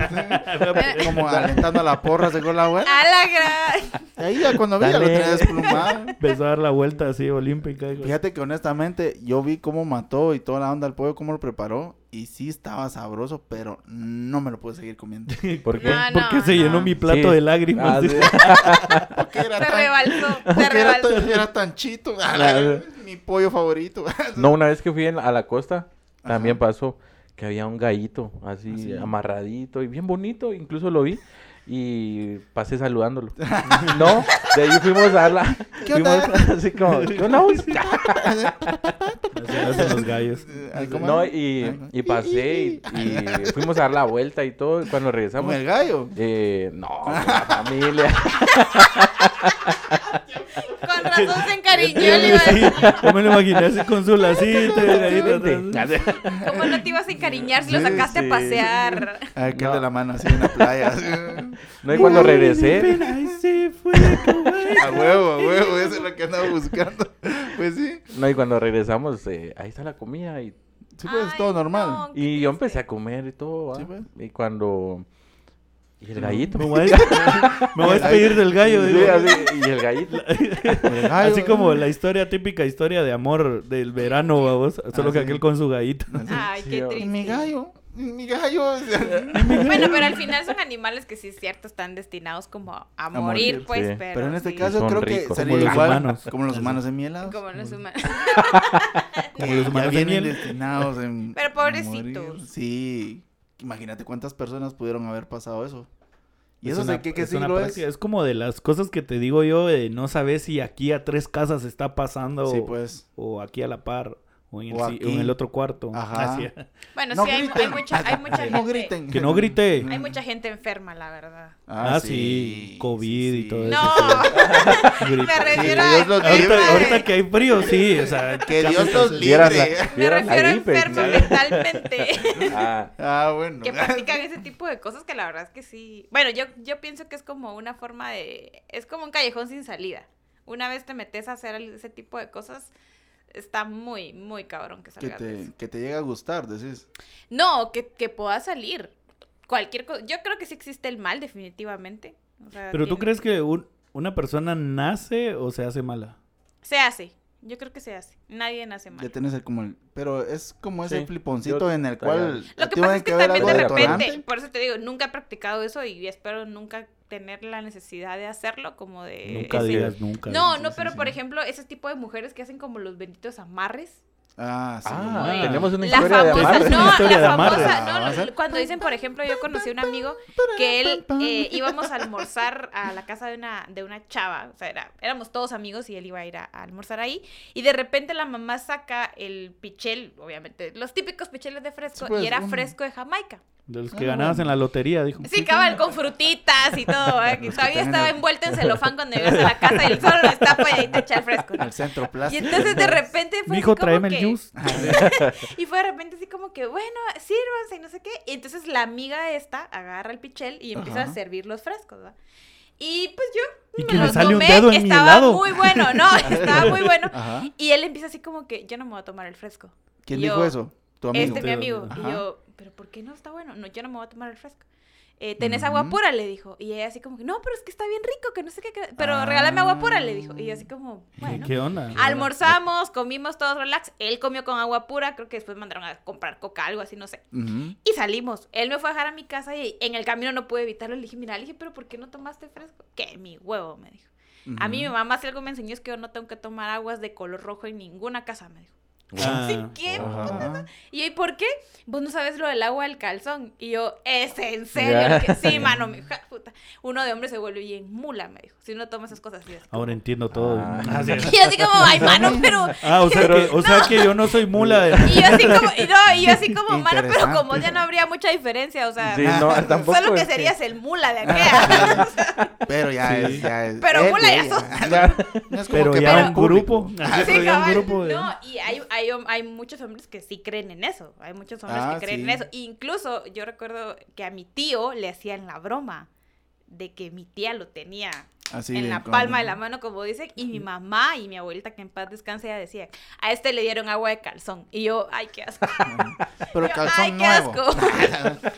Como 1.05 1.29
alentando 1.29 1.81
a 1.81 1.83
la 1.83 2.01
porra, 2.01 2.31
se 2.31 2.41
con 2.41 2.57
la 2.57 2.65
abuela. 2.65 2.87
A 2.91 3.05
la 3.05 3.29
gran. 3.31 4.03
Ahí 4.17 4.39
ya 4.41 4.57
cuando 4.57 4.79
vi, 4.79 4.87
ya 4.87 4.99
lo 4.99 5.05
tenía 5.07 5.31
desplumado. 5.37 6.09
Empezó 6.09 6.45
a 6.45 6.49
dar 6.49 6.59
la 6.59 6.71
vuelta 6.71 7.09
así 7.09 7.29
olímpica. 7.29 7.89
digo. 7.89 8.05
Fíjate 8.05 8.33
que 8.33 8.41
honestamente 8.41 9.19
yo 9.23 9.43
vi 9.43 9.59
cómo 9.59 9.85
mató 9.85 10.35
y 10.35 10.41
toda 10.41 10.61
la 10.61 10.73
onda 10.73 10.87
al 10.87 10.95
pollo, 10.95 11.15
cómo 11.15 11.33
lo 11.33 11.41
preparó. 11.41 11.95
Y 12.15 12.27
sí 12.27 12.51
estaba 12.51 12.91
sabroso, 12.91 13.43
pero 13.49 13.79
no 13.87 14.43
me 14.43 14.51
lo 14.51 14.61
pude 14.61 14.75
seguir 14.75 14.97
comiendo. 14.99 15.35
¿Por 15.65 15.81
qué? 15.81 15.89
No, 15.89 15.97
Porque 16.13 16.37
no, 16.37 16.45
se 16.45 16.57
no. 16.57 16.63
llenó 16.63 16.81
mi 16.83 16.95
plato 16.95 17.31
Sí. 17.31 17.35
de 17.35 17.41
lágrimas. 17.41 17.87
Ah, 17.87 18.01
sí. 18.07 18.09
Porque 19.17 19.39
era 19.39 19.59
Se 19.59 19.65
tan, 19.65 19.73
rebalsó. 19.73 20.27
Se 20.37 20.43
porque 20.55 20.81
era 20.81 21.01
tan, 21.01 21.29
era 21.31 21.53
tan 21.53 21.75
chito. 21.75 22.15
Claro. 22.35 22.83
Mi 23.05 23.17
pollo 23.17 23.51
favorito. 23.51 24.05
No, 24.37 24.51
una 24.53 24.67
vez 24.67 24.83
que 24.83 24.93
fui 24.93 25.07
en- 25.07 25.19
a 25.19 25.33
la 25.33 25.47
costa, 25.47 25.89
también 26.23 26.57
Ajá. 26.57 26.67
pasó 26.67 26.99
que 27.35 27.47
había 27.47 27.67
un 27.67 27.79
gallito 27.79 28.31
así 28.45 28.93
¿Ah, 28.93 29.03
amarradito 29.05 29.83
y 29.83 29.87
bien 29.87 30.07
bonito, 30.07 30.53
incluso 30.53 30.91
lo 30.91 31.03
vi 31.03 31.19
y 31.67 32.39
pasé 32.53 32.79
saludándolo. 32.79 33.33
no, 33.99 34.25
de 34.57 34.63
ahí 34.63 34.81
fuimos 34.81 35.15
a 35.15 35.29
la... 35.29 35.57
¿Qué 35.87 35.93
fuimos 35.95 36.25
onda? 36.25 36.55
así 36.55 36.71
como, 36.73 37.01
¿qué 37.07 37.23
onda 37.23 37.41
hacen 39.71 39.89
los 39.91 40.05
gallos. 40.05 40.47
Ay, 40.75 40.87
¿cómo 40.89 41.07
No, 41.07 41.25
y, 41.25 41.79
y 41.93 42.03
pasé 42.03 42.81
y, 42.95 42.99
y 42.99 43.47
fuimos 43.53 43.77
a 43.79 43.83
dar 43.83 43.91
la 43.93 44.05
vuelta 44.05 44.45
y 44.45 44.53
todo, 44.53 44.83
y 44.83 44.87
cuando 44.87 45.09
Con 45.09 45.15
regresamos... 45.15 45.55
el 45.55 45.65
gallo. 45.65 46.09
Eh, 46.17 46.71
no, 46.73 46.89
con 47.05 47.13
la 47.27 47.43
familia. 47.43 48.15
Con 50.81 51.05
razón 51.05 51.45
se 51.49 51.55
encariñó. 51.55 52.01
le 52.01 52.29
iba 52.29 52.37
a 52.37 52.41
Sí, 52.41 52.55
decir. 52.61 52.73
yo 53.03 53.13
me 53.13 53.23
lo 53.23 53.33
imaginé 53.33 53.59
así 53.67 53.79
con 53.87 54.05
su 54.05 54.17
lacito 54.17 54.81
y 54.85 54.91
atrás. 54.91 56.01
¿Cómo 56.47 56.65
no 56.65 56.83
te 56.83 56.89
ibas 56.89 57.09
a 57.09 57.13
encariñar 57.13 57.65
si 57.65 57.73
lo 57.73 57.79
Sí, 57.79 57.85
sacaste 57.85 58.21
sí. 58.21 58.27
a 58.27 58.29
pasear? 58.29 59.21
Aquel 59.35 59.69
No. 59.69 59.75
de 59.75 59.81
la 59.81 59.91
mano 59.91 60.13
así 60.15 60.27
en 60.29 60.41
la 60.41 60.49
playa. 60.49 60.89
así. 60.89 61.05
No, 61.83 61.95
y 61.95 61.99
cuando 61.99 62.23
regresé, 62.23 62.97
se 63.41 63.71
fue. 63.73 63.93
A 63.93 64.91
huevo, 64.93 65.33
a 65.33 65.39
huevo. 65.39 65.79
Eso 65.79 65.97
es 65.97 66.01
lo 66.03 66.15
que 66.15 66.23
andaba 66.25 66.49
buscando. 66.49 67.11
Pues 67.57 67.75
sí. 67.75 68.01
no, 68.19 68.29
y 68.29 68.35
cuando 68.35 68.61
regresamos, 68.61 69.27
eh, 69.27 69.53
ahí 69.57 69.69
está 69.69 69.83
la 69.85 69.95
comida 69.95 70.41
y 70.43 70.55
Sí, 70.97 71.09
pues 71.11 71.25
Ay, 71.33 71.39
todo 71.39 71.53
normal. 71.55 71.89
no, 71.89 72.13
qué 72.15 72.21
Y 72.21 72.41
yo 72.41 72.51
empecé 72.51 72.79
a 72.79 72.87
comer 72.87 73.27
y 73.27 73.33
todo, 73.33 73.67
¿va? 73.69 73.77
Sí, 73.77 73.85
pues. 73.85 74.03
Y 74.19 74.29
cuando... 74.31 75.05
Y 76.07 76.13
el 76.13 76.21
gallito. 76.21 76.59
Me 76.59 76.65
voy 76.67 76.91
a, 76.91 77.71
me 77.77 77.85
voy 77.85 77.93
a 77.93 77.99
despedir 78.01 78.35
del 78.35 78.53
gallo. 78.53 78.85
Sí, 78.87 78.93
digo. 78.93 79.07
así, 79.13 79.37
y 79.55 79.71
el 79.71 79.81
gallito. 79.81 80.27
El 80.27 80.51
gallo, 81.09 81.33
Así 81.33 81.43
como 81.43 81.75
la 81.75 81.89
historia, 81.89 82.29
típica 82.29 82.65
historia 82.65 83.03
de 83.03 83.13
amor 83.13 83.65
del 83.65 83.93
verano, 83.93 84.43
vamos. 84.43 84.75
Solo 84.95 85.11
Ah, 85.11 85.13
que 85.13 85.19
sí. 85.21 85.25
aquel 85.25 85.39
con 85.41 85.57
su 85.57 85.69
gallito. 85.69 86.07
Ay, 86.29 86.63
Sí, 86.63 86.71
qué 86.71 86.83
triste. 86.83 87.07
mi 87.07 87.25
gallo. 87.25 87.73
mi 87.95 88.27
gallo. 88.27 88.77
Bueno, 89.67 89.89
pero 89.93 90.07
al 90.07 90.17
final 90.17 90.45
son 90.45 90.59
animales 90.59 91.07
que 91.07 91.17
sí 91.17 91.29
es 91.29 91.37
cierto, 91.39 91.69
están 91.69 91.95
destinados 91.95 92.49
como 92.49 92.75
a 92.97 93.11
morir, 93.11 93.21
morir, 93.59 93.65
pues, 93.67 93.87
sí. 93.89 93.95
pero, 93.99 94.15
Pero 94.15 94.27
en 94.29 94.35
este 94.35 94.49
sí, 94.51 94.55
caso 94.57 94.87
creo 94.89 95.01
que 95.03 95.19
ricos. 95.21 95.37
sería 95.37 95.53
Como 95.53 95.65
los 95.65 95.73
igual 95.75 95.91
humanos. 95.91 96.29
como 96.31 96.45
los 96.47 96.59
humanos 96.59 96.87
enmielados. 96.87 97.33
como 97.35 97.51
los 97.53 97.71
humanos. 97.71 98.03
Como 99.39 99.55
los 99.55 99.69
humanos 99.69 99.91
vienen 99.91 100.23
miel. 100.23 100.25
destinados 100.25 100.99
en 100.99 101.35
Pero 101.35 101.55
pobrecitos. 101.55 102.27
morir. 102.29 102.47
Sí, 102.49 103.23
imagínate 103.63 104.05
cuántas 104.05 104.35
personas 104.35 104.75
pudieron 104.75 105.07
haber 105.07 105.29
pasado 105.29 105.65
eso. 105.65 105.87
¿Y 106.61 106.69
Es 106.69 106.75
eso 106.75 106.83
una- 106.83 106.93
de 106.93 107.03
qué, 107.03 107.15
qué 107.15 107.23
es 107.23 107.31
siglo 107.31 107.59
es? 107.59 107.77
es 107.79 107.97
como 107.99 108.23
de 108.23 108.35
las 108.35 108.61
cosas 108.61 108.89
que 108.91 109.03
te 109.03 109.19
digo 109.19 109.43
yo, 109.43 109.67
de 109.67 109.89
no 109.91 110.07
sabes 110.07 110.43
si 110.43 110.61
aquí 110.61 110.93
a 110.93 111.05
tres 111.05 111.27
casas 111.27 111.65
está 111.65 111.95
pasando 111.95 112.47
Sí, 112.47 112.59
o, 112.59 112.67
pues. 112.67 113.09
o 113.17 113.41
aquí 113.41 113.63
a 113.63 113.69
la 113.69 113.83
par 113.85 114.17
o 114.55 114.61
en, 114.61 114.69
el, 114.69 114.75
O 114.75 114.89
si- 114.89 114.97
aquí. 114.97 115.05
o 115.05 115.09
en 115.09 115.21
el 115.21 115.31
otro 115.31 115.51
cuarto. 115.51 115.91
Ajá. 115.95 116.35
Así. 116.35 116.49
Bueno, 116.95 117.15
No 117.15 117.25
sí, 117.25 117.31
hay, 117.31 117.43
mucha, 117.69 118.03
hay 118.07 118.17
mucha 118.19 118.37
gente. 118.37 118.51
No 118.51 118.65
griten. 118.65 119.11
Que 119.11 119.21
no 119.23 119.33
grite. 119.35 119.85
Hay 119.91 119.99
mucha 119.99 120.23
gente 120.23 120.49
enferma, 120.49 120.95
la 120.95 121.11
verdad. 121.11 121.53
Ah, 121.67 121.99
sí, 122.01 122.77
COVID 122.79 123.33
y 123.33 123.49
todo 123.49 123.65
eso. 123.67 123.71
No, 123.71 125.17
me 125.17 125.17
refiero 125.39 125.83
Sí, 125.83 126.01
a 126.01 126.05
los 126.05 126.23
Ahorita, 126.23 126.73
ahorita 126.73 127.05
que 127.05 127.13
hay 127.15 127.23
frío, 127.23 127.63
sí, 127.63 127.99
o 127.99 128.07
sea, 128.07 128.39
Que 128.39 128.63
Dios 128.69 128.93
los 128.93 129.11
libre. 129.13 129.77
Me 129.97 130.11
refiero 130.11 130.49
a 130.49 130.51
enfermos 130.53 130.97
mentalmente. 131.09 132.07
Ah, 132.55 132.91
Ah, 132.99 133.33
bueno. 133.35 133.63
que 133.63 133.73
practican 133.73 134.21
ese 134.21 134.39
tipo 134.39 134.67
de 134.67 134.79
cosas 134.81 135.05
que 135.05 135.15
la 135.15 135.27
verdad 135.27 135.45
es 135.45 135.51
que 135.51 135.63
sí. 135.63 136.07
Bueno, 136.11 136.29
yo, 136.31 136.45
yo 136.63 136.81
pienso 136.81 137.09
que 137.09 137.17
es 137.17 137.23
como 137.23 137.55
una 137.57 137.75
forma 137.75 138.11
de... 138.11 138.63
Es 138.69 138.85
como 138.87 139.05
un 139.05 139.11
callejón 139.11 139.49
sin 139.49 139.65
salida. 139.65 140.07
Una 140.45 140.69
vez 140.69 140.85
te 140.85 140.93
metes 140.95 141.29
a 141.29 141.33
hacer 141.33 141.55
ese 141.61 141.89
tipo 141.89 142.19
de 142.19 142.31
cosas, 142.31 142.71
está 143.35 143.65
muy, 143.65 144.13
muy 144.13 144.45
cabrón 144.45 144.83
que 144.83 144.91
Que 144.91 145.01
salgas 145.01 145.21
de 145.21 145.43
eso. 145.43 145.51
te, 145.53 145.57
que 145.57 145.69
te 145.69 145.81
llega 145.81 145.99
a 145.99 146.03
gustar, 146.03 146.47
decís. 146.47 146.87
No, 147.31 147.71
que, 147.73 147.89
que 147.89 148.09
pueda 148.09 148.41
salir. 148.41 148.91
Cualquier 149.47 149.85
cosa. 149.85 150.05
Yo 150.07 150.17
creo 150.25 150.39
que 150.39 150.47
sí 150.47 150.55
existe 150.55 150.89
el 150.89 150.99
mal, 150.99 151.21
definitivamente. 151.21 152.15
O 152.47 152.51
sea, 152.51 152.71
Pero 152.73 152.85
tú 152.85 152.95
tiene- 152.97 153.01
crees 153.01 153.21
que 153.21 153.43
un- 153.43 153.67
una 153.93 154.15
persona 154.15 154.55
nace 154.55 155.35
o 155.35 155.51
se 155.51 155.65
hace 155.65 155.83
mala? 155.83 156.17
Se 156.63 156.79
hace. 156.79 157.13
Yo 157.45 157.59
creo 157.59 157.73
que 157.73 157.81
se 157.81 157.95
hace. 157.97 158.17
Nadie 158.29 158.65
nace 158.67 158.91
mal. 158.91 159.01
Ya 159.01 159.11
el 159.37 159.43
como 159.43 159.63
el... 159.63 159.77
Pero 159.95 160.23
es 160.25 160.55
como 160.61 160.85
ese 160.85 161.01
Sí, 161.01 161.07
fliponcito 161.07 161.59
yo 161.59 161.73
en 161.73 161.85
el 161.87 161.99
cual... 161.99 162.45
Lo 162.57 162.69
que 162.69 162.81
pasa 162.81 162.97
es 162.97 163.03
que 163.03 163.13
haber 163.13 163.27
también 163.33 163.47
de 163.47 163.69
repente, 163.69 164.19
por 164.21 164.39
eso 164.39 164.51
te 164.51 164.61
digo, 164.61 164.79
nunca 164.79 165.07
he 165.07 165.09
practicado 165.09 165.63
eso 165.65 165.85
y 165.85 166.07
espero 166.07 166.47
nunca 166.47 166.87
tener 167.13 167.45
la 167.45 167.61
necesidad 167.61 168.17
de 168.17 168.27
hacerlo, 168.27 168.75
como 168.75 169.05
de... 169.05 169.33
nunca 169.35 169.59
ese- 169.59 169.67
digas 169.69 170.01
nunca. 170.01 170.31
No, 170.31 170.57
no, 170.57 170.71
sí, 170.71 170.77
pero 170.79 170.93
sí. 170.93 170.97
por 170.97 171.09
ejemplo, 171.09 171.43
ese 171.43 171.63
tipo 171.63 171.89
de 171.91 171.95
mujeres 171.95 172.33
que 172.33 172.41
hacen 172.41 172.57
como 172.57 172.79
los 172.79 172.97
benditos 172.97 173.39
amarres. 173.39 174.03
Ah, 174.39 174.81
sí. 174.83 174.89
ah, 174.91 175.39
tenemos 175.43 175.73
una 175.75 175.87
La 175.87 175.97
historia 175.99 176.23
de 176.25 176.33
famosa, 176.33 176.49
amarre. 176.49 176.67
amarre. 176.67 176.71
no, 176.85 176.91
historia 176.91 177.17
la 177.17 177.21
de 177.21 177.27
amarre. 177.27 177.65
famosa, 177.65 178.25
no, 178.27 178.35
cuando 178.35 178.59
dicen, 178.59 178.79
por 178.81 178.93
ejemplo, 178.93 179.25
yo 179.25 179.39
conocí 179.41 179.69
a 179.69 179.73
un 179.73 179.79
amigo 179.79 180.17
que 180.57 180.81
él 180.81 181.05
eh, 181.21 181.49
íbamos 181.53 181.91
a 181.91 181.97
almorzar 181.97 182.71
a 182.73 182.93
la 182.93 183.05
casa 183.05 183.27
de 183.27 183.37
una, 183.37 183.67
de 183.69 183.85
una 183.85 184.07
chava, 184.09 184.49
o 184.55 184.57
sea, 184.57 184.69
era, 184.71 184.91
éramos 185.01 185.33
todos 185.33 185.53
amigos 185.53 185.91
y 185.91 185.97
él 185.97 186.07
iba 186.07 186.21
a 186.21 186.27
ir 186.27 186.37
a, 186.39 186.49
a 186.53 186.63
almorzar 186.63 186.99
ahí, 187.01 187.23
y 187.55 187.63
de 187.63 187.73
repente 187.75 188.15
la 188.15 188.25
mamá 188.25 188.59
saca 188.59 189.13
el 189.17 189.55
pichel, 189.61 190.15
obviamente, 190.19 190.73
los 190.75 190.95
típicos 190.95 191.29
picheles 191.29 191.63
de 191.63 191.71
fresco, 191.73 191.99
Sí, 191.99 192.05
pues, 192.09 192.25
y 192.25 192.27
era 192.27 192.41
un- 192.41 192.49
fresco 192.51 192.85
de 192.85 192.91
Jamaica. 192.93 193.41
De 193.65 193.81
los 193.81 193.95
que 193.95 194.05
Ah, 194.05 194.09
ganabas 194.09 194.39
bueno. 194.39 194.51
en 194.51 194.59
la 194.59 194.65
lotería, 194.65 195.05
dijo. 195.05 195.23
Sí, 195.31 195.45
cabal, 195.45 195.77
con 195.77 195.93
frutitas 195.93 196.77
y 196.77 196.85
todo, 196.85 197.25
¿eh? 197.25 197.39
que 197.41 197.49
que 197.49 197.55
todavía 197.55 197.83
estaba 197.83 198.09
el- 198.11 198.17
envuelto 198.17 198.49
en 198.49 198.57
celofán 198.57 198.97
cuando 198.97 199.17
llegas 199.17 199.35
a 199.35 199.43
la 199.43 199.59
casa 199.59 199.85
y 199.89 199.93
él 199.93 200.01
solo 200.01 200.17
lo 200.21 200.69
y 200.69 200.81
ahí 200.81 200.89
te 200.89 200.99
echa 200.99 201.15
el 201.15 201.23
fresco. 201.23 201.55
¿no? 201.57 201.63
El 201.65 201.73
centro 201.73 202.05
Y 202.05 202.09
plástico. 202.09 202.45
entonces 202.45 202.75
de 202.75 202.87
repente 202.89 203.37
fue 203.47 203.57
así 203.57 203.63
como 203.63 203.77
tráeme 203.77 204.09
que... 204.09 204.17
el 204.17 204.22
juice. 204.23 204.51
Y 205.59 205.67
fue 205.67 205.79
de 205.79 205.85
repente 205.91 206.17
así 206.17 206.27
como 206.27 206.53
que, 206.53 206.67
bueno, 206.67 206.99
sírvanse 207.21 207.77
y 207.77 207.79
no 207.81 207.89
sé 207.89 208.01
qué. 208.01 208.11
Y 208.27 208.33
entonces 208.33 208.67
la 208.67 208.83
amiga 208.83 209.31
esta 209.33 209.63
agarra 209.65 210.11
el 210.13 210.19
pichel 210.19 210.59
y 210.61 210.73
empieza 210.73 211.03
Ajá. 211.03 211.11
a 211.11 211.15
servir 211.15 211.47
los 211.47 211.63
frescos, 211.63 211.99
¿verdad? 211.99 212.15
Y 212.79 213.11
pues 213.15 213.29
yo 213.35 213.43
Y 213.79 213.83
me 213.85 213.89
que 213.89 213.95
los 213.97 214.13
sale 214.13 214.27
un 214.29 214.33
tomé, 214.35 214.47
dedo 214.53 214.73
en 214.73 214.83
mi 214.83 214.89
estaba 214.89 215.21
muy 215.33 215.53
bueno, 215.53 215.95
no, 215.95 216.09
estaba 216.31 216.67
muy 216.67 216.83
bueno. 216.83 217.11
Ajá. 217.13 217.43
Y 217.57 217.71
él 217.71 217.85
empieza 217.85 218.07
así 218.09 218.19
como 218.21 218.47
que, 218.49 218.67
yo 218.67 218.77
no 218.77 218.85
me 218.85 218.93
voy 218.93 219.01
a 219.01 219.05
tomar 219.05 219.27
el 219.27 219.37
fresco. 219.37 219.71
¿Quién 220.05 220.21
Yo- 220.21 220.31
dijo 220.35 220.45
eso? 220.45 220.73
Tu 221.01 221.09
amigo. 221.09 221.25
Este 221.25 221.43
mi 221.43 221.51
amigo. 221.53 221.87
Ajá. 221.91 222.01
Y 222.09 222.13
yo, 222.13 222.43
pero 222.57 222.73
¿por 222.73 222.89
qué 222.89 223.03
no 223.03 223.15
está 223.15 223.31
bueno? 223.31 223.55
No, 223.55 223.67
yo 223.69 223.83
no 223.83 223.89
me 223.89 223.97
voy 223.97 224.07
a 224.07 224.09
tomar 224.09 224.31
el 224.31 224.37
fresco. 224.37 224.67
Eh, 225.25 225.37
¿Tenés 225.37 225.63
agua 225.63 225.89
pura? 225.89 226.11
Le 226.11 226.27
dijo. 226.27 226.57
Y 226.59 226.73
ella 226.73 226.89
así 226.89 227.01
como 227.01 227.17
que, 227.17 227.23
no, 227.23 227.41
pero 227.45 227.55
es 227.55 227.63
que 227.63 227.71
está 227.71 227.87
bien 227.87 228.03
rico, 228.03 228.33
que 228.35 228.43
no 228.43 228.51
sé 228.51 228.61
qué. 228.61 228.73
que- 228.73 228.93
Pero 228.97 229.15
Ah. 229.15 229.25
regálame 229.25 229.61
agua 229.61 229.79
pura, 229.79 230.01
le 230.01 230.15
dijo. 230.17 230.37
Y 230.37 230.47
yo 230.47 230.53
así 230.53 230.65
como, 230.67 231.05
¿Qué- 231.15 231.21
bueno. 231.21 231.47
¿Qué 231.47 231.59
onda? 231.61 231.93
Almorzamos, 231.97 232.91
comimos 232.91 233.39
todos 233.39 233.57
relax. 233.57 233.93
Él 234.01 234.19
comió 234.19 234.45
con 234.45 234.59
agua 234.59 234.89
pura. 234.89 235.15
Creo 235.15 235.29
que 235.29 235.37
después 235.37 235.57
mandaron 235.57 235.85
a 235.85 235.99
comprar 236.01 236.41
coca, 236.41 236.67
algo 236.67 236.81
así, 236.81 236.97
no 236.97 237.07
sé. 237.07 237.23
Y 237.33 237.93
salimos. 237.95 238.49
Él 238.53 238.69
me 238.69 238.79
fue 238.81 238.91
a 238.91 238.93
dejar 238.95 239.07
a 239.07 239.13
mi 239.13 239.25
casa 239.25 239.55
y 239.55 239.77
en 239.81 239.95
el 239.95 240.05
camino 240.05 240.33
no 240.33 240.49
pude 240.49 240.63
evitarlo. 240.63 240.97
Le 240.97 241.03
dije, 241.03 241.17
mira, 241.17 241.35
le 241.37 241.43
dije, 241.43 241.55
pero 241.55 241.73
¿por 241.73 241.87
qué 241.87 241.99
no 241.99 242.09
tomaste 242.11 242.49
fresco? 242.49 242.85
Que 242.97 243.17
mi 243.17 243.39
huevo, 243.39 243.77
me 243.77 243.91
dijo. 243.93 244.09
A 244.59 244.67
mí 244.67 244.83
mi 244.83 244.89
mamá 244.89 245.19
si 245.19 245.29
algo 245.29 245.41
me 245.41 245.51
enseñó 245.51 245.73
es 245.73 245.81
que 245.81 245.93
yo 245.93 245.97
no 245.97 246.11
tengo 246.11 246.27
que 246.27 246.35
tomar 246.35 246.69
aguas 246.71 247.01
de 247.01 247.15
color 247.15 247.41
rojo 247.43 247.69
en 247.69 247.79
ninguna 247.79 248.25
casa, 248.25 248.49
me 248.49 248.59
dijo. 248.61 248.73
Ah, 249.21 249.49
Ajá. 249.49 250.65
y 250.91 251.01
yo, 251.01 251.07
¿y 251.07 251.11
por 251.11 251.37
qué? 251.37 251.47
Vos 251.85 252.01
no 252.01 252.11
sabes 252.11 252.39
lo 252.39 252.47
del 252.47 252.63
agua 252.63 252.85
del 252.85 252.97
calzón. 252.97 253.53
Y 253.59 253.71
yo, 253.71 253.97
¿es 254.05 254.39
en 254.39 254.67
serio? 254.67 255.21
Sí, 255.43 255.59
mano, 255.61 255.87
mi 255.89 255.99
hija 255.99 256.21
puta. 256.31 256.53
Uno 256.83 257.03
de 257.05 257.13
hombre 257.13 257.29
se 257.29 257.39
vuelve 257.39 257.61
bien 257.61 257.93
mula, 257.93 258.29
me 258.29 258.41
dijo. 258.41 258.57
Si 258.63 258.75
no 258.75 258.89
toma 258.89 259.07
esas 259.07 259.21
cosas 259.21 259.41
así. 259.45 259.53
como- 259.69 259.81
Ahora 259.83 259.93
entiendo 259.93 260.29
todo. 260.29 260.61
Ah. 260.61 260.81
Ah, 260.89 261.03
sí. 261.05 261.13
Y 261.13 261.37
yo 261.37 261.43
así 261.45 261.57
como, 261.57 261.73
ay, 261.75 261.99
mano, 262.01 262.33
pero... 262.41 262.69
Ah, 262.85 263.03
o 263.03 263.11
sea, 263.11 263.27
que, 263.27 263.49
o 263.53 263.63
sea 263.63 263.81
que 263.89 263.97
yo 263.97 264.15
no 264.15 264.29
soy 264.29 264.47
mula 264.47 264.81
de... 264.83 265.11
Y 265.11 265.21
yo 265.21 265.27
así 265.27 265.43
como, 265.45 265.73
y 265.77 265.87
no, 265.89 266.15
y 266.17 266.27
yo 266.27 266.33
así 266.33 266.55
como, 266.55 266.79
mano, 266.79 267.03
pero 267.13 267.33
como 267.35 267.57
ya 267.57 267.73
no 267.73 267.81
habría 267.81 268.07
mucha 268.07 268.31
diferencia, 268.31 268.87
o 268.89 268.93
sea... 268.93 269.17
Sí, 269.17 269.25
no, 269.41 269.53
tampoco. 269.65 269.99
Solo 269.99 270.15
que 270.15 270.25
serías 270.25 270.61
el 270.61 270.77
mula 270.77 271.13
de 271.13 271.21
aquella. 271.21 272.09
Pero 272.69 272.93
ya 272.93 273.09
Sí. 273.09 273.23
es, 273.35 273.43
ya 273.43 273.67
es. 273.67 273.77
Pero 273.81 274.05
mula 274.05 274.35
ya 274.35 274.49
sos. 274.49 274.63
No 275.51 275.61
es 275.61 275.69
como 275.69 275.79
Pero 275.83 275.91
que 275.93 276.01
ya 276.01 276.13
para 276.13 276.27
un 276.29 276.35
grupo. 276.35 276.91
Sí, 277.27 277.39
un 277.39 277.45
cabal. 277.45 277.71
grupo 277.73 278.05
de- 278.05 278.15
No, 278.15 278.35
y 278.43 278.59
hay, 278.59 278.81
hay, 278.89 279.02
hay 279.27 279.43
muchos 279.43 279.81
hombres 279.81 280.07
que 280.07 280.21
sí 280.21 280.43
creen 280.43 280.71
en 280.71 280.85
eso. 280.85 281.15
Hay 281.21 281.35
muchos 281.35 281.63
hombres 281.65 281.83
Ah, 281.83 281.95
que 281.99 282.07
creen 282.07 282.21
sí. 282.21 282.25
en 282.25 282.31
eso. 282.31 282.45
Incluso 282.53 283.27
yo 283.27 283.45
recuerdo 283.45 283.97
que 284.15 284.25
a 284.25 284.31
mi 284.31 284.45
tío 284.45 284.93
le 284.93 285.09
hacían 285.09 285.47
la 285.47 285.59
broma 285.59 286.09
de 286.67 286.93
que 286.93 287.11
mi 287.11 287.25
tía 287.25 287.53
lo 287.55 287.69
tenía 287.69 288.11
Así 288.53 288.77
en 288.77 288.83
de- 288.85 288.89
la 288.91 289.03
con- 289.03 289.13
palma 289.13 289.39
de 289.39 289.45
la 289.45 289.57
mano, 289.57 289.81
como 289.81 290.03
dicen, 290.03 290.31
y 290.35 290.45
mi 290.47 290.61
mamá 290.61 291.17
y 291.17 291.27
mi 291.29 291.39
abuelita, 291.39 291.71
que 291.71 291.81
en 291.83 291.89
paz 291.89 292.11
descanse, 292.11 292.49
ella 292.49 292.59
decía, 292.59 292.89
a 293.21 293.33
este 293.33 293.53
le 293.55 293.63
dieron 293.63 293.89
agua 293.89 294.11
de 294.11 294.21
calzón. 294.21 294.67
Y 294.71 294.83
yo, 294.85 295.09
ay, 295.11 295.29
qué 295.33 295.43
asco. 295.45 295.67
Pero 296.53 296.67
Yo, 296.67 296.75
calzón 296.75 297.05
ay, 297.05 297.13
qué 297.13 297.17
nuevo. 297.27 297.51
asco. 297.51 297.77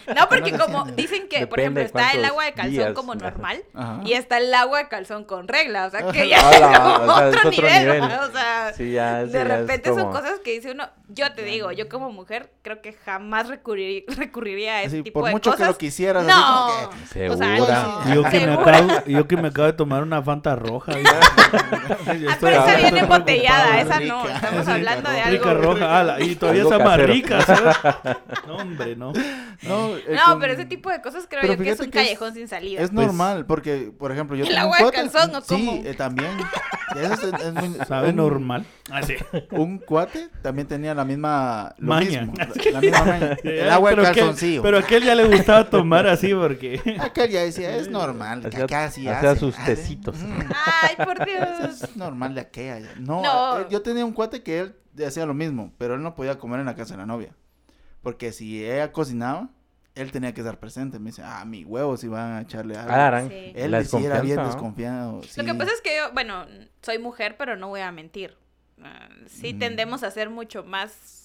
No, 0.17 0.29
porque 0.29 0.57
como 0.57 0.85
dicen 0.93 1.29
que, 1.29 1.47
por 1.47 1.61
ejemplo, 1.61 1.83
está 1.83 2.11
el 2.13 2.25
agua 2.25 2.45
de 2.45 2.53
calzón 2.53 2.73
días. 2.73 2.93
como 2.93 3.15
normal 3.15 3.63
Ajá. 3.75 4.01
y 4.05 4.13
está 4.13 4.39
el 4.39 4.53
agua 4.53 4.79
de 4.79 4.89
calzón 4.89 5.25
con 5.25 5.49
regla, 5.49 5.87
o 5.87 5.91
sea, 5.91 6.11
que 6.13 6.29
ya 6.29 6.39
Ala, 6.47 6.57
es 6.57 6.99
como 6.99 7.13
o 7.13 7.17
sea, 7.19 7.29
es 7.29 7.37
otro, 7.37 7.51
nivel, 7.51 7.81
nivel. 7.85 8.01
¿no? 8.01 8.21
o 8.23 8.31
sea, 8.33 8.73
Sí, 8.77 8.93
ya, 8.93 9.21
sí, 9.23 9.27
de 9.27 9.33
ya 9.33 9.43
es 9.43 9.49
repente 9.49 9.89
son 9.91 10.11
cosas 10.13 10.41
que 10.41 10.53
dice 10.53 10.71
uno, 10.73 10.89
yo 11.09 11.33
te 11.33 11.43
digo, 11.43 11.73
yo 11.73 11.89
como 11.89 12.11
mujer 12.13 12.53
creo 12.63 12.81
que 12.83 12.93
jamás 12.93 13.49
recurrir- 13.49 14.05
recurriría 14.17 14.75
a 14.77 14.83
ese 14.83 14.97
Así, 14.97 15.03
tipo 15.05 15.21
por 15.21 15.29
de 15.29 15.33
mucho 15.35 15.51
cosas. 15.53 15.67
que 15.69 15.73
lo 15.73 15.79
quisieras. 15.79 16.25
no, 16.25 16.67
así 16.67 16.85
como 16.87 16.91
que- 17.13 17.31
o 17.31 17.37
sea, 17.37 17.55
Segura. 17.57 17.83
no. 18.05 18.15
Yo 18.15 18.23
que, 18.31 18.41
me 18.47 18.53
acabo, 18.53 19.05
yo 19.07 19.29
que 19.29 19.37
me 19.37 19.49
acabo 19.49 19.67
de 19.67 19.73
tomar 19.77 20.03
una 20.03 20.23
Fanta 20.23 20.57
roja. 20.57 20.93
Ah, 21.55 22.37
pero 22.41 22.65
esa 22.65 22.77
viene 22.77 23.01
embotellada, 23.01 23.81
esa 23.81 24.01
no, 24.01 24.23
rica. 24.25 24.35
estamos 24.35 24.65
Sí, 24.67 24.71
hablando 24.73 25.11
de 25.11 25.25
Rica 25.25 25.51
algo. 25.51 25.63
roja, 25.63 26.01
ala, 26.01 26.21
y 26.21 26.35
todavía 26.35 26.63
está 26.63 26.79
más 26.81 27.01
rica. 27.01 27.41
¿sabes? 27.43 27.77
No, 28.47 28.57
hombre, 28.57 28.97
no. 28.97 29.13
No, 29.63 29.97
eh, 29.97 30.05
No, 30.11 30.25
con- 30.33 30.41
pero 30.41 30.53
ese 30.53 30.65
tipo 30.67 30.91
de 30.91 31.01
cosas 31.01 31.27
creo 31.29 31.41
Pero 31.43 31.55
yo 31.55 31.63
que 31.63 31.71
es 31.71 31.81
un 31.81 31.91
que 31.91 31.99
es- 32.01 32.05
callejón 32.07 32.35
sin 32.35 32.49
salida. 32.49 32.83
Es 32.83 32.91
Pues- 32.91 33.07
normal, 33.07 33.47
porque, 33.47 33.93
por 33.97 34.11
ejemplo, 34.13 34.37
yo 34.37 34.45
¿El 34.45 34.57
agua 34.57 34.79
de 34.79 34.91
calzón 34.91 35.35
o 35.35 35.41
Sí, 35.41 35.47
cómo? 35.49 35.83
eh, 35.85 35.95
también. 35.95 36.31
Eso 36.97 37.13
es, 37.29 37.43
es 37.43 37.53
muy- 37.55 37.79
Sabe 37.89 38.09
un- 38.11 38.17
normal. 38.17 38.65
Ah. 38.91 39.01
Un 39.53 39.79
cuate 39.79 40.29
también 40.43 40.67
tenía 40.69 40.95
la 40.95 41.05
misma... 41.05 41.75
Lo 41.79 41.89
Maña. 41.89 42.23
mismo, 42.23 42.35
la 42.73 42.81
misma 42.81 43.05
maña. 43.05 43.37
El 43.45 43.71
agua 43.71 43.91
de 43.91 43.97
aquel- 44.03 44.05
calzoncillo. 44.15 44.63
Pero 44.63 44.79
aquel 44.79 45.05
ya 45.05 45.15
le 45.15 45.25
gustaba 45.25 45.65
tomar 45.71 46.07
así 46.07 46.35
porque... 46.35 46.81
Aquel 47.01 47.31
ya 47.31 47.41
decía, 47.43 47.77
es 47.77 47.89
normal, 47.89 48.43
hacía 48.47 49.19
hace. 49.21 49.37
sus. 49.41 49.55
Tecitos. 49.65 50.17
Mm, 50.19 50.41
Ay, 50.83 50.97
por 51.05 51.23
Eso 51.29 51.59
Dios. 51.63 51.83
es 51.83 51.97
normal 51.97 52.35
de 52.35 52.41
aquella. 52.43 52.95
No, 52.99 53.23
No. 53.23 53.61
eh, 53.61 53.67
yo 53.71 53.83
tenía 53.83 54.05
un 54.05 54.13
cuate 54.13 54.43
que 54.43 54.61
él 54.61 54.77
hacía 55.07 55.27
lo 55.27 55.35
mismo, 55.35 55.73
pero 55.79 55.95
él 55.95 56.03
no 56.03 56.15
podía 56.15 56.39
comer 56.39 56.61
en 56.61 56.67
la 56.67 56.75
casa 56.75 56.95
de 56.95 56.99
la 56.99 57.07
novia. 57.07 57.35
Porque 58.03 58.33
si 58.33 58.65
ella 58.65 58.93
cocinaba, 58.93 59.49
él 59.95 60.11
tenía 60.13 60.35
que 60.35 60.41
estar 60.41 60.59
presente. 60.59 60.99
Me 60.99 61.11
dice, 61.11 61.23
ah, 61.25 61.45
mi 61.45 61.65
huevo, 61.65 61.97
si 61.97 62.09
van 62.09 62.33
a 62.33 62.41
echarle 62.43 62.77
algo. 62.77 62.93
Ah, 62.93 63.07
harán. 63.07 63.29
Sí. 63.29 63.53
Él 63.55 63.71
La 63.71 63.85
sí 63.85 64.05
era 64.05 64.21
bien 64.21 64.43
desconfiado. 64.45 65.21
Lo 65.37 65.45
que 65.45 65.55
pasa 65.55 65.73
es 65.73 65.81
que 65.81 65.97
yo, 65.97 66.13
bueno, 66.13 66.45
soy 66.83 66.99
mujer, 66.99 67.37
pero 67.39 67.57
no 67.57 67.69
voy 67.69 67.81
a 67.81 67.91
mentir. 67.93 68.37
Ah, 68.83 69.09
sí 69.27 69.55
Mm. 69.55 69.59
tendemos 69.61 70.03
a 70.03 70.11
ser 70.11 70.31
mucho 70.31 70.65
más 70.65 71.24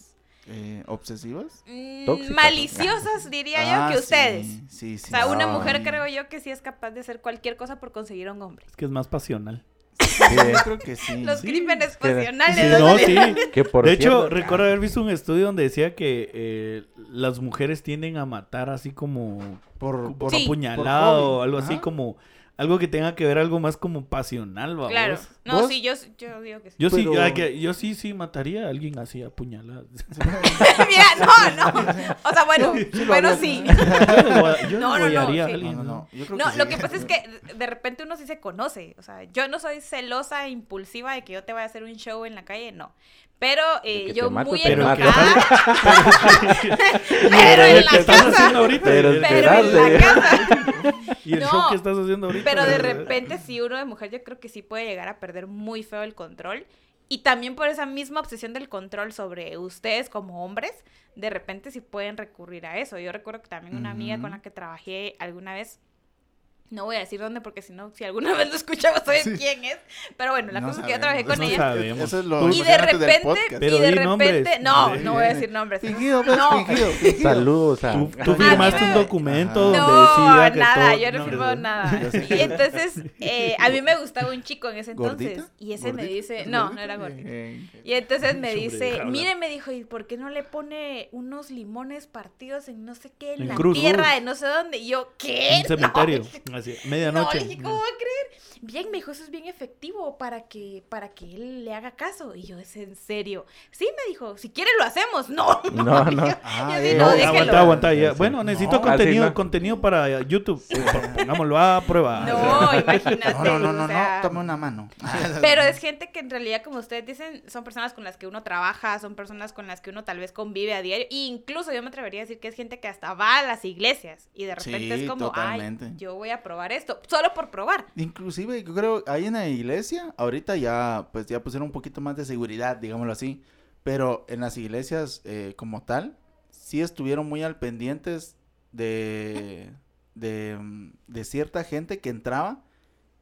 Eh, 0.51 0.83
¿Obsesivas? 0.87 1.63
mm, 1.67 2.33
maliciosas, 2.33 3.29
diría 3.29 3.59
Ah, 3.61 3.89
yo, 3.89 3.95
que 3.95 3.97
sí, 3.97 4.03
ustedes. 4.03 4.45
Sí, 4.69 4.97
sí. 4.97 5.05
O 5.05 5.09
sea, 5.09 5.27
una 5.27 5.47
mujer 5.47 5.83
creo 5.83 6.07
yo 6.07 6.27
que 6.27 6.39
sí 6.39 6.49
es 6.49 6.61
capaz 6.61 6.91
de 6.91 7.01
hacer 7.01 7.21
cualquier 7.21 7.55
cosa 7.55 7.79
por 7.79 7.91
conseguir 7.91 8.27
a 8.29 8.33
un 8.33 8.41
hombre. 8.41 8.65
Es 8.67 8.75
que 8.75 8.85
es 8.85 8.91
más 8.91 9.07
pasional. 9.07 9.63
yo 9.99 10.59
creo 10.63 10.79
que 10.79 10.95
sí. 10.95 11.17
Los 11.23 11.41
Sí. 11.41 11.47
crímenes 11.47 11.97
Que- 11.97 12.09
pasionales. 12.13 12.77
Sí, 13.05 13.13
¿no? 13.13 13.25
sí. 13.35 13.35
Que 13.53 13.63
por 13.63 13.85
de 13.85 13.93
hecho, 13.93 14.09
cierto- 14.21 14.29
recuerdo 14.29 14.65
haber 14.65 14.79
visto 14.79 15.01
un 15.01 15.09
estudio 15.09 15.45
donde 15.45 15.63
decía 15.63 15.93
que 15.95 16.29
eh, 16.33 16.83
las 17.09 17.39
mujeres 17.39 17.83
tienden 17.83 18.17
a 18.17 18.25
matar 18.25 18.69
así 18.69 18.91
como 18.91 19.59
Por, 19.77 20.17
por, 20.17 20.31
Sí. 20.31 20.43
apuñalado 20.45 21.21
por 21.21 21.39
o 21.39 21.41
algo 21.43 21.57
así 21.59 21.77
como 21.77 22.17
algo 22.59 22.77
que 22.77 22.87
tenga 22.89 23.15
que 23.15 23.25
ver 23.25 23.37
algo 23.37 23.59
más 23.61 23.77
como 23.77 24.05
pasional, 24.05 24.79
¿va 24.79 24.89
Claro. 24.89 25.15
vos? 25.15 25.27
No, 25.45 25.61
¿Vos? 25.61 25.69
sí, 25.69 25.81
yo, 25.81 25.93
yo 26.17 26.41
digo 26.41 26.61
que 26.61 26.71
sí. 26.71 26.75
Yo 26.77 26.89
sí, 26.89 27.07
Pero- 27.09 27.23
ah, 27.23 27.33
que- 27.33 27.57
yo 27.59 27.73
sí, 27.73 27.95
sí 27.95 28.13
mataría 28.13 28.65
a 28.65 28.69
alguien 28.69 28.99
así 28.99 29.23
apuñalado. 29.23 29.87
Mira, 30.89 31.05
no, 31.19 31.71
no. 31.73 32.19
O 32.23 32.33
sea, 32.33 32.43
bueno, 32.45 32.73
Sí 32.75 33.05
bueno, 33.05 33.35
sí. 33.37 33.63
Yo 34.69 34.79
No, 34.79 34.99
no, 34.99 35.09
no, 35.09 35.19
a 35.19 35.25
alguien, 35.25 35.61
No, 35.63 35.71
no, 35.71 35.83
¿no? 35.83 35.83
no. 35.83 36.07
Yo 36.11 36.25
creo 36.25 36.37
No, 36.37 36.51
que 36.51 36.57
lo 36.57 36.63
sí. 36.65 36.69
que 36.69 36.77
pasa 36.77 36.95
es 36.97 37.05
que 37.05 37.23
de- 37.47 37.53
de 37.53 37.65
repente 37.65 38.03
uno 38.03 38.17
sí 38.17 38.27
se 38.27 38.39
conoce. 38.39 38.95
O 38.97 39.01
sea, 39.01 39.23
yo 39.23 39.47
no 39.47 39.59
soy 39.59 39.81
celosa, 39.81 40.47
impulsiva 40.49 41.13
de 41.13 41.23
que 41.23 41.33
yo 41.33 41.43
te 41.43 41.53
vaya 41.53 41.63
a 41.63 41.67
hacer 41.67 41.83
un 41.83 41.93
show 41.95 42.25
en 42.25 42.35
la 42.35 42.43
calle, 42.45 42.71
no. 42.71 42.91
Pero 43.39 43.63
eh, 43.83 44.11
yo 44.13 44.29
mato, 44.29 44.49
muy 44.49 44.59
mato. 44.59 44.69
enojada. 44.73 45.33
pero 46.69 47.29
Pero 47.29 47.63
en 47.63 47.77
el 47.77 47.85
la 47.85 47.91
casa. 47.91 48.27
haciendo 48.27 48.59
ahorita. 48.59 48.83
Pero 48.85 49.09
Pero 49.21 49.53
en 49.53 49.91
la 49.91 49.99
casa. 49.99 51.15
y 51.25 51.33
el 51.33 51.39
No, 51.41 51.47
show 51.49 51.61
que 51.69 51.75
estás 51.75 51.97
haciendo 51.97 52.27
ahorita. 52.27 52.43
Pero 52.49 52.63
de 52.65 52.71
¿verdad? 52.77 52.95
repente, 52.97 53.37
si 53.37 53.61
uno 53.61 53.77
de 53.77 53.85
mujer, 53.85 54.11
yo 54.11 54.23
creo 54.23 54.39
que 54.39 54.49
sí 54.49 54.61
puede 54.61 54.85
llegar 54.85 55.07
a 55.07 55.19
perder 55.19 55.47
muy 55.47 55.83
feo 55.83 56.03
el 56.03 56.15
control. 56.15 56.65
Y 57.07 57.19
también 57.19 57.55
por 57.55 57.67
esa 57.69 57.85
misma 57.87 58.19
obsesión 58.19 58.53
del 58.53 58.69
control 58.69 59.13
sobre 59.13 59.57
ustedes 59.57 60.09
como 60.09 60.45
hombres, 60.45 60.71
de 61.15 61.29
repente 61.31 61.71
sí 61.71 61.81
pueden 61.81 62.17
recurrir 62.17 62.65
a 62.67 62.77
eso. 62.77 62.99
Yo 62.99 63.11
recuerdo 63.11 63.41
que 63.41 63.47
también 63.47 63.75
una 63.75 63.89
amiga 63.91 64.19
con 64.19 64.29
la 64.31 64.41
que 64.41 64.51
trabajé 64.51 65.15
alguna 65.17 65.53
vez, 65.55 65.79
no 66.71 66.85
voy 66.85 66.95
a 66.97 66.99
decir 66.99 67.19
dónde 67.19 67.41
porque 67.41 67.61
si 67.61 67.73
no, 67.73 67.91
si 67.95 68.03
alguna 68.03 68.33
vez 68.37 68.49
lo 68.49 68.55
escuchamos, 68.55 69.01
saben 69.05 69.23
Sí. 69.23 69.31
quién 69.37 69.63
es. 69.65 69.77
Pero 70.17 70.31
bueno, 70.31 70.51
la 70.51 70.61
No 70.61 70.67
cosa 70.67 70.81
es 70.81 70.85
que 70.87 70.93
yo 70.93 70.99
trabajé 70.99 71.25
con 71.25 71.37
No 71.39 71.43
ella. 71.45 71.57
sabemos. 71.57 71.99
Eso 72.05 72.19
es 72.19 72.25
lo 72.25 72.49
Y 72.49 72.61
de 72.61 72.77
repente. 72.77 73.57
Pero 73.59 73.75
y 73.77 73.79
de 73.79 73.91
repente, 73.91 74.03
nombres. 74.05 74.61
no, 74.61 74.93
Sí. 74.95 75.01
no 75.03 75.13
voy 75.13 75.23
a 75.25 75.33
decir 75.33 75.51
nombres. 75.51 75.81
Fingido, 75.81 76.23
pues, 76.23 76.37
No. 76.37 76.65
fingido, 76.65 76.87
fingido. 76.91 77.21
Saludos 77.33 77.83
a... 77.83 77.93
Tú, 77.93 78.35
firmaste 78.35 78.83
un 78.83 78.89
me- 78.89 78.95
documento 78.95 79.51
Ajá. 79.51 79.59
donde 79.61 79.77
No, 79.79 80.31
decía 80.41 80.53
que 80.53 80.59
nada, 80.59 80.89
todo- 80.91 80.99
yo 80.99 81.11
no 81.11 81.17
he 81.25 81.29
firmado 81.29 81.55
no, 81.55 81.61
nada. 81.61 82.01
Y 82.29 82.39
entonces, 82.41 82.93
eh, 83.19 83.55
a 83.59 83.69
mí 83.69 83.81
me 83.81 83.95
gustaba 83.97 84.31
un 84.31 84.43
chico 84.43 84.69
en 84.69 84.77
ese 84.77 84.91
entonces. 84.91 85.37
¿Gordita? 85.37 85.53
Y 85.59 85.73
ese 85.73 85.93
me 85.93 86.03
dice, 86.05 86.41
¿Es 86.41 86.47
no, 86.47 86.69
no 86.71 86.79
era 86.81 86.97
gordita. 86.97 87.29
Eh, 87.29 87.61
Y 87.83 87.93
entonces 87.93 88.35
me 88.37 88.53
dice, 88.53 89.03
mire, 89.05 89.35
me 89.35 89.49
dijo, 89.49 89.71
¿y 89.71 89.83
por 89.85 90.07
qué 90.07 90.17
no 90.17 90.29
le 90.29 90.43
pone 90.43 91.09
unos 91.11 91.49
limones 91.51 92.07
partidos 92.07 92.67
en 92.69 92.85
no 92.85 92.95
sé 92.95 93.11
qué, 93.17 93.33
en, 93.33 93.41
En 93.43 93.47
la 93.49 93.55
tierra 93.73 94.13
de 94.13 94.21
no 94.21 94.35
sé 94.35 94.45
dónde? 94.47 94.77
Y 94.77 94.87
yo, 94.89 95.13
¿qué? 95.17 95.49
Un 95.61 95.65
cementerio. 95.67 96.23
No, 96.59 96.73
Así, 96.73 96.77
no, 96.83 96.89
medianoche. 96.89 97.39
le 97.39 97.47
dije, 97.47 97.61
¿cómo 97.63 97.75
va 97.75 97.81
a 97.85 97.97
creer? 97.97 98.39
Bien, 98.61 98.91
me 98.91 98.97
dijo, 98.97 99.11
eso 99.11 99.23
es 99.23 99.31
bien 99.31 99.45
efectivo 99.47 100.17
para 100.17 100.41
que, 100.49 100.83
para 100.89 101.13
que 101.13 101.23
él 101.33 101.63
le 101.63 101.73
haga 101.73 101.91
caso. 101.91 102.35
Y 102.35 102.43
yo, 102.43 102.59
¿es 102.59 102.75
en 102.75 102.93
serio? 102.97 103.45
Sí, 103.71 103.87
me 103.95 104.09
dijo, 104.11 104.37
si 104.37 104.49
quiere 104.49 104.69
lo 104.77 104.83
hacemos. 104.83 105.29
No, 105.29 105.61
no, 105.71 105.83
No, 105.83 106.03
no. 106.11 106.27
Yo, 106.27 106.33
Ah, 106.43 106.73
yo 106.75 106.81
sí, 106.81 106.87
eh, 106.89 106.95
no, 106.97 107.05
no, 107.05 107.11
déjelo. 107.13 107.29
aguanta, 107.29 107.59
aguanta. 107.61 107.93
ya. 107.93 108.11
Bueno, 108.13 108.43
necesito 108.43 108.73
No, 108.73 108.81
contenido, 108.81 109.25
no. 109.27 109.33
contenido 109.33 109.79
para 109.79 110.21
YouTube. 110.23 110.61
Pongámoslo 111.15 111.57
a 111.57 111.81
prueba. 111.87 112.19
No, 112.25 112.79
imagínate. 112.79 113.33
No, 113.39 113.57
no, 113.57 113.59
no, 113.59 113.73
no, 113.73 113.83
o 113.85 113.87
sea, 113.87 114.15
no, 114.21 114.27
tome 114.27 114.39
una 114.41 114.57
mano. 114.57 114.89
Pero 115.41 115.61
es 115.61 115.77
gente 115.79 116.11
que 116.11 116.19
en 116.19 116.29
realidad, 116.29 116.61
como 116.61 116.79
ustedes 116.79 117.05
dicen, 117.05 117.41
son 117.47 117.63
personas 117.63 117.93
con 117.93 118.03
las 118.03 118.17
que 118.17 118.27
uno 118.27 118.43
trabaja, 118.43 118.99
son 118.99 119.15
personas 119.15 119.53
con 119.53 119.67
las 119.67 119.79
que 119.79 119.91
uno 119.91 120.03
tal 120.03 120.19
vez 120.19 120.33
convive 120.33 120.73
a 120.73 120.81
diario. 120.81 121.05
E 121.09 121.15
incluso 121.15 121.71
yo 121.71 121.81
me 121.81 121.87
atrevería 121.87 122.19
a 122.21 122.23
decir 122.23 122.41
que 122.41 122.49
es 122.49 122.55
gente 122.55 122.81
que 122.81 122.89
hasta 122.89 123.13
va 123.13 123.39
a 123.39 123.43
las 123.43 123.63
iglesias 123.63 124.27
y 124.33 124.43
de 124.43 124.55
repente 124.55 124.95
Sí, 124.97 125.03
es 125.03 125.09
como, 125.09 125.27
totalmente. 125.27 125.85
ay, 125.85 125.93
yo 125.97 126.15
voy 126.15 126.31
a 126.31 126.43
probar 126.49 126.71
esto, 126.71 126.99
solo 127.07 127.31
por 127.35 127.51
probar. 127.51 127.85
Inclusive, 127.95 128.63
yo 128.63 128.73
creo, 128.73 129.03
ahí 129.05 129.27
en 129.27 129.33
la 129.33 129.47
iglesia, 129.47 130.15
ahorita 130.17 130.55
ya, 130.55 131.07
pues 131.13 131.27
ya 131.27 131.43
pusieron 131.43 131.67
un 131.67 131.71
poquito 131.71 132.01
más 132.01 132.15
de 132.15 132.25
seguridad, 132.25 132.77
digámoslo 132.77 133.13
así. 133.13 133.43
Pero 133.83 134.25
en 134.27 134.39
las 134.39 134.57
iglesias, 134.57 135.21
eh, 135.25 135.53
como 135.55 135.83
tal, 135.83 136.17
sí 136.49 136.81
estuvieron 136.81 137.29
muy 137.29 137.43
al 137.43 137.59
pendientes 137.59 138.35
de, 138.71 139.69
de, 140.15 140.57
mm, 140.59 140.93
de 141.05 141.23
cierta 141.23 141.63
gente 141.63 141.99
que 141.99 142.09
entraba 142.09 142.63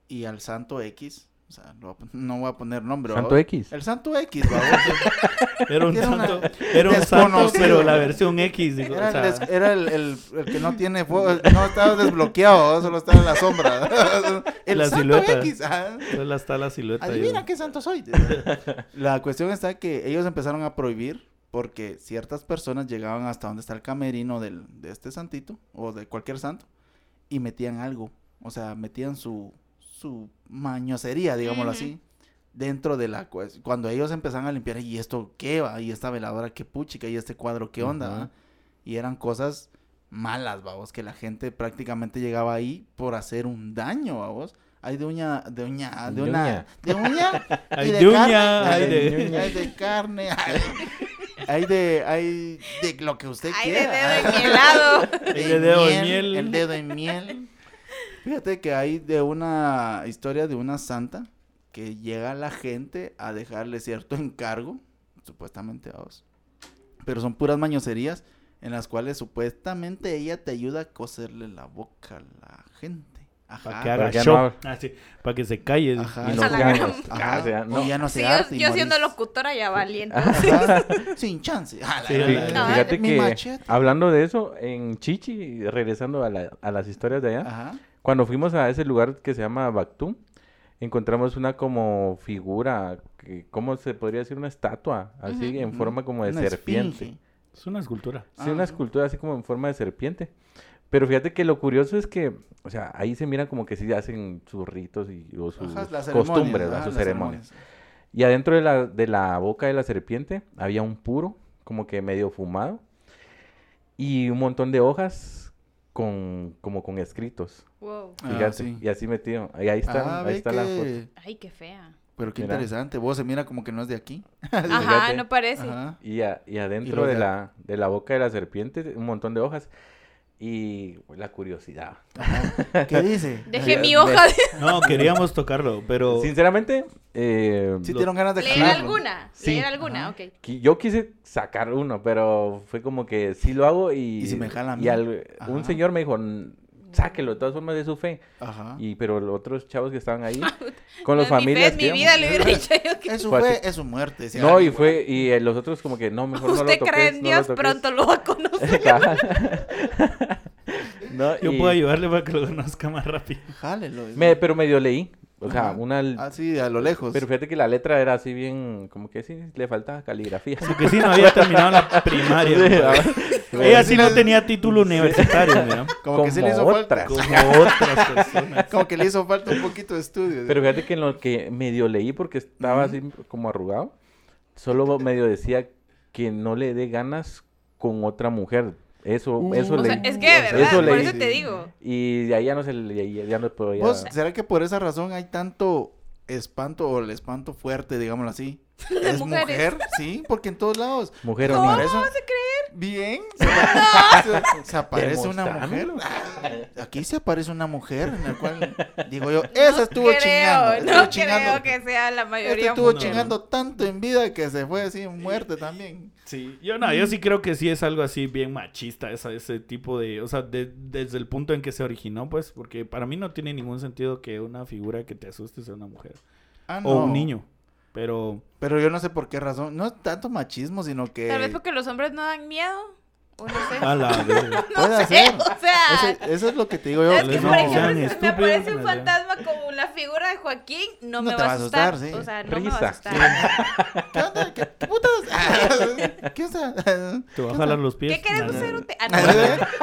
y 0.08 0.24
al 0.24 0.40
santo 0.40 0.80
X, 0.80 1.28
o 1.50 1.52
sea, 1.52 1.74
no 2.12 2.40
voy 2.40 2.50
a 2.50 2.58
poner 2.58 2.84
nombre. 2.84 3.14
Santo. 3.14 3.38
X. 3.38 3.72
El 3.72 3.82
santo 3.82 4.18
X. 4.18 4.44
Era 5.70 5.88
un 5.88 5.98
Era 5.98 6.10
una- 6.10 6.28
santo, 6.28 6.48
era 6.74 6.90
un 6.90 7.02
santo, 7.04 7.52
pero 7.54 7.82
la 7.84 7.96
versión 7.96 8.38
X. 8.40 8.76
digo, 8.78 8.96
Era, 8.96 9.10
o 9.10 9.12
sea, 9.12 9.26
el, 9.28 9.40
des- 9.40 9.50
era 9.50 9.74
el, 9.74 9.88
el- 9.88 10.18
el 10.38 10.46
que 10.46 10.60
no 10.60 10.76
tiene 10.76 11.04
fuego, 11.04 11.30
no 11.52 11.66
estaba 11.66 11.96
desbloqueado, 11.96 12.82
solo 12.82 12.98
estaba 12.98 13.18
en 13.20 13.26
la 13.26 13.36
sombra. 13.36 14.44
El 14.66 14.78
La 14.78 14.86
santo 14.86 14.98
silueta. 15.02 15.40
X. 15.40 15.62
ah. 15.62 15.98
solo 16.16 16.36
está 16.36 16.58
la 16.58 16.70
silueta. 16.70 17.06
Adivina 17.06 17.46
qué 17.46 17.56
santo 17.58 17.82
soy. 17.82 18.04
La 18.94 19.22
cuestión 19.22 19.50
está 19.50 19.74
que 19.80 20.08
ellos 20.10 20.26
empezaron 20.26 20.62
a 20.64 20.76
prohibir 20.76 21.28
porque 21.52 21.98
ciertas 22.00 22.44
personas 22.44 22.86
llegaban 22.88 23.26
hasta 23.26 23.48
donde 23.48 23.62
está 23.62 23.74
el 23.74 23.82
camerino 23.82 24.40
del, 24.40 24.66
de 24.82 24.92
este 24.92 25.12
santito 25.12 25.58
o 25.74 25.92
de 25.94 26.06
cualquier 26.08 26.38
santo 26.40 26.66
y 27.30 27.40
metían 27.40 27.80
algo. 27.80 28.12
O 28.44 28.52
sea, 28.52 28.76
metían 28.76 29.16
su, 29.16 29.54
su 30.00 30.30
mañosería, 30.48 31.36
digámoslo 31.36 31.72
así, 31.72 32.00
dentro 32.54 32.98
de 32.98 33.08
la... 33.08 33.30
Cuando 33.64 33.90
ellos 33.90 34.12
empezaron 34.12 34.48
a 34.48 34.52
limpiar, 34.52 34.78
¿y 34.80 34.98
esto 35.00 35.34
qué 35.38 35.62
va? 35.62 35.82
¿Y 35.82 35.92
esta 35.92 36.10
veladora 36.10 36.52
qué 36.52 36.66
puchica? 36.66 37.08
¿Y 37.08 37.16
este 37.16 37.36
cuadro 37.36 37.72
qué 37.72 37.84
onda? 37.84 38.10
Ujú. 38.10 38.20
va?" 38.20 38.30
Y 38.86 38.96
eran 38.98 39.16
cosas 39.16 39.70
malas, 40.10 40.64
vamos, 40.64 40.92
que 40.94 41.04
la 41.04 41.14
gente 41.14 41.52
prácticamente 41.52 42.20
llegaba 42.22 42.54
ahí 42.54 42.86
por 42.96 43.16
hacer 43.16 43.46
un 43.48 43.74
daño, 43.74 44.20
vamos. 44.20 44.54
Hay 44.82 44.96
de 44.98 45.06
uña, 45.06 45.42
de 45.50 45.64
uña, 45.66 45.90
de 46.12 46.22
De 46.22 46.30
una, 46.30 46.66
de 46.84 46.94
uña, 46.96 47.46
Hay 47.72 47.88
y 47.90 47.92
de 47.92 47.98
de, 48.00 48.08
uña, 48.08 48.20
carne, 48.20 48.70
hay 48.70 48.84
hay 48.84 48.90
de- 48.90 49.30
de, 49.30 49.38
hay 49.40 49.52
de 49.54 49.74
carne, 49.74 50.30
hay, 50.30 50.62
hay 51.48 51.66
de, 51.66 52.04
hay 52.06 52.60
de 52.84 52.98
lo 53.00 53.18
que 53.18 53.28
usted 53.28 53.52
Ay, 53.56 53.72
de 53.72 53.78
quiera. 53.78 53.92
dedo 53.92 54.30
en 54.30 54.42
helado. 54.46 55.10
Hay 55.36 55.44
de 55.44 55.60
dedo 55.60 55.90
en 55.90 56.02
miel. 56.04 56.36
El 56.38 56.52
dedo 56.52 56.74
en 56.74 56.88
miel. 56.88 57.50
Fíjate 58.28 58.60
que 58.60 58.74
hay 58.74 59.00
de 59.00 59.22
una 59.22 60.04
historia 60.06 60.50
de 60.50 60.56
una 60.56 60.78
santa 60.78 61.24
que 61.72 61.96
llega 61.96 62.32
a 62.32 62.36
la 62.36 62.52
gente 62.52 63.16
a 63.18 63.32
dejarle 63.32 63.80
cierto 63.80 64.16
encargo, 64.18 64.82
supuestamente 65.24 65.92
a 65.92 66.00
vos. 66.02 66.26
Pero 67.06 67.22
son 67.22 67.36
puras 67.36 67.58
mañoserías 67.58 68.26
en 68.60 68.72
las 68.74 68.90
cuales 68.90 69.18
supuestamente 69.18 70.14
ella 70.18 70.44
te 70.44 70.52
ayuda 70.52 70.82
a 70.82 70.86
coserle 70.86 71.48
la 71.48 71.68
boca 71.68 72.18
a 72.18 72.20
la 72.20 72.66
gente. 72.82 73.06
Ajá. 73.48 73.64
Para 73.64 73.82
que 73.84 73.90
haga 73.92 73.98
Para 73.98 74.12
que 74.12 74.20
show. 74.20 74.36
no- 74.38 74.54
Ah, 74.66 74.76
sí, 74.76 74.94
para 75.24 75.34
que 75.36 75.46
se 75.46 75.64
calle. 75.64 75.98
Ajá. 75.98 76.24
Y 76.28 76.32
Ah, 76.32 76.36
no 76.36 76.42
a 76.42 76.50
la 76.50 76.58
sean- 76.58 76.76
gran- 76.76 76.94
Ajá. 77.10 77.40
o 77.40 77.44
sea, 77.46 77.64
no. 77.64 77.82
Y 77.82 77.88
ya 77.88 77.98
no 77.98 78.10
Sí, 78.10 78.16
se 78.16 78.22
yo, 78.24 78.28
arte 78.28 78.56
y 78.58 78.60
yo 78.60 78.74
siendo 78.74 78.96
morís. 78.96 79.10
locutora 79.10 79.56
ya 79.56 79.70
valiente. 79.70 80.18
Sin 81.16 81.40
chance. 81.42 81.80
Ah, 81.82 82.04
Sí, 82.06 82.18
la- 82.18 82.68
Fíjate 82.68 83.00
que 83.02 83.18
machete. 83.18 83.64
hablando 83.68 84.12
de 84.12 84.26
eso, 84.26 84.54
en 84.60 84.98
Chichi, 84.98 85.64
regresando 85.64 86.26
a, 86.26 86.30
la- 86.30 86.52
a 86.62 86.72
las 86.72 86.90
historias 86.90 87.22
de 87.22 87.38
allá, 87.38 87.48
Ajá. 87.48 87.80
Cuando 88.08 88.26
fuimos 88.26 88.54
a 88.54 88.70
ese 88.70 88.86
lugar 88.86 89.18
que 89.18 89.34
se 89.34 89.42
llama 89.42 89.70
Bactum, 89.70 90.16
encontramos 90.80 91.36
una 91.36 91.58
como 91.58 92.18
figura, 92.22 93.00
que, 93.18 93.46
¿cómo 93.50 93.76
se 93.76 93.94
podría 93.94 94.20
decir? 94.22 94.38
Una 94.38 94.48
estatua, 94.48 95.12
así 95.20 95.50
Ujú. 95.50 95.60
en 95.60 95.74
forma 95.74 96.06
como 96.06 96.24
de 96.24 96.32
Una 96.32 96.40
serpiente. 96.40 96.90
esfinge. 97.04 97.18
Es 97.54 97.68
una 97.68 97.80
escultura. 97.80 98.24
Sí, 98.38 98.50
una 98.50 98.62
Ah. 98.62 98.64
escultura 98.64 99.04
así 99.08 99.18
como 99.18 99.36
en 99.36 99.44
forma 99.44 99.68
de 99.68 99.74
serpiente. 99.74 100.30
Pero 100.90 101.06
fíjate 101.06 101.34
que 101.34 101.44
lo 101.44 101.60
curioso 101.60 101.98
es 101.98 102.08
que, 102.08 102.34
o 102.64 102.70
sea, 102.70 102.94
ahí 102.96 103.14
se 103.14 103.26
mira 103.26 103.50
como 103.50 103.66
que 103.66 103.76
sí 103.76 103.92
hacen 103.92 104.42
sus 104.46 104.66
ritos 104.66 105.10
y, 105.10 105.28
o 105.38 105.52
sus 105.52 105.76
Ajá, 105.76 105.86
las 105.92 106.06
ceremonias, 106.06 106.30
costumbres, 106.30 106.72
¿va? 106.72 106.84
sus 106.86 106.94
las 106.96 107.04
ceremonias. 107.04 107.54
Y 108.14 108.24
adentro 108.24 108.56
de 108.56 108.62
la, 108.62 108.86
de 108.86 109.08
la 109.08 109.38
boca 109.40 109.68
de 109.68 109.74
la 109.74 109.84
serpiente 109.84 110.44
había 110.56 110.82
un 110.82 110.96
puro, 110.96 111.36
como 111.66 111.88
que 111.88 112.02
medio 112.02 112.30
fumado, 112.30 112.80
y 113.98 114.30
un 114.30 114.40
montón 114.40 114.72
de 114.72 114.80
hojas 114.80 115.52
con, 115.92 116.56
como 116.62 116.84
con 116.84 117.00
escritos. 117.00 117.66
Wow. 117.80 118.16
Ah, 118.24 118.30
Fíjate, 118.30 118.54
sí. 118.54 118.78
y 118.82 118.88
así 118.88 119.08
metido. 119.08 119.52
Y 119.60 119.68
ahí 119.70 119.80
está, 119.80 120.20
Ah, 120.22 120.24
ahí 120.26 120.36
está 120.38 120.52
la 120.52 120.64
foto. 120.64 121.10
Ay, 121.26 121.36
qué 121.36 121.50
fea. 121.50 121.94
Pero 122.16 122.34
qué 122.34 122.42
Mira. 122.42 122.56
interesante. 122.56 122.98
Vos 122.98 123.16
se 123.18 123.24
mira 123.24 123.46
como 123.46 123.64
que 123.64 123.72
no 123.72 123.84
es 123.84 123.88
de 123.88 123.96
aquí. 123.96 124.24
Ajá, 124.52 124.64
Fíjate. 124.80 125.18
no 125.18 125.30
parece. 125.30 125.64
Ajá. 125.70 125.98
Y, 126.02 126.22
a- 126.22 126.42
y 126.48 126.58
adentro 126.58 127.06
de 127.06 127.14
la, 127.16 127.52
de 127.60 127.78
la 127.78 127.88
boca 127.88 128.14
de 128.16 128.20
la 128.22 128.30
serpiente 128.32 128.94
un 128.96 129.06
montón 129.06 129.34
de 129.36 129.42
hojas. 129.42 129.70
Y 130.40 131.00
la 131.16 131.30
curiosidad. 131.32 131.98
Ajá. 132.16 132.86
¿Qué 132.88 133.02
dice? 133.02 133.44
Dejé 133.50 133.78
mi 133.78 133.96
hoja 133.96 134.28
de 134.28 134.34
No, 134.60 134.82
queríamos 134.82 135.34
tocarlo, 135.34 135.84
pero 135.88 136.22
Sinceramente, 136.22 136.86
eh, 137.16 137.76
Sí, 137.82 137.92
Lo- 137.94 138.00
dieron 138.00 138.16
ganas 138.16 138.36
de 138.36 138.44
leer 138.44 138.64
alguna. 138.64 139.30
Sí. 139.34 139.52
Leer 139.52 139.66
alguna, 139.66 140.10
Ajá. 140.10 140.10
ok. 140.12 140.48
yo 140.62 140.78
quise 140.78 141.14
sacar 141.24 141.74
uno, 141.74 142.04
pero 142.04 142.62
fue 142.68 142.84
como 142.84 143.08
que 143.08 143.34
sí 143.34 143.54
lo 143.56 143.66
hago 143.66 143.92
y... 143.92 144.20
¿Y 144.20 144.28
si 144.28 144.36
me 144.36 144.48
jala 144.50 144.74
a 144.74 144.80
y 144.80 144.88
al- 144.90 145.26
un 145.48 145.66
señor 145.66 145.92
me 145.92 146.02
dijo, 146.02 146.16
"N- 146.16 146.52
sáquelo, 146.98 147.34
de 147.36 147.40
todas 147.40 147.54
formas 147.54 147.76
de 147.76 147.86
su 147.86 147.96
fe. 147.96 148.20
Ajá. 148.40 148.76
Y 148.80 148.96
pero 148.96 149.20
los 149.22 149.34
otros 149.36 149.68
chavos 149.68 149.92
que 149.92 149.98
estaban 149.98 150.24
ahí, 150.24 150.42
con 151.04 151.16
los 151.18 151.30
No 151.30 151.38
es 151.38 151.46
mi 151.46 151.54
fe, 151.56 151.72
familias... 151.72 151.76
mi 151.78 151.92
vida, 151.92 152.18
le 152.18 152.28
hubiera 152.28 152.46
dicho 152.46 152.74
yo 152.84 153.00
que... 153.00 153.10
Es 153.14 153.22
su 153.22 153.30
Fue 153.38 153.50
así. 153.50 153.60
es 153.64 153.76
su 153.76 153.84
muerte. 153.86 154.24
decía 154.24 154.42
No, 154.42 154.60
y 154.60 154.70
fue, 154.72 155.06
y 155.08 155.30
eh, 155.30 155.40
los 155.40 155.56
otros 155.56 155.82
como 155.82 155.98
que, 155.98 156.12
no, 156.12 156.28
mejor 156.28 156.50
no 156.50 156.56
lo 156.56 156.62
Usted 156.62 156.80
toques, 156.80 156.94
cree 156.94 157.08
en 157.08 157.16
no 157.16 157.22
lo 157.22 157.28
Dios, 157.30 157.48
toques". 157.48 157.60
pronto 157.62 157.92
lo 157.92 158.08
va 158.08 158.14
a 158.16 158.24
conocer. 158.24 158.82
no, 161.14 161.40
yo 161.40 161.52
y 161.54 161.58
puedo 161.58 161.72
ayudarle 161.72 162.10
para 162.10 162.24
que 162.24 162.32
lo 162.34 162.46
conozca 162.46 162.90
más 162.90 163.06
rápido. 163.06 163.40
Jálelo. 163.60 164.04
me- 164.16 164.36
pero 164.36 164.56
medio 164.56 164.80
leí, 164.80 165.12
O 165.40 165.52
sea, 165.52 165.70
Ajá. 165.70 165.78
una... 165.78 166.00
Así, 166.18 166.58
a 166.58 166.70
lo 166.70 166.82
lejos. 166.82 167.14
Pero 167.14 167.28
fíjate 167.28 167.48
que 167.48 167.56
la 167.56 167.68
letra 167.68 168.02
era 168.02 168.16
así 168.16 168.34
bien, 168.34 168.88
como 168.92 169.10
que 169.10 169.22
sí, 169.22 169.38
le 169.54 169.68
faltaba 169.68 170.02
caligrafía. 170.02 170.58
Porque 170.66 170.90
sí 170.90 170.98
no 170.98 171.12
había 171.12 171.32
terminado 171.32 171.72
la 171.72 172.04
primaria. 172.04 172.58
Sí, 172.58 173.06
¿no? 173.54 173.62
Ella 173.62 173.84
sí 173.84 173.96
no 173.96 174.10
tenía 174.10 174.46
título 174.46 174.82
universitario, 174.82 175.64
mira. 175.64 175.86
como, 176.04 176.24
que 176.24 176.32
sí 176.32 176.42
le 176.42 176.50
hizo 176.50 176.66
falta. 176.66 177.06
Como 177.06 177.22
otras 177.22 178.10
personas. 178.16 178.66
Como 178.66 178.88
que 178.88 178.98
le 178.98 179.06
hizo 179.06 179.26
falta 179.28 179.52
un 179.52 179.62
poquito 179.62 179.94
de 179.94 180.02
estudio. 180.02 180.44
Pero 180.48 180.62
fíjate 180.62 180.86
que 180.86 180.94
en 180.96 181.02
lo 181.02 181.20
que 181.20 181.52
medio 181.52 181.88
leí, 181.88 182.14
porque 182.14 182.40
estaba 182.40 182.84
así 182.84 183.02
como 183.28 183.50
arrugado, 183.50 183.94
solo 184.56 184.98
medio 185.00 185.26
decía 185.26 185.70
que 186.12 186.32
no 186.32 186.56
le 186.56 186.74
dé 186.74 186.88
ganas 186.90 187.44
con 187.78 188.04
otra 188.04 188.32
mujer. 188.32 188.74
Eso, 189.04 189.42
eso 189.54 189.76
O 189.76 189.84
sea, 189.84 189.94
es 190.04 190.18
que 190.18 190.26
de 190.30 190.42
verdad, 190.42 190.62
Eso 190.62 190.78
por 190.86 190.98
eso 190.98 191.12
te 191.14 191.28
digo. 191.28 191.68
Y 191.80 192.26
de 192.26 192.36
ahí 192.36 192.46
ya 192.46 192.56
no 192.56 192.64
se 192.64 192.74
le, 192.74 193.14
ya, 193.14 193.24
ya 193.26 193.40
no 193.40 193.50
podía... 193.50 193.84
¿Vos, 193.84 194.04
¿Será 194.12 194.34
que 194.34 194.44
por 194.44 194.64
esa 194.64 194.80
razón 194.80 195.12
hay 195.14 195.26
tanto 195.26 195.94
espanto 196.28 196.90
o 196.90 197.00
el 197.00 197.10
espanto 197.10 197.54
fuerte, 197.54 197.98
digámoslo 198.00 198.30
así? 198.32 198.62
¿Es 199.02 199.20
mujeres. 199.20 199.48
mujer? 199.48 199.78
Sí, 199.98 200.24
porque 200.28 200.50
en 200.50 200.58
todos 200.58 200.78
lados. 200.78 201.14
Mujer 201.24 201.52
se 201.52 201.56
o 201.58 201.62
niño. 201.62 201.72
aparece 201.74 201.96
un- 201.98 202.04
Bien. 202.74 203.22
Se, 203.38 203.46
se- 204.32 204.66
se 204.72 204.78
aparece 204.78 205.28
una 205.28 205.46
mujer. 205.46 205.88
Aquí 206.82 207.04
se 207.04 207.16
aparece 207.18 207.52
una 207.52 207.68
mujer 207.68 208.10
en 208.10 208.24
la 208.24 208.34
cual 208.34 208.76
digo 209.10 209.32
yo, 209.32 209.44
esa 209.56 209.84
estuvo 209.84 210.08
creo, 210.08 210.20
chingando. 210.20 210.74
estuvo 210.74 210.94
No 210.96 211.10
chingando. 211.10 211.62
creo 211.62 211.64
que 211.64 211.86
sea 211.86 212.12
la 212.12 212.22
Este 212.22 212.32
mayoría 212.32 212.70
estuvo 212.70 212.92
chingando 212.94 213.42
tanto 213.42 213.86
en 213.86 214.00
vida 214.02 214.34
que 214.34 214.50
se 214.50 214.66
fue 214.66 214.82
así 214.84 215.02
en 215.02 215.22
muerte 215.22 215.56
también. 215.58 216.12
Sí, 216.26 216.60
yo 216.62 216.78
no, 216.78 216.94
yo 216.94 217.08
sí 217.08 217.20
creo 217.20 217.42
que 217.42 217.56
sí 217.56 217.70
es 217.70 217.84
algo 217.84 218.04
así 218.04 218.28
bien 218.28 218.52
machista, 218.52 219.12
esa, 219.12 219.32
ese 219.32 219.60
tipo 219.60 219.98
de, 220.00 220.22
o 220.22 220.28
sea, 220.28 220.42
de- 220.42 220.72
desde 220.76 221.18
el 221.18 221.28
punto 221.28 221.54
en 221.54 221.62
que 221.62 221.72
se 221.72 221.84
originó, 221.84 222.30
pues, 222.30 222.52
porque 222.52 222.84
para 222.86 223.06
mí 223.06 223.16
no 223.16 223.32
tiene 223.32 223.54
ningún 223.54 223.80
sentido 223.80 224.22
que 224.22 224.40
una 224.42 224.66
figura 224.66 225.06
que 225.06 225.16
te 225.16 225.28
asuste 225.30 225.62
sea 225.62 225.74
una 225.76 225.88
mujer 225.88 226.16
Ah, 226.68 226.82
o 226.84 227.04
un 227.06 227.14
niño, 227.14 227.46
pero 227.98 228.44
Pero 228.60 228.80
yo 228.80 228.92
no 228.92 229.00
sé 229.00 229.10
por 229.10 229.28
qué 229.28 229.40
razón. 229.40 229.76
No 229.76 229.88
es 229.88 230.04
tanto 230.04 230.30
machismo, 230.30 230.84
sino 230.84 231.12
que. 231.12 231.28
Tal 231.28 231.42
vez 231.42 231.50
porque 231.50 231.72
los 231.72 231.88
hombres 231.88 232.12
no 232.12 232.22
dan 232.22 232.48
miedo. 232.48 232.96
O 233.40 233.48
no 233.48 233.54
sé. 233.54 233.86
a 233.86 233.96
la 233.96 234.24
verga. 234.28 234.66
Puede 234.74 235.06
sé, 235.06 235.16
ser. 235.26 235.36
o 235.36 235.60
sea, 235.60 236.12
Eso, 236.12 236.24
eso 236.26 236.50
es 236.50 236.56
lo 236.56 236.68
que 236.68 236.78
te 236.80 236.90
digo 236.90 237.04
yo. 237.04 237.12
es 237.14 237.24
que, 237.28 237.40
no 237.40 237.50
por 237.50 237.58
ejemplo, 237.58 237.88
si 237.90 237.94
me 237.96 238.06
estúpidos, 238.06 238.34
aparece 238.34 238.72
un 238.72 238.78
no 238.82 238.88
fantasma 238.88 239.36
como 239.38 239.72
la 239.74 239.88
figura 239.90 240.30
de 240.30 240.38
Joaquín, 240.38 240.90
no, 241.02 241.22
No 241.22 241.30
me 241.32 241.36
va 241.36 241.46
a 241.46 241.54
asustar. 241.54 241.98
sí. 242.00 242.12
O 242.14 242.24
sea, 242.24 242.44
no 242.44 242.50
me 242.50 242.56
Risa. 242.66 242.80
va 242.80 242.88
a 242.88 242.90
asustar. 242.90 243.14
¿Qué 244.14 244.20
onda? 244.24 244.54
¿Qué, 244.54 244.68
qué 244.80 244.88
putas? 244.88 245.12
Ah, 245.30 246.30
¿Qué 246.34 246.46
onda? 246.46 246.74
te 247.36 247.42
va 247.42 247.52
a 247.52 247.56
jalar 247.56 247.78
los 247.80 247.96
pies. 247.96 248.16
¿Qué 248.18 248.22
querés 248.24 248.42
hacer? 248.44 248.76
un 248.76 248.84
te- 248.86 248.98
Ah, 249.00 249.08
no. 249.08 249.18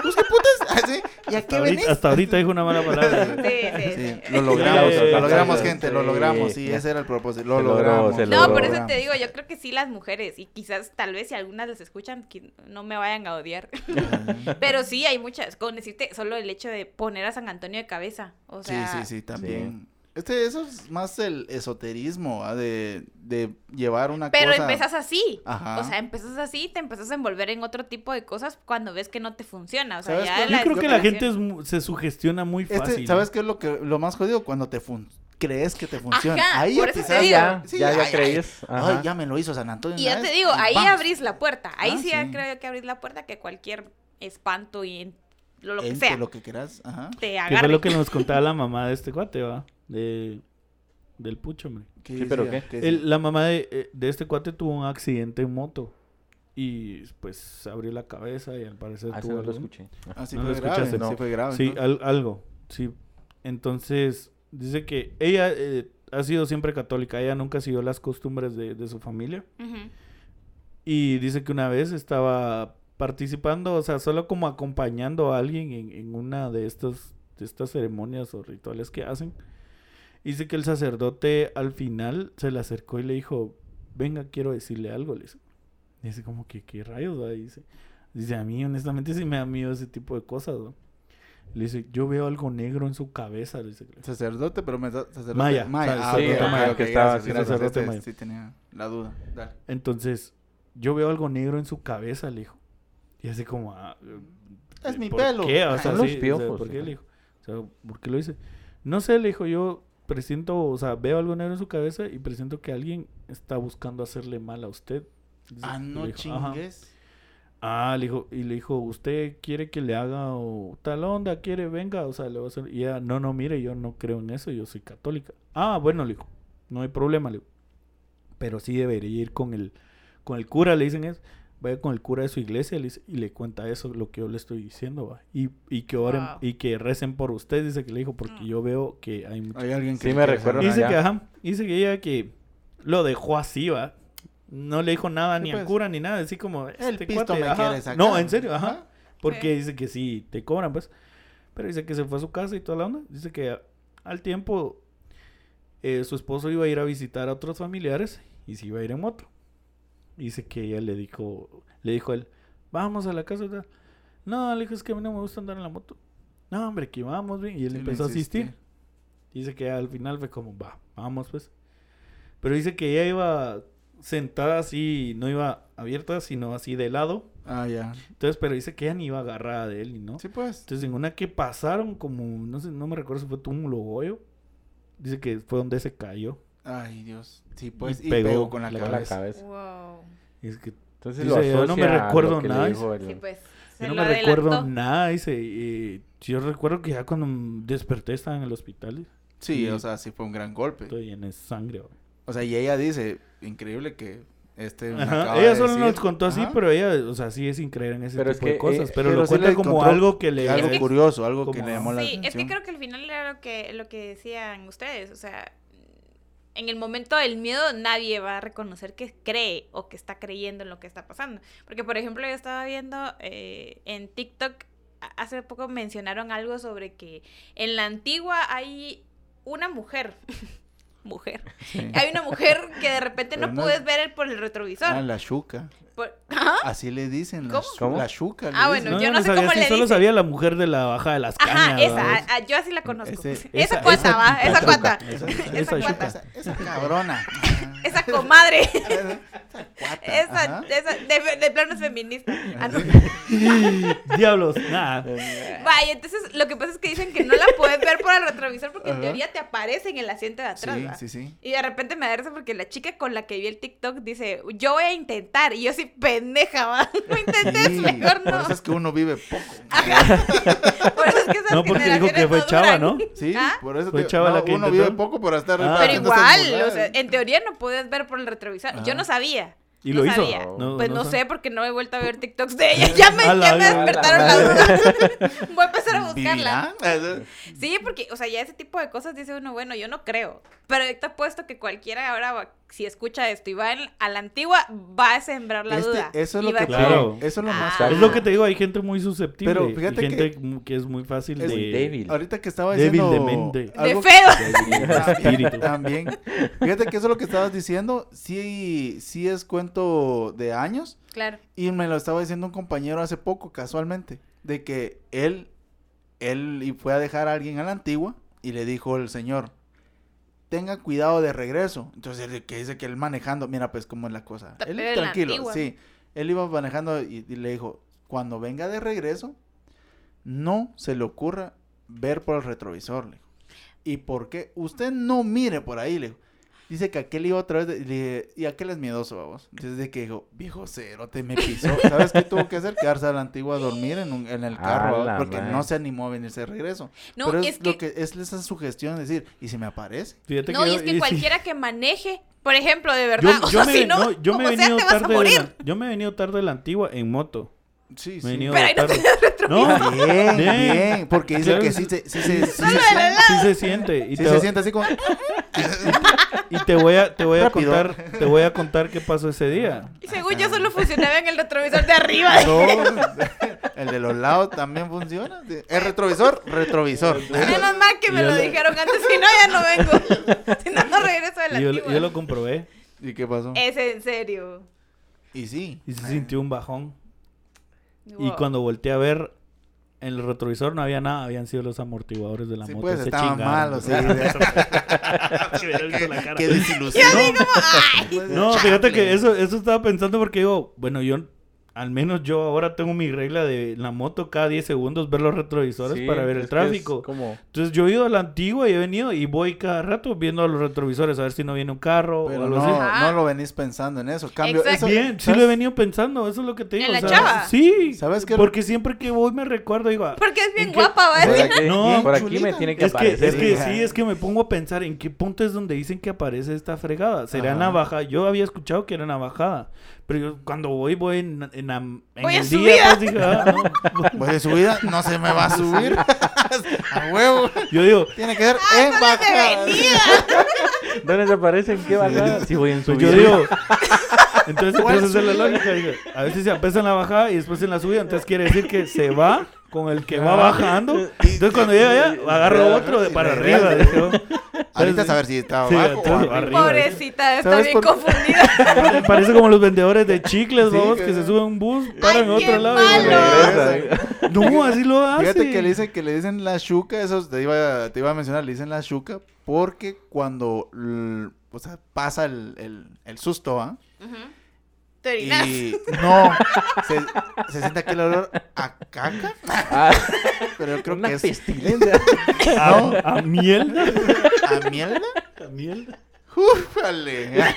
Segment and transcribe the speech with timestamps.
[0.03, 0.69] ¿Pues qué putas?
[0.69, 1.03] Ah, ¿sí?
[1.31, 1.89] ¿Y a Hasta qué ahorita, venís?
[1.89, 3.25] hasta ahorita dijo una mala palabra.
[3.37, 4.33] Sí, sí, Sí, sí.
[4.33, 6.53] lo logramos, Sí, lo logramos, gente, lo logramos.
[6.53, 7.47] Sí, ese era el propósito.
[7.47, 8.17] Lo logramos.
[8.29, 11.29] No, por eso te digo, yo creo que sí las mujeres, y quizás tal vez
[11.29, 13.69] si algunas las escuchan, que no me vayan a odiar.
[14.61, 17.87] Pero sí, hay muchas, con decirte solo el hecho de poner a San Antonio de
[17.87, 18.35] cabeza.
[18.47, 19.87] O Sí, sea, sí, sí, también.
[20.15, 22.55] Este, eso es más el esoterismo, ¿ah?
[22.55, 24.63] de, de llevar una Pero cosa.
[24.63, 25.41] empezás así.
[25.45, 25.81] Ajá.
[25.81, 29.09] O sea, empezás así, te empezás a envolver en otro tipo de cosas cuando ves
[29.09, 29.99] que no te funciona.
[29.99, 30.59] O sea, ¿Sabes ya?
[30.59, 33.07] Yo creo que la gente es mu- se sugestiona muy Este, fácil.
[33.09, 34.45] ¿Sabes qué es lo que lo más jodido?
[34.45, 36.43] Cuando te fun crees que te funciona.
[36.43, 37.31] Ajá, ahí por eso te quizás digo.
[37.33, 38.59] Ya, sí, ya, ya ay, crees.
[38.69, 39.99] Ay, ya me lo hizo San Antonio.
[39.99, 40.91] Y ya te digo, ahí vamos.
[40.93, 41.73] abrís la puerta.
[41.77, 42.31] Ahí Ah, sí, ya sí.
[42.31, 45.15] creo que abrís la puerta que cualquier espanto y en-
[45.61, 46.83] lo, lo que Ente, sea lo que quieras.
[46.85, 47.11] Ajá.
[47.13, 47.59] te Que agarre.
[47.61, 49.65] fue lo que nos contaba la mamá de este cuate, va.
[49.89, 50.41] De,
[51.19, 51.85] del pucho, hombre.
[52.03, 52.49] ¿Qué Sí, pero?
[52.51, 52.63] ¿qué?
[52.73, 55.95] El- la mamá de, eh, de este cuate tuvo un accidente en moto.
[56.57, 59.89] Y pues se abrió la cabeza y al parecer Ah, sí, tuvo no lo escuché.
[60.15, 61.17] Ah, sí no fue lo grave, escuchaste, sí no.
[61.17, 61.57] fue grave.
[61.57, 62.45] Sí, al- algo.
[62.69, 62.91] Sí.
[63.43, 67.21] Entonces, dice que ella eh, ha sido siempre católica.
[67.21, 69.45] Ella nunca siguió las costumbres de, de su familia.
[69.59, 69.91] Ujú.
[70.85, 75.93] Y dice que una vez estaba participando, o sea, solo como acompañando a alguien en,
[75.93, 79.33] en una de estas, de estas ceremonias o rituales que hacen.
[80.23, 83.55] Dice que el sacerdote al final se le acercó y le dijo,
[83.95, 85.15] venga, quiero decirle algo.
[85.15, 85.39] Le dice,
[86.03, 87.21] dice como que, ¿qué rayos?
[87.21, 87.63] va?" Dice,
[88.15, 90.59] dice, a mí honestamente sí me da miedo ese tipo de cosas.
[90.59, 90.75] ¿no?".
[91.55, 93.59] Le dice, yo veo algo negro en su cabeza.
[93.59, 93.87] le dice.
[94.03, 95.35] Sacerdote, pero me da- sacerdote.
[95.39, 95.93] Maya, Maya.
[95.99, 97.49] Ah, sacerdote ok, maya que estaba gracias, así, gracias.
[97.49, 98.03] sacerdote Este maya.
[98.03, 99.13] Sí tenía la duda.
[99.37, 99.53] Dale.
[99.69, 100.35] Entonces,
[100.75, 102.57] yo veo algo negro en su cabeza, le dijo.
[103.23, 103.97] Y así como, ah,
[104.83, 105.47] Es mi ¿por pelo.
[105.47, 105.65] qué?
[105.65, 107.05] O Ah, sea, son los sí, o sea, piojos, ¿por qué le dijo?
[107.41, 107.55] O sea,
[107.87, 108.37] ¿por qué lo dice?
[108.83, 112.19] No sé, le dijo, yo presiento, o sea, veo algo negro en su cabeza y
[112.19, 115.05] presiento que alguien está buscando hacerle mal a usted.
[115.51, 116.53] Dice- Ah, no "Ajá".
[117.67, 121.41] Ah, le dijo, y le dijo, ¿usted quiere que le haga o tal onda?
[121.41, 121.67] ¿Quiere?
[121.69, 122.69] Venga, o sea, le va a hacer.
[122.69, 125.33] Y ella, no, no, mire, yo no creo en eso, yo soy católica.
[125.55, 126.27] Ah, bueno, le dijo,
[126.69, 127.47] no hay problema, le dijo.
[128.37, 129.73] Pero sí debería ir con el,
[130.25, 131.23] con el cura, le dicen eso.
[131.61, 134.21] Vaya con el cura de su iglesia le dice- y le cuenta eso, lo que
[134.21, 135.23] yo le estoy diciendo, va.
[135.33, 136.39] Y, y que oren, Wow.
[136.43, 138.47] y que recen por usted, dice que le dijo, porque Mm.
[138.47, 141.67] yo veo que hay mucha Hay alguien que Sí, me hacer Dice que, ajá, dice
[141.67, 142.33] que ella que
[142.83, 143.95] lo dejó así, va.
[144.57, 145.63] No le dijo nada ni pues.
[145.63, 147.69] al cura ni nada, así como El este pisto cuate, me ajá.
[147.69, 147.99] quiere sacar.
[147.99, 148.87] No, en serio, ajá.
[149.21, 150.91] Porque dice que sí te cobran, pues.
[151.55, 153.01] Pero dice que se fue a su casa y toda la onda.
[153.09, 153.63] Dice que a-
[154.05, 154.81] al tiempo
[155.83, 158.85] eh, su esposo iba a ir a visitar a otros familiares y se iba a
[158.85, 159.29] ir en moto.
[160.17, 162.29] Dice que ella le dijo, le dijo a él,
[162.71, 163.49] vamos a la casa.
[163.49, 163.67] tal".
[164.25, 165.97] No, le dijo, es que a mí no me gusta andar en la moto.
[166.51, 167.59] No, hombre, que vamos bien.
[167.59, 168.55] Y él Sí, empezó a asistir.
[169.33, 171.51] Dice que al final fue como, va, vamos pues.
[172.41, 173.63] Pero dice que ella iba
[174.05, 177.25] sentada así, no iba abierta, sino así de lado.
[177.47, 177.95] Ah, ya.
[178.11, 180.19] Entonces, pero dice que ella ni iba agarrada de él, ¿no?
[180.19, 180.61] Sí, pues.
[180.61, 183.95] Entonces, en una que pasaron como, no sé, no me recuerdo si fue túmulo o
[183.95, 184.21] hoyo.
[184.99, 186.39] Dice que fue donde se cayó.
[186.65, 187.43] Ay, Dios.
[187.57, 188.03] Sí, pues.
[188.03, 189.17] Y Y, pegó pegó, con la la cabeza.
[189.17, 189.43] cabeza.
[189.43, 190.03] Wow.
[190.43, 193.39] Y es que Entonces Dice, lo yo no me recuerdo nada, dijo el- Sí, pues.
[193.79, 195.09] Se yo no me recuerdo nada.
[195.09, 197.27] Dice, y yo recuerdo que ya cuando
[197.67, 199.07] desperté estaba en el hospital.
[199.39, 200.85] Sí, Y o sea, sí fue un gran golpe.
[200.85, 201.81] Estoy en sangre.
[201.81, 201.93] güey.
[202.27, 204.23] O sea, y ella dice, increíble que
[204.57, 205.85] este me Ajá, acaba Ella de solo decir".
[205.87, 206.51] nos contó así, Ajá.
[206.55, 208.91] pero ella, o sea, sigue sin creer en ese Pero es tipo de que, cosas.
[208.91, 210.49] eh, pero, pero lo sí cuenta le como encontró algo que le...
[210.49, 212.43] algo Es que- curioso, algo que como- le llamó la Sí, es atención.
[212.47, 215.53] que creo que al final era lo que, lo que decían ustedes, o sea,
[216.57, 220.63] en el momento del miedo nadie va a reconocer que cree o que está creyendo
[220.63, 221.41] en lo que está pasando.
[221.65, 224.53] Porque, por ejemplo, yo estaba viendo eh, en TikTok,
[225.01, 227.25] a- hace poco mencionaron algo sobre que
[227.57, 229.03] en la antigua hay
[229.45, 230.15] una mujer.
[231.05, 231.43] mujer.
[231.67, 231.91] Sí.
[231.95, 234.89] Hay una mujer que de repente no no puedes es- ver el- por el retrovisor.
[234.89, 235.69] Ah, la chuca.
[235.95, 236.57] Por- ¿Ah?
[236.65, 237.47] Así le dicen.
[237.49, 237.67] La, ¿Cómo?
[237.79, 237.97] ¿Cómo?
[237.99, 238.51] la chuca.
[238.51, 238.91] le Ah, dicen.
[238.91, 239.89] bueno, yo no sé sabía cómo así, le solo dicen.
[239.97, 241.57] sabía la mujer de la baja de las cañas.
[241.57, 243.15] Ajá, esa, ah, ah, yo así la conozco.
[243.15, 244.99] Ese- esa, esa- cuata, esa- va, esa, esa cuata.
[245.09, 246.07] Esa, Esa, esa cuata.
[246.07, 247.25] esa, esa cabrona.
[247.85, 248.61] Esa comadre.
[248.73, 248.81] esa
[249.79, 250.03] cuata.
[250.03, 250.65] Esa, ajá.
[250.69, 252.33] esa, de, de plano es feminista.
[252.59, 252.79] Ah, no.
[254.17, 255.03] Diablos, nada.
[255.65, 258.25] Vaya, entonces lo que pasa es que dicen que no la puedes ver por el
[258.25, 259.03] retrovisor porque en Ajá.
[259.03, 260.77] teoría te aparece en el asiento de atrás.
[260.77, 260.95] Sí, ¿va?
[260.95, 261.35] sí, sí.
[261.41, 263.99] Y de repente me da risa porque la chica con la que vi el TikTok
[263.99, 265.53] dice, yo voy a intentar.
[265.55, 266.91] Y yo sí, pendeja, va.
[267.09, 268.41] No intentes, Sí, mejor Por no.
[268.43, 269.43] eso es que uno vive poco.
[270.95, 272.79] Por eso es que esas No, porque dijo que generaciones fue no chava.
[272.79, 272.99] ¿no?
[273.15, 273.55] Sí, ¿Ah?
[273.61, 274.85] por eso Fue te- chava no, la que uno intentó.
[274.85, 275.77] vive poco por estar Ah.
[275.81, 278.83] Pero igual, o sea, en teoría no puedes ver por el retrovisor.
[278.85, 279.57] Yo no sabía.
[279.83, 280.15] ¿Y no lo hizo?
[280.17, 280.47] sabía.
[280.59, 282.89] No, pues no, no sé porque no he vuelto a ver TikToks de ella.
[282.97, 284.81] Ya me, ya me despertaron las dudas.
[285.55, 286.75] Voy a empezar a buscarla.
[286.81, 287.23] ¿Vivirá?
[287.61, 290.43] Sí, porque, o sea, ya ese tipo de cosas dice uno, bueno, yo no creo.
[290.67, 294.19] Pero te apuesto que cualquiera ahora, va- si escucha esto y va en- a la
[294.19, 294.67] antigua,
[294.99, 296.11] va a sembrar la Este- duda.
[296.13, 297.17] eso es lo que a Claro.
[297.21, 297.89] Eso es lo más Ah.
[297.91, 299.55] Es lo que te digo, hay gente muy susceptible.
[299.55, 301.55] Pero y fíjate gente que- que, es muy fácil es de...
[301.57, 302.11] Muy débil.
[302.11, 303.59] Ahorita que estaba Débil diciendo de mente.
[303.67, 304.13] De algo- feo.
[305.19, 305.59] espíritu.
[305.61, 306.09] También.
[306.61, 308.09] Fíjate que eso es lo que estabas diciendo.
[308.13, 310.99] Sí, sí es cuento de años.
[311.13, 311.39] Claro.
[311.57, 314.19] Y me lo estaba diciendo un compañero hace poco, casualmente.
[314.43, 315.49] De que él,
[316.21, 318.15] él y fue a dejar a alguien a la antigua.
[318.43, 319.51] Y le dijo el señor,
[320.55, 321.91] tenga cuidado de regreso.
[321.97, 324.57] Entonces, que dice que él manejando, mira pues cómo es la cosa.
[324.69, 325.77] Él tranquilo, sí.
[326.15, 329.35] Él iba manejando y, y le dijo, cuando venga de regreso,
[330.23, 331.55] no se le ocurra
[331.89, 333.07] ver por el retrovisor.
[333.07, 333.25] Le dijo.
[333.83, 334.53] ¿Y por qué?
[334.55, 336.21] Usted no mire por ahí, le dijo.
[336.69, 339.49] Dice que aquel iba otra vez, de- y le dije, y aquel es miedoso, vamos.
[339.53, 341.69] Desde que dijo, viejo cero, te me pisó.
[341.83, 342.75] ¿Sabes qué tuvo que hacer?
[342.75, 346.07] Quedarse a la antigua a dormir en, un- en el carro, porque no se animó
[346.07, 346.91] a venirse de regreso.
[347.17, 350.17] No, Pero es, es lo que, es esa sugestión de decir, ¿y si me aparece?
[350.27, 353.51] Fíjate no, y yo- es que cualquiera que maneje, por ejemplo, de Yo, verdad, o
[353.51, 355.39] yo sea, me, si no, no, yo me he venido tarde de morir.
[355.59, 357.51] la, yo me he venido tarde de la antigua en moto.
[357.97, 358.27] Sí, Me he sí.
[358.29, 360.73] venido Pero ahí no te No, Bien, Bien.
[360.73, 361.63] bien, porque dice Claro.
[361.63, 363.17] que sí se, sí se, sí se siente- helado.
[363.29, 363.99] sí se siente.
[364.09, 364.87] Y sí te, se siente así como...
[366.51, 367.73] y te voy a, te voy a Rápido.
[367.73, 369.89] contar, te voy a contar qué pasó ese día.
[370.01, 372.31] Y según yo solo funcionaba en el retrovisor de arriba.
[372.47, 372.61] No,
[373.77, 375.43] el de los lados también funciona.
[375.69, 377.21] El retrovisor, retrovisor.
[377.31, 380.55] Menos mal que me lo lo- dijeron antes, si no ya no vengo.
[380.63, 382.67] si no, no regreso de la yo, yo lo comprobé
[383.01, 383.53] ¿Y qué pasó?
[383.57, 384.63] Es en serio.
[385.33, 385.81] Y sí.
[385.87, 386.95] y se sintió un bajón.
[388.19, 389.33] Y cuando volteé a ver
[390.07, 392.83] en el retrovisor no había nada, habían sido los amortiguadores de la Sí, moto.
[392.83, 393.93] pues estaban malos, sí.
[396.37, 397.35] Que desilusión.
[398.31, 401.19] No, fíjate que eso, eso estaba pensando porque digo, bueno, yo,
[401.75, 405.35] al menos yo ahora tengo mi regla de la moto cada 10 segundos ver los
[405.35, 407.03] retrovisores Sí, para ver el que tráfico.
[407.03, 407.37] como...
[407.47, 410.47] Entonces yo he ido a la antigua y he venido y voy cada rato viendo
[410.47, 413.01] los retrovisores a ver si no viene un carro Pero o algo no, así.
[413.03, 414.31] no lo venís pensando en eso.
[414.33, 414.87] Cambio, Exacto.
[414.87, 416.91] eso, Bien, sí lo he venido pensando, eso es lo que te digo.
[416.91, 417.45] ¿En o la sea, chava?
[417.47, 418.37] Sí, ¿Sabes qué?
[418.37, 421.25] porque siempre que voy me recuerdo, digo, ah, Porque es bien ¿En qué- guapa, ¿va?
[421.25, 421.43] Por Sí.
[421.43, 422.43] aquí, No, por aquí chulita.
[422.47, 423.29] me tiene que Es que, aparecer.
[423.31, 423.65] es que hija.
[423.65, 426.55] sí, es que me pongo a pensar en qué punto es donde dicen que aparece
[426.55, 427.27] esta fregada.
[427.27, 427.71] ¿Será Ajá.
[427.71, 428.03] bajada?
[428.03, 429.71] Yo había escuchado que era bajada.
[430.07, 432.95] Pero yo cuando voy, voy en, en, en Voy el subida.
[432.97, 433.13] día.
[433.15, 434.19] Pues, ah, no.
[434.19, 435.97] Voy de subida, no se me va a subir.
[436.93, 437.51] a huevo.
[437.73, 439.67] Yo digo, Tiene que ser ¡Ah, en se bajada.
[441.05, 441.85] ¿Dónde desaparecen?
[441.85, 442.45] ¿Qué bajada?
[442.45, 443.11] Si voy en pues subida.
[443.11, 443.45] yo digo.
[444.47, 445.73] Entonces ¿Cuál empieza a hacer la lógica.
[445.73, 448.03] digo, a veces se empieza en la bajada y después en la subida.
[448.03, 450.97] Entonces quiere decir que se va con el que va bajando.
[451.19, 453.75] Entonces cuando llega allá, agarro otro de para arriba.
[453.75, 454.11] dije, oh.
[454.73, 456.63] Ahorita a ver si está sí, abajo o arriba.
[456.63, 459.03] Pobrecita, está ¿Sabes bien por- confundida.
[459.07, 461.89] Parece como los vendedores de chicles, Sí, vamos, que- que se suben a un bus,
[462.01, 462.79] paran en Ay, otro lado.
[462.81, 464.33] y regresan.
[464.33, 465.21] No, así lo hace.
[465.23, 468.15] Fíjate que le dicen que le dicen la chuca, eso te iba, te iba a
[468.15, 473.61] mencionar, le dicen la chuca porque cuando l- o sea, pasa el, el, el susto,
[473.61, 473.77] ¿ah?
[474.01, 474.17] Ujú.
[475.05, 475.47] Te orinas.
[475.47, 476.35] Y no,
[476.89, 476.99] se,
[477.53, 479.93] se siente aquel olor a caca, Ah,
[480.57, 482.01] pero yo creo una que es pestilencia.
[482.59, 483.77] A, a miel.
[484.49, 485.01] a mierda.
[485.45, 485.95] A miel.
[486.35, 487.31] Ufale.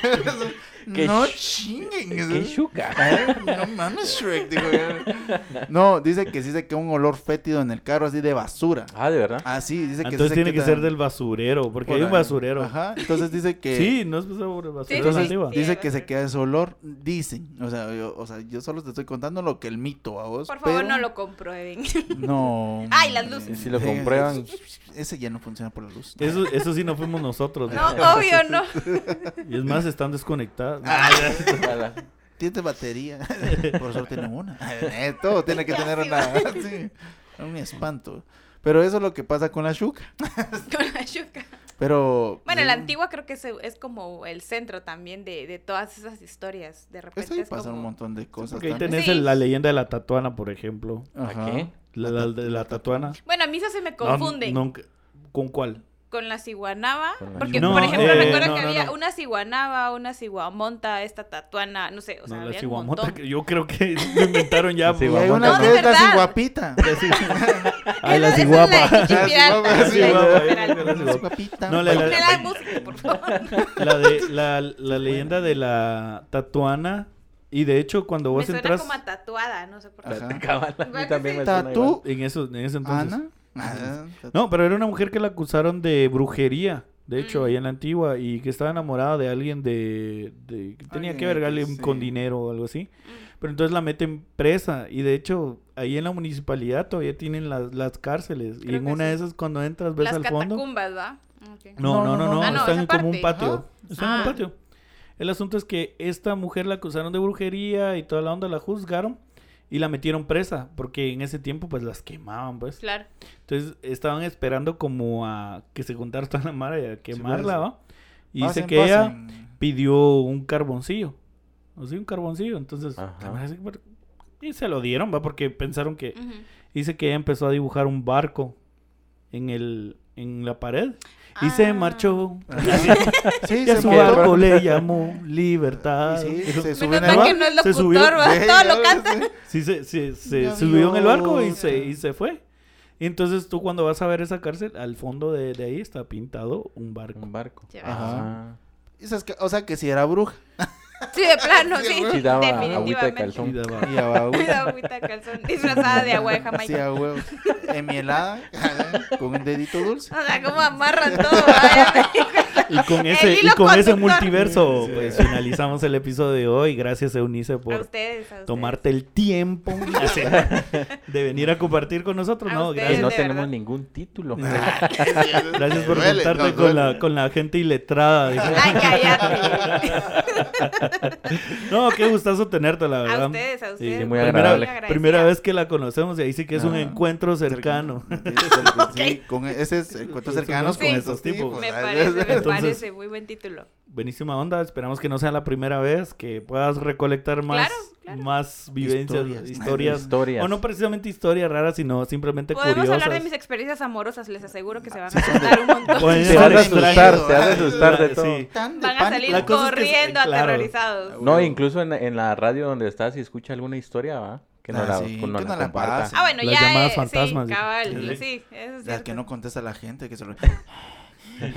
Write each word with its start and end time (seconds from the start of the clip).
¿Qué 0.94 1.08
no 1.08 1.26
chinguen. 1.28 2.10
¡Qué 2.10 2.46
chuca! 2.54 3.36
No 3.46 3.68
mames, 3.76 4.20
Shrek, 4.20 4.50
digo 4.50 4.64
yo. 4.72 5.38
No, 5.70 6.00
dice 6.00 6.26
que 6.26 6.42
sí 6.44 6.52
se 6.52 6.66
queda 6.68 6.80
un 6.80 6.90
olor 6.90 7.18
fétido 7.18 7.62
en 7.62 7.72
el 7.72 7.82
carro, 7.82 8.06
así 8.06 8.22
de 8.22 8.34
basura. 8.34 8.86
Ah, 8.96 9.10
¿de 9.10 9.18
verdad? 9.18 9.42
Ah, 9.44 9.62
sí, 9.62 9.86
dice 9.86 10.04
que 10.04 10.10
sí 10.10 10.16
Entonces 10.16 10.30
se 10.30 10.34
tiene 10.36 10.54
que 10.54 10.62
ser 10.62 10.82
del 10.82 10.96
basurero, 10.96 11.72
porque 11.72 11.88
por 11.88 11.98
hay 11.98 12.04
un 12.04 12.12
basurero. 12.12 12.64
Ajá, 12.64 12.96
entonces 12.97 13.32
dice 13.32 13.59
que... 13.59 13.78
Sí, 13.78 14.04
no 14.05 14.20
es 14.20 14.26
sobre 14.26 14.70
el 14.70 14.74
basurero. 14.74 14.86
Sí, 14.88 14.96
Entonces 14.96 15.28
sí, 15.28 15.36
sí. 15.36 15.59
dice 15.59 15.78
que 15.78 15.92
se 15.92 16.05
queda 16.05 16.22
ese 16.22 16.38
olor, 16.38 16.78
dicen. 16.82 17.50
O 17.62 17.70
sea, 17.70 17.93
yo, 17.93 18.16
o 18.18 18.26
sea, 18.26 18.39
yo 18.42 18.62
solo 18.62 18.82
te 18.82 18.89
estoy 18.89 19.05
contando 19.05 19.42
lo 19.42 19.59
que 19.59 19.68
el 19.68 19.78
mito 19.78 20.20
a 20.20 20.28
vos. 20.28 20.47
Por 20.47 20.59
favor, 20.59 20.82
pero 20.82 20.88
no 20.88 20.97
lo 20.97 21.14
comprueben. 21.14 21.84
No. 22.18 22.86
Ay, 22.92 23.12
las 23.12 23.30
luces. 23.30 23.59
Si 23.59 23.70
lo 23.70 23.80
comprueban. 23.80 24.46
Ese 24.96 25.18
ya 25.18 25.30
no 25.30 25.39
funciona 25.39 25.70
por 25.70 25.84
la 25.84 25.89
luz. 25.89 26.16
Eso, 26.20 26.46
eso 26.47 26.74
sí 26.74 26.84
no 26.84 26.96
fuimos 26.96 27.22
nosotros. 27.22 27.72
No, 27.72 27.88
obvio, 28.14 28.38
no. 28.50 28.64
Y 29.50 29.58
es 29.58 29.64
más, 29.64 29.86
están 29.86 30.12
desconectadas. 30.12 30.76
Ah. 30.86 31.09
Tiene 32.37 32.62
batería. 32.62 33.17
Por 33.79 33.93
suerte 33.93 34.16
tiene 34.16 34.28
una. 34.32 34.58
Eh, 34.82 35.16
todo 35.21 35.43
tiene 35.43 35.66
que 35.66 35.74
tener 35.74 35.97
una. 35.97 36.21
Sí, 36.62 36.91
un 37.39 37.58
espanto. 37.58 38.24
Pero 38.62 38.83
eso 38.83 38.97
es 38.97 39.01
lo 39.01 39.13
que 39.13 39.24
pasa 39.24 39.51
con 39.51 39.63
la 39.63 39.71
Shuka. 39.71 40.04
Con 40.20 40.93
la 40.93 41.01
yuca. 41.04 41.45
Pero. 41.79 42.41
Bueno, 42.45 42.63
la 42.63 42.75
mm, 42.75 42.79
antigua 42.82 43.09
creo 43.09 43.25
que 43.25 43.33
es, 43.33 43.45
es 43.45 43.75
como 43.75 44.25
el 44.25 44.41
centro 44.41 44.83
también 44.83 45.24
de, 45.25 45.47
de 45.47 45.58
todas 45.58 45.97
esas 45.97 46.21
historias. 46.21 46.87
De 46.91 47.01
repente 47.01 47.33
ahí 47.33 47.39
es 47.39 47.49
pasan 47.49 47.66
como... 47.71 47.78
un 47.78 47.83
montón 47.83 48.13
de 48.13 48.28
cosas. 48.28 48.54
Porque 48.54 48.67
ahí 48.74 48.78
tenés 48.78 49.05
Sí. 49.05 49.13
la 49.16 49.33
leyenda 49.36 49.70
de 49.70 49.74
la 49.74 49.87
tatuana, 49.89 50.36
por 50.36 50.49
ejemplo. 50.49 51.04
Ajá. 51.16 51.45
¿A 51.45 51.51
qué? 51.51 51.70
La, 51.93 52.09
la 52.12 52.28
de 52.28 52.49
la 52.51 52.66
tatuana. 52.66 53.13
Bueno, 53.25 53.45
a 53.45 53.47
mí 53.47 53.58
eso 53.58 53.70
se 53.70 53.82
me 53.82 53.91
No, 53.91 53.97
confunden. 53.97 54.54
nunca- 54.54 54.82
¿Con 55.32 55.47
cuál? 55.47 55.83
Con 56.09 56.29
la 56.29 56.38
ciguanaba. 56.39 57.12
La 57.20 57.39
Porque, 57.39 57.59
No, 57.59 57.74
por 57.74 57.84
ejemplo, 57.84 58.09
eh, 58.09 58.16
recuerdo 58.16 58.47
no, 58.47 58.55
que 58.55 58.62
no, 58.62 58.67
había 58.70 58.86
no. 58.86 58.93
una 58.93 59.12
ciguanaba, 59.12 59.92
una 59.93 60.13
ciguamonta, 60.13 61.04
esta 61.04 61.25
tatuana, 61.25 61.92
no 61.92 62.00
sé, 62.00 62.21
o 62.24 62.28
sea, 62.29 62.38
no, 62.38 62.43
la 62.43 62.47
había 62.47 62.59
un 62.59 62.62
ciguamota, 62.62 63.01
montón. 63.01 63.16
que 63.21 63.28
yo 63.28 63.43
creo 63.43 63.67
que 63.67 63.96
lo 64.16 64.21
inventaron 64.24 64.78
ya. 64.78 64.92
Hay 64.92 65.08
una 65.29 65.50
No, 65.50 65.59
que 65.59 65.67
de 65.67 65.75
es 65.79 65.84
la 65.84 65.96
ciguapita. 65.96 66.75
Ah, 68.04 68.17
la 68.17 68.32
ciguapa. 68.36 68.71
la 68.71 68.88
de 68.88 69.08
Chichipirata, 69.08 69.62
La 69.62 70.67
la 70.67 70.93
la 70.93 71.13
ciguapita. 71.13 71.70
No, 71.70 71.82
la- 71.84 71.93
la- 71.93 72.08
la 72.08 72.38
música, 72.38 72.82
por 72.86 72.97
favor. 72.97 73.20
La 73.78 73.97
de 73.97 74.29
la, 74.29 74.62
la 74.62 75.00
leyenda 75.00 75.42
de 75.42 75.55
la 75.55 76.24
tatuana. 76.29 77.08
Y 77.50 77.63
de 77.63 77.79
hecho, 77.79 78.05
cuando 78.08 78.29
Me 78.29 78.36
vos 78.36 78.46
suena 78.46 78.59
entras 78.59 78.82
como 78.82 78.93
a 78.93 79.04
tatuada, 79.05 79.67
no 79.67 79.79
sé 79.82 79.89
por 79.89 80.04
qué. 80.05 80.13
Ajá. 80.16 80.39
Cabal, 80.39 80.75
a 80.78 80.84
mí 80.86 80.92
¿Verdad 80.92 81.01
que 81.04 81.08
también 81.08 81.36
sí? 81.36 81.39
me 81.39 81.46
suena 81.46 81.63
Tatú. 81.63 82.01
en, 82.05 82.21
eso, 82.24 82.43
en 82.46 82.55
ese 82.58 82.78
entonces. 82.78 83.13
Ana. 83.13 83.24
Ah, 83.59 84.05
No, 84.34 84.50
pero 84.50 84.66
era 84.66 84.75
una 84.75 84.86
mujer 84.88 85.12
que 85.12 85.20
la 85.20 85.28
acusaron 85.28 85.82
de 85.82 86.08
brujería. 86.12 86.86
De 87.08 87.20
hecho, 87.21 87.42
Mm. 87.42 87.46
ahí 87.46 87.55
en 87.55 87.63
la 87.63 87.70
antigua. 87.70 88.17
Y 88.17 88.42
que 88.42 88.50
estaba 88.50 88.71
enamorada 88.71 89.17
de 89.17 89.29
alguien 89.29 89.63
de. 89.63 90.34
de- 90.47 90.75
que 90.78 90.86
tenía 90.88 91.16
que 91.16 91.25
un- 91.28 91.66
sí. 91.67 91.78
con 91.78 92.00
dinero 92.00 92.39
o 92.39 92.51
algo 92.51 92.66
así. 92.66 92.89
Pero 93.39 93.51
entonces 93.51 93.71
la 93.74 93.82
meten 93.82 94.25
presa. 94.36 94.88
Y 94.89 95.04
de 95.04 95.13
hecho, 95.13 95.59
ahí 95.75 95.97
en 95.97 96.04
la 96.04 96.12
municipalidad 96.12 96.88
todavía 96.89 97.17
tienen 97.17 97.50
las, 97.50 97.74
las 97.74 97.97
cárceles. 97.97 98.59
y 98.63 98.74
en 98.75 98.88
una 98.88 99.05
sí. 99.05 99.09
de 99.09 99.13
esas, 99.13 99.34
cuando 99.34 99.63
entras, 99.63 99.96
ves 99.96 100.05
Las 100.05 100.16
al 100.16 100.24
fondo. 100.25 100.55
catacumbas, 100.55 100.96
¿va? 100.96 101.20
Ok. 101.54 101.79
No, 101.79 102.04
no, 102.04 102.17
no, 102.17 102.34
no. 102.34 102.42
Ah, 102.43 102.51
no, 102.51 102.59
están 102.59 102.79
en 102.79 102.88
como 102.88 103.09
un 103.09 103.21
patio. 103.21 103.66
Están 103.89 104.09
en 104.09 104.16
un 104.16 104.21
Ah. 104.21 104.25
patio. 104.25 104.54
El 105.20 105.29
asunto 105.29 105.55
es 105.58 105.63
que 105.66 105.96
esta 106.00 106.36
mujer 106.36 106.66
la 106.66 106.75
acusaron 106.75 107.13
de 107.13 107.20
brujería 107.20 107.97
y 107.97 108.04
toda 108.04 108.21
la 108.21 108.34
onda 108.34 108.47
la 108.50 108.59
juzgaron 108.59 109.17
y 109.70 109.80
la 109.80 109.89
metieron 109.89 110.26
presa 110.26 110.70
porque 110.76 111.12
en 111.12 111.22
ese 111.22 111.39
tiempo 111.39 111.68
pues 111.70 111.84
las 111.84 112.02
quemaban 112.02 112.60
pues. 112.60 112.80
Claro. 112.80 113.06
Entonces 113.42 113.78
estaban 113.82 114.24
esperando 114.24 114.78
como 114.78 115.26
a 115.26 115.64
que 115.74 115.84
se 115.84 115.94
juntara 115.94 116.28
toda 116.28 116.44
la 116.46 116.52
mara 116.52 116.80
y 116.80 116.86
a 116.86 117.02
quemarla, 117.02 117.58
pues. 117.58 117.72
¿va? 117.72 117.80
Y 118.34 118.42
dice 118.44 118.62
Pasen, 118.62 118.68
que 118.68 118.84
ella 118.84 119.28
pidió 119.60 120.20
un 120.20 120.46
carboncillo. 120.46 121.16
O 121.76 121.86
sea, 121.86 121.98
un 121.98 122.06
carboncillo. 122.06 122.58
Entonces, 122.58 122.98
Ajá. 122.98 123.42
dice, 123.44 123.60
y 124.42 124.54
se 124.54 124.68
lo 124.68 124.82
dieron, 124.82 125.14
¿va? 125.14 125.22
Porque 125.22 125.50
pensaron 125.50 125.96
que... 125.96 126.14
Ujú. 126.18 126.34
Dice 126.74 126.96
que 126.96 127.08
ella 127.08 127.16
empezó 127.16 127.48
a 127.48 127.52
dibujar 127.52 127.88
un 127.88 128.06
barco 128.06 128.56
en 129.32 129.50
el 129.50 129.98
en 130.18 130.44
la 130.46 130.60
pared 130.60 130.92
y 131.42 131.50
se 131.52 131.68
Ah. 131.68 131.74
marchó. 131.74 132.38
Sí, 133.48 133.64
Y 133.68 133.70
a 133.70 133.82
su 133.82 133.89
barco 133.89 134.36
le 134.36 134.60
llamó 134.62 135.16
Libertad. 135.26 136.22
Y 136.26 136.44
sí, 136.44 136.62
se 136.62 136.76
sube 136.76 137.00
Menos 137.00 137.10
en 137.10 137.14
el 137.14 137.18
barco. 137.18 137.34
no 137.39 137.46
es 137.46 137.62
Se 137.64 137.74
subió. 137.74 138.00
locutor. 138.00 138.34
Sí, 138.34 138.48
Todo 138.48 138.76
lo 138.76 138.82
canta. 138.84 139.14
sí. 139.14 139.20
Sí, 139.48 139.62
se, 139.64 139.84
se, 139.86 140.16
se 140.16 140.56
subió 140.56 140.89
en 140.89 140.96
el 140.98 141.04
barco 141.06 141.42
y 141.42 141.52
se, 141.52 141.78
y 141.78 141.96
se 141.96 142.14
fue. 142.14 142.42
Y 143.00 143.06
entonces 143.06 143.48
tú 143.48 143.62
cuando 143.62 143.86
vas 143.86 144.02
a 144.02 144.08
ver 144.08 144.22
esa 144.22 144.42
cárcel, 144.42 144.74
al 144.76 144.96
fondo 144.96 145.32
de, 145.32 145.54
de 145.54 145.66
ahí 145.66 145.80
está 145.80 146.04
pintado 146.06 146.72
un 146.74 146.96
barco. 146.96 147.20
Un 147.22 147.32
barco. 147.32 147.64
Sí, 147.72 147.78
Ajá. 147.84 148.58
Esas 149.00 149.24
que- 149.24 149.36
O 149.39 149.48
sea, 149.50 149.64
que 149.66 149.78
si 149.78 149.89
era 149.89 150.06
bruja. 150.06 150.34
Sí, 151.14 151.22
de 151.22 151.38
plano, 151.38 151.78
sí. 151.82 152.04
Sí 152.12 152.22
daba 152.22 152.39
agüita 152.48 152.60
de 152.60 152.68
definitivamente. 153.12 153.22
calzón. 153.22 153.50
Y 153.50 153.54
daba- 153.54 153.88
Y 153.88 153.94
ya 153.94 154.08
va, 154.08 154.32
Cuida 154.32 154.62
agüita 154.62 154.96
de 155.00 155.02
calzón. 155.02 155.42
Disfrazada 155.48 156.04
de 156.04 156.14
agua 156.14 156.32
de 156.32 156.38
Sí, 156.39 156.44
Jamaica. 156.44 156.86
a 156.88 156.94
huevo. 156.94 157.18
Enmielada. 157.74 158.39
Con 159.20 159.36
un 159.36 159.44
dedito 159.44 159.80
dulce. 159.80 160.14
O 160.14 160.26
sea, 160.26 160.42
cómo 160.42 160.60
amarran 160.62 161.18
todo. 161.18 161.44
Y 162.70 162.78
con 162.84 163.06
ese, 163.06 163.34
y 163.42 163.48
con 163.52 163.80
ese 163.80 163.96
multiverso, 163.96 164.88
Sí. 164.88 164.92
pues 164.94 165.16
finalizamos 165.16 165.82
el 165.84 165.96
episodio 165.96 166.34
de 166.34 166.48
hoy. 166.50 166.76
Gracias, 166.76 167.16
Eunice, 167.16 167.54
A 167.54 167.58
por 167.60 167.76
ustedes, 167.82 168.18
a 168.18 168.22
ustedes. 168.24 168.46
tomarte 168.46 168.89
el 168.89 169.06
tiempo 169.06 169.72
de 171.08 171.24
venir 171.24 171.50
a 171.50 171.58
compartir 171.58 172.04
con 172.04 172.18
nosotros. 172.18 172.52
A 172.52 172.56
No, 172.56 172.70
ustedes. 172.72 172.84
Y 172.89 172.94
gracias. 172.94 173.02
no 173.02 173.10
tenemos 173.10 173.36
verdad. 173.36 173.48
ningún 173.52 173.86
título. 173.86 174.36
Gracias 174.38 175.86
por 175.86 175.96
Duele, 175.96 176.24
juntarte 176.26 176.54
con 176.56 176.76
la, 176.76 177.00
con 177.00 177.16
la 177.16 177.30
gente 177.30 177.58
iletrada. 177.58 178.30
Ay, 178.32 178.74
cállate. 178.74 180.24
No, 181.71 181.89
qué 181.89 182.08
gustazo 182.09 182.47
tenerte, 182.47 182.88
la 182.88 183.00
A 183.00 183.04
verdad. 183.04 183.25
ustedes, 183.28 183.63
a 183.63 183.71
ustedes. 183.74 184.00
Sí, 184.00 184.05
muy 184.05 184.20
primera, 184.20 184.51
agradable. 184.51 184.70
primera 184.88 185.24
vez 185.24 185.42
que 185.42 185.54
la 185.54 185.67
conocemos 185.67 186.17
y 186.20 186.24
ahí 186.24 186.34
sí 186.34 186.46
que 186.46 186.55
es 186.55 186.63
un 186.63 186.71
Ajá. 186.71 186.82
encuentro 186.82 187.36
cercano. 187.36 188.04
Sí, 188.96 189.21
con 189.28 189.46
ese 189.47 189.79
es 189.79 189.96
encuentros 189.96 190.34
Sí, 190.36 190.39
cercanos 190.42 190.78
con 190.78 190.88
sí. 190.88 190.93
estos 190.93 191.21
tipos. 191.21 191.59
Me 191.59 191.71
parece, 191.71 192.12
me 192.12 192.21
Entonces- 192.21 192.46
parece. 192.46 192.92
Muy 192.92 193.08
buen 193.08 193.25
título. 193.28 193.66
Buenísima 193.88 194.36
onda, 194.38 194.62
esperamos 194.62 195.00
que 195.00 195.08
no 195.09 195.17
sea 195.20 195.32
la 195.32 195.43
primera 195.43 195.79
vez, 195.79 196.13
que 196.13 196.42
puedas 196.42 196.78
recolectar 196.78 197.43
más, 197.43 197.67
Claro, 197.67 197.75
claro. 198.16 198.21
más 198.24 198.70
vivencias, 198.74 199.20
Historias. 199.25 199.50
historias, 199.50 200.01
Historias. 200.01 200.43
o 200.46 200.47
no 200.47 200.59
precisamente 200.62 201.09
historias 201.09 201.51
raras, 201.51 201.75
sino 201.75 202.05
simplemente 202.05 202.54
Podemos 202.54 202.75
curiosas. 202.75 203.04
hablar 203.04 203.17
de 203.20 203.24
mis 203.24 203.34
experiencias 203.34 203.82
amorosas. 203.82 204.28
Les 204.29 204.43
aseguro 204.43 204.82
que 204.82 204.89
se 204.89 205.00
van 205.00 205.09
a 205.16 205.21
contar 205.21 205.59
un 205.59 205.67
montón. 205.67 206.13
Ser 206.25 206.36
vas 206.38 206.54
a 206.54 206.59
asustar, 206.59 207.13
te 207.28 207.34
vas 207.34 207.47
a 207.47 207.51
asustar 207.54 207.97
de 208.00 208.09
todo. 208.09 208.38
Van 208.82 208.97
a 208.97 209.09
salir 209.09 209.29
La 209.32 209.46
cosa 209.46 209.70
es 209.70 209.75
que 209.75 209.82
es- 209.84 209.89
corriendo 209.92 210.20
claro. 210.24 210.34
aterrorizados. 210.54 211.21
No, 211.21 211.39
incluso 211.42 211.82
en, 211.82 211.93
en 211.93 212.16
la 212.16 212.34
radio 212.36 212.67
donde 212.67 212.88
estás, 212.88 213.13
si 213.13 213.20
escucha 213.20 213.54
alguna 213.54 213.78
historia, 213.78 214.20
¿va? 214.20 214.42
Que 214.63 214.74
no 214.74 214.79
Ah, 214.79 214.86
la, 214.88 214.97
sí, 215.00 215.17
que 215.20 215.28
no 215.28 215.39
que 215.39 215.46
la 215.46 215.50
no 215.50 215.55
la 215.55 215.63
comparta. 215.66 215.97
pase. 216.00 216.16
Ah, 216.17 216.21
bueno, 216.24 216.43
Las 216.43 216.54
ya. 216.54 216.67
llamadas 216.67 216.92
eh, 216.92 216.96
fantasmas, 216.96 217.47
Sí, 217.47 217.54
dijo. 217.54 217.62
cabal. 217.62 217.88
Sí. 218.09 218.16
Sí, 218.17 218.43
eso 218.51 218.63
es 218.66 218.71
Las 218.74 218.84
cierto. 218.84 219.04
que 219.05 219.13
no 219.13 219.25
contesta 219.25 219.62
la 219.62 219.74
gente, 219.74 220.09
que 220.09 220.17
se 220.17 220.25
lo... 220.25 220.36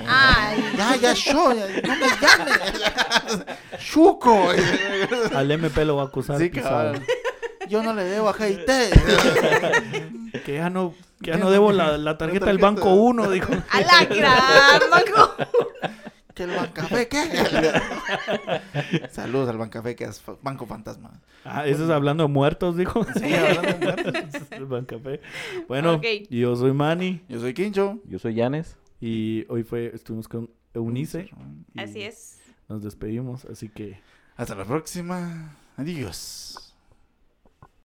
Ay. 0.07 0.63
Ya, 0.77 0.95
ya, 0.95 1.13
yo, 1.13 1.53
ya, 1.53 1.67
no 1.87 1.95
me 1.95 2.07
llames. 2.21 2.59
Chuco. 3.79 4.49
Al 5.35 5.51
MP 5.51 5.85
lo 5.85 5.95
va 5.97 6.03
a 6.03 6.05
acusar. 6.05 6.37
Sí. 6.37 6.51
Yo 7.69 7.81
no 7.83 7.93
le 7.93 8.03
debo 8.03 8.29
a 8.29 8.33
G&T. 8.33 8.89
Que 10.45 10.55
ya 10.55 10.69
no, 10.69 10.93
que 11.21 11.31
ya 11.31 11.37
no 11.37 11.51
debo 11.51 11.71
la, 11.71 11.97
la 11.97 12.17
tarjeta 12.17 12.47
del 12.47 12.59
tarjeta. 12.59 12.81
Banco 12.81 12.93
1, 12.95 13.29
dijo. 13.31 13.53
A 13.69 13.81
la 13.81 14.05
gran, 14.05 14.81
Marco. 14.89 15.35
Que 16.33 16.43
el 16.43 16.51
Bancafé, 16.51 17.07
¿qué? 17.07 17.19
Saludos 19.11 19.49
al 19.49 19.57
Bancafé, 19.57 19.95
que 19.95 20.05
es 20.05 20.21
Banco 20.41 20.65
Fantasma. 20.65 21.19
Ah, 21.43 21.65
eso 21.65 21.83
es 21.83 21.89
hablando 21.89 22.23
de 22.23 22.29
muertos, 22.29 22.77
dijo. 22.77 23.05
Sí, 23.19 23.33
hablando 23.33 23.61
de 23.61 23.75
muertos. 23.79 24.41
El 24.51 24.65
Bancafé. 24.65 25.21
Bueno, 25.67 25.99
yo 26.29 26.55
soy 26.55 26.71
Manny 26.71 27.21
Yo 27.27 27.39
soy 27.39 27.53
Quincho. 27.53 27.99
Yo 28.05 28.19
soy 28.19 28.35
Yanes. 28.35 28.77
Y 29.01 29.45
hoy 29.49 29.63
fue, 29.63 29.91
estuvimos 29.93 30.27
con 30.27 30.49
Eunice. 30.73 31.29
y 31.73 31.79
Así 31.79 32.01
es. 32.03 32.39
Nos 32.69 32.83
despedimos, 32.83 33.45
así 33.45 33.67
que... 33.67 33.99
Hasta 34.37 34.55
la 34.55 34.63
próxima. 34.63 35.57
Adiós. 35.75 36.50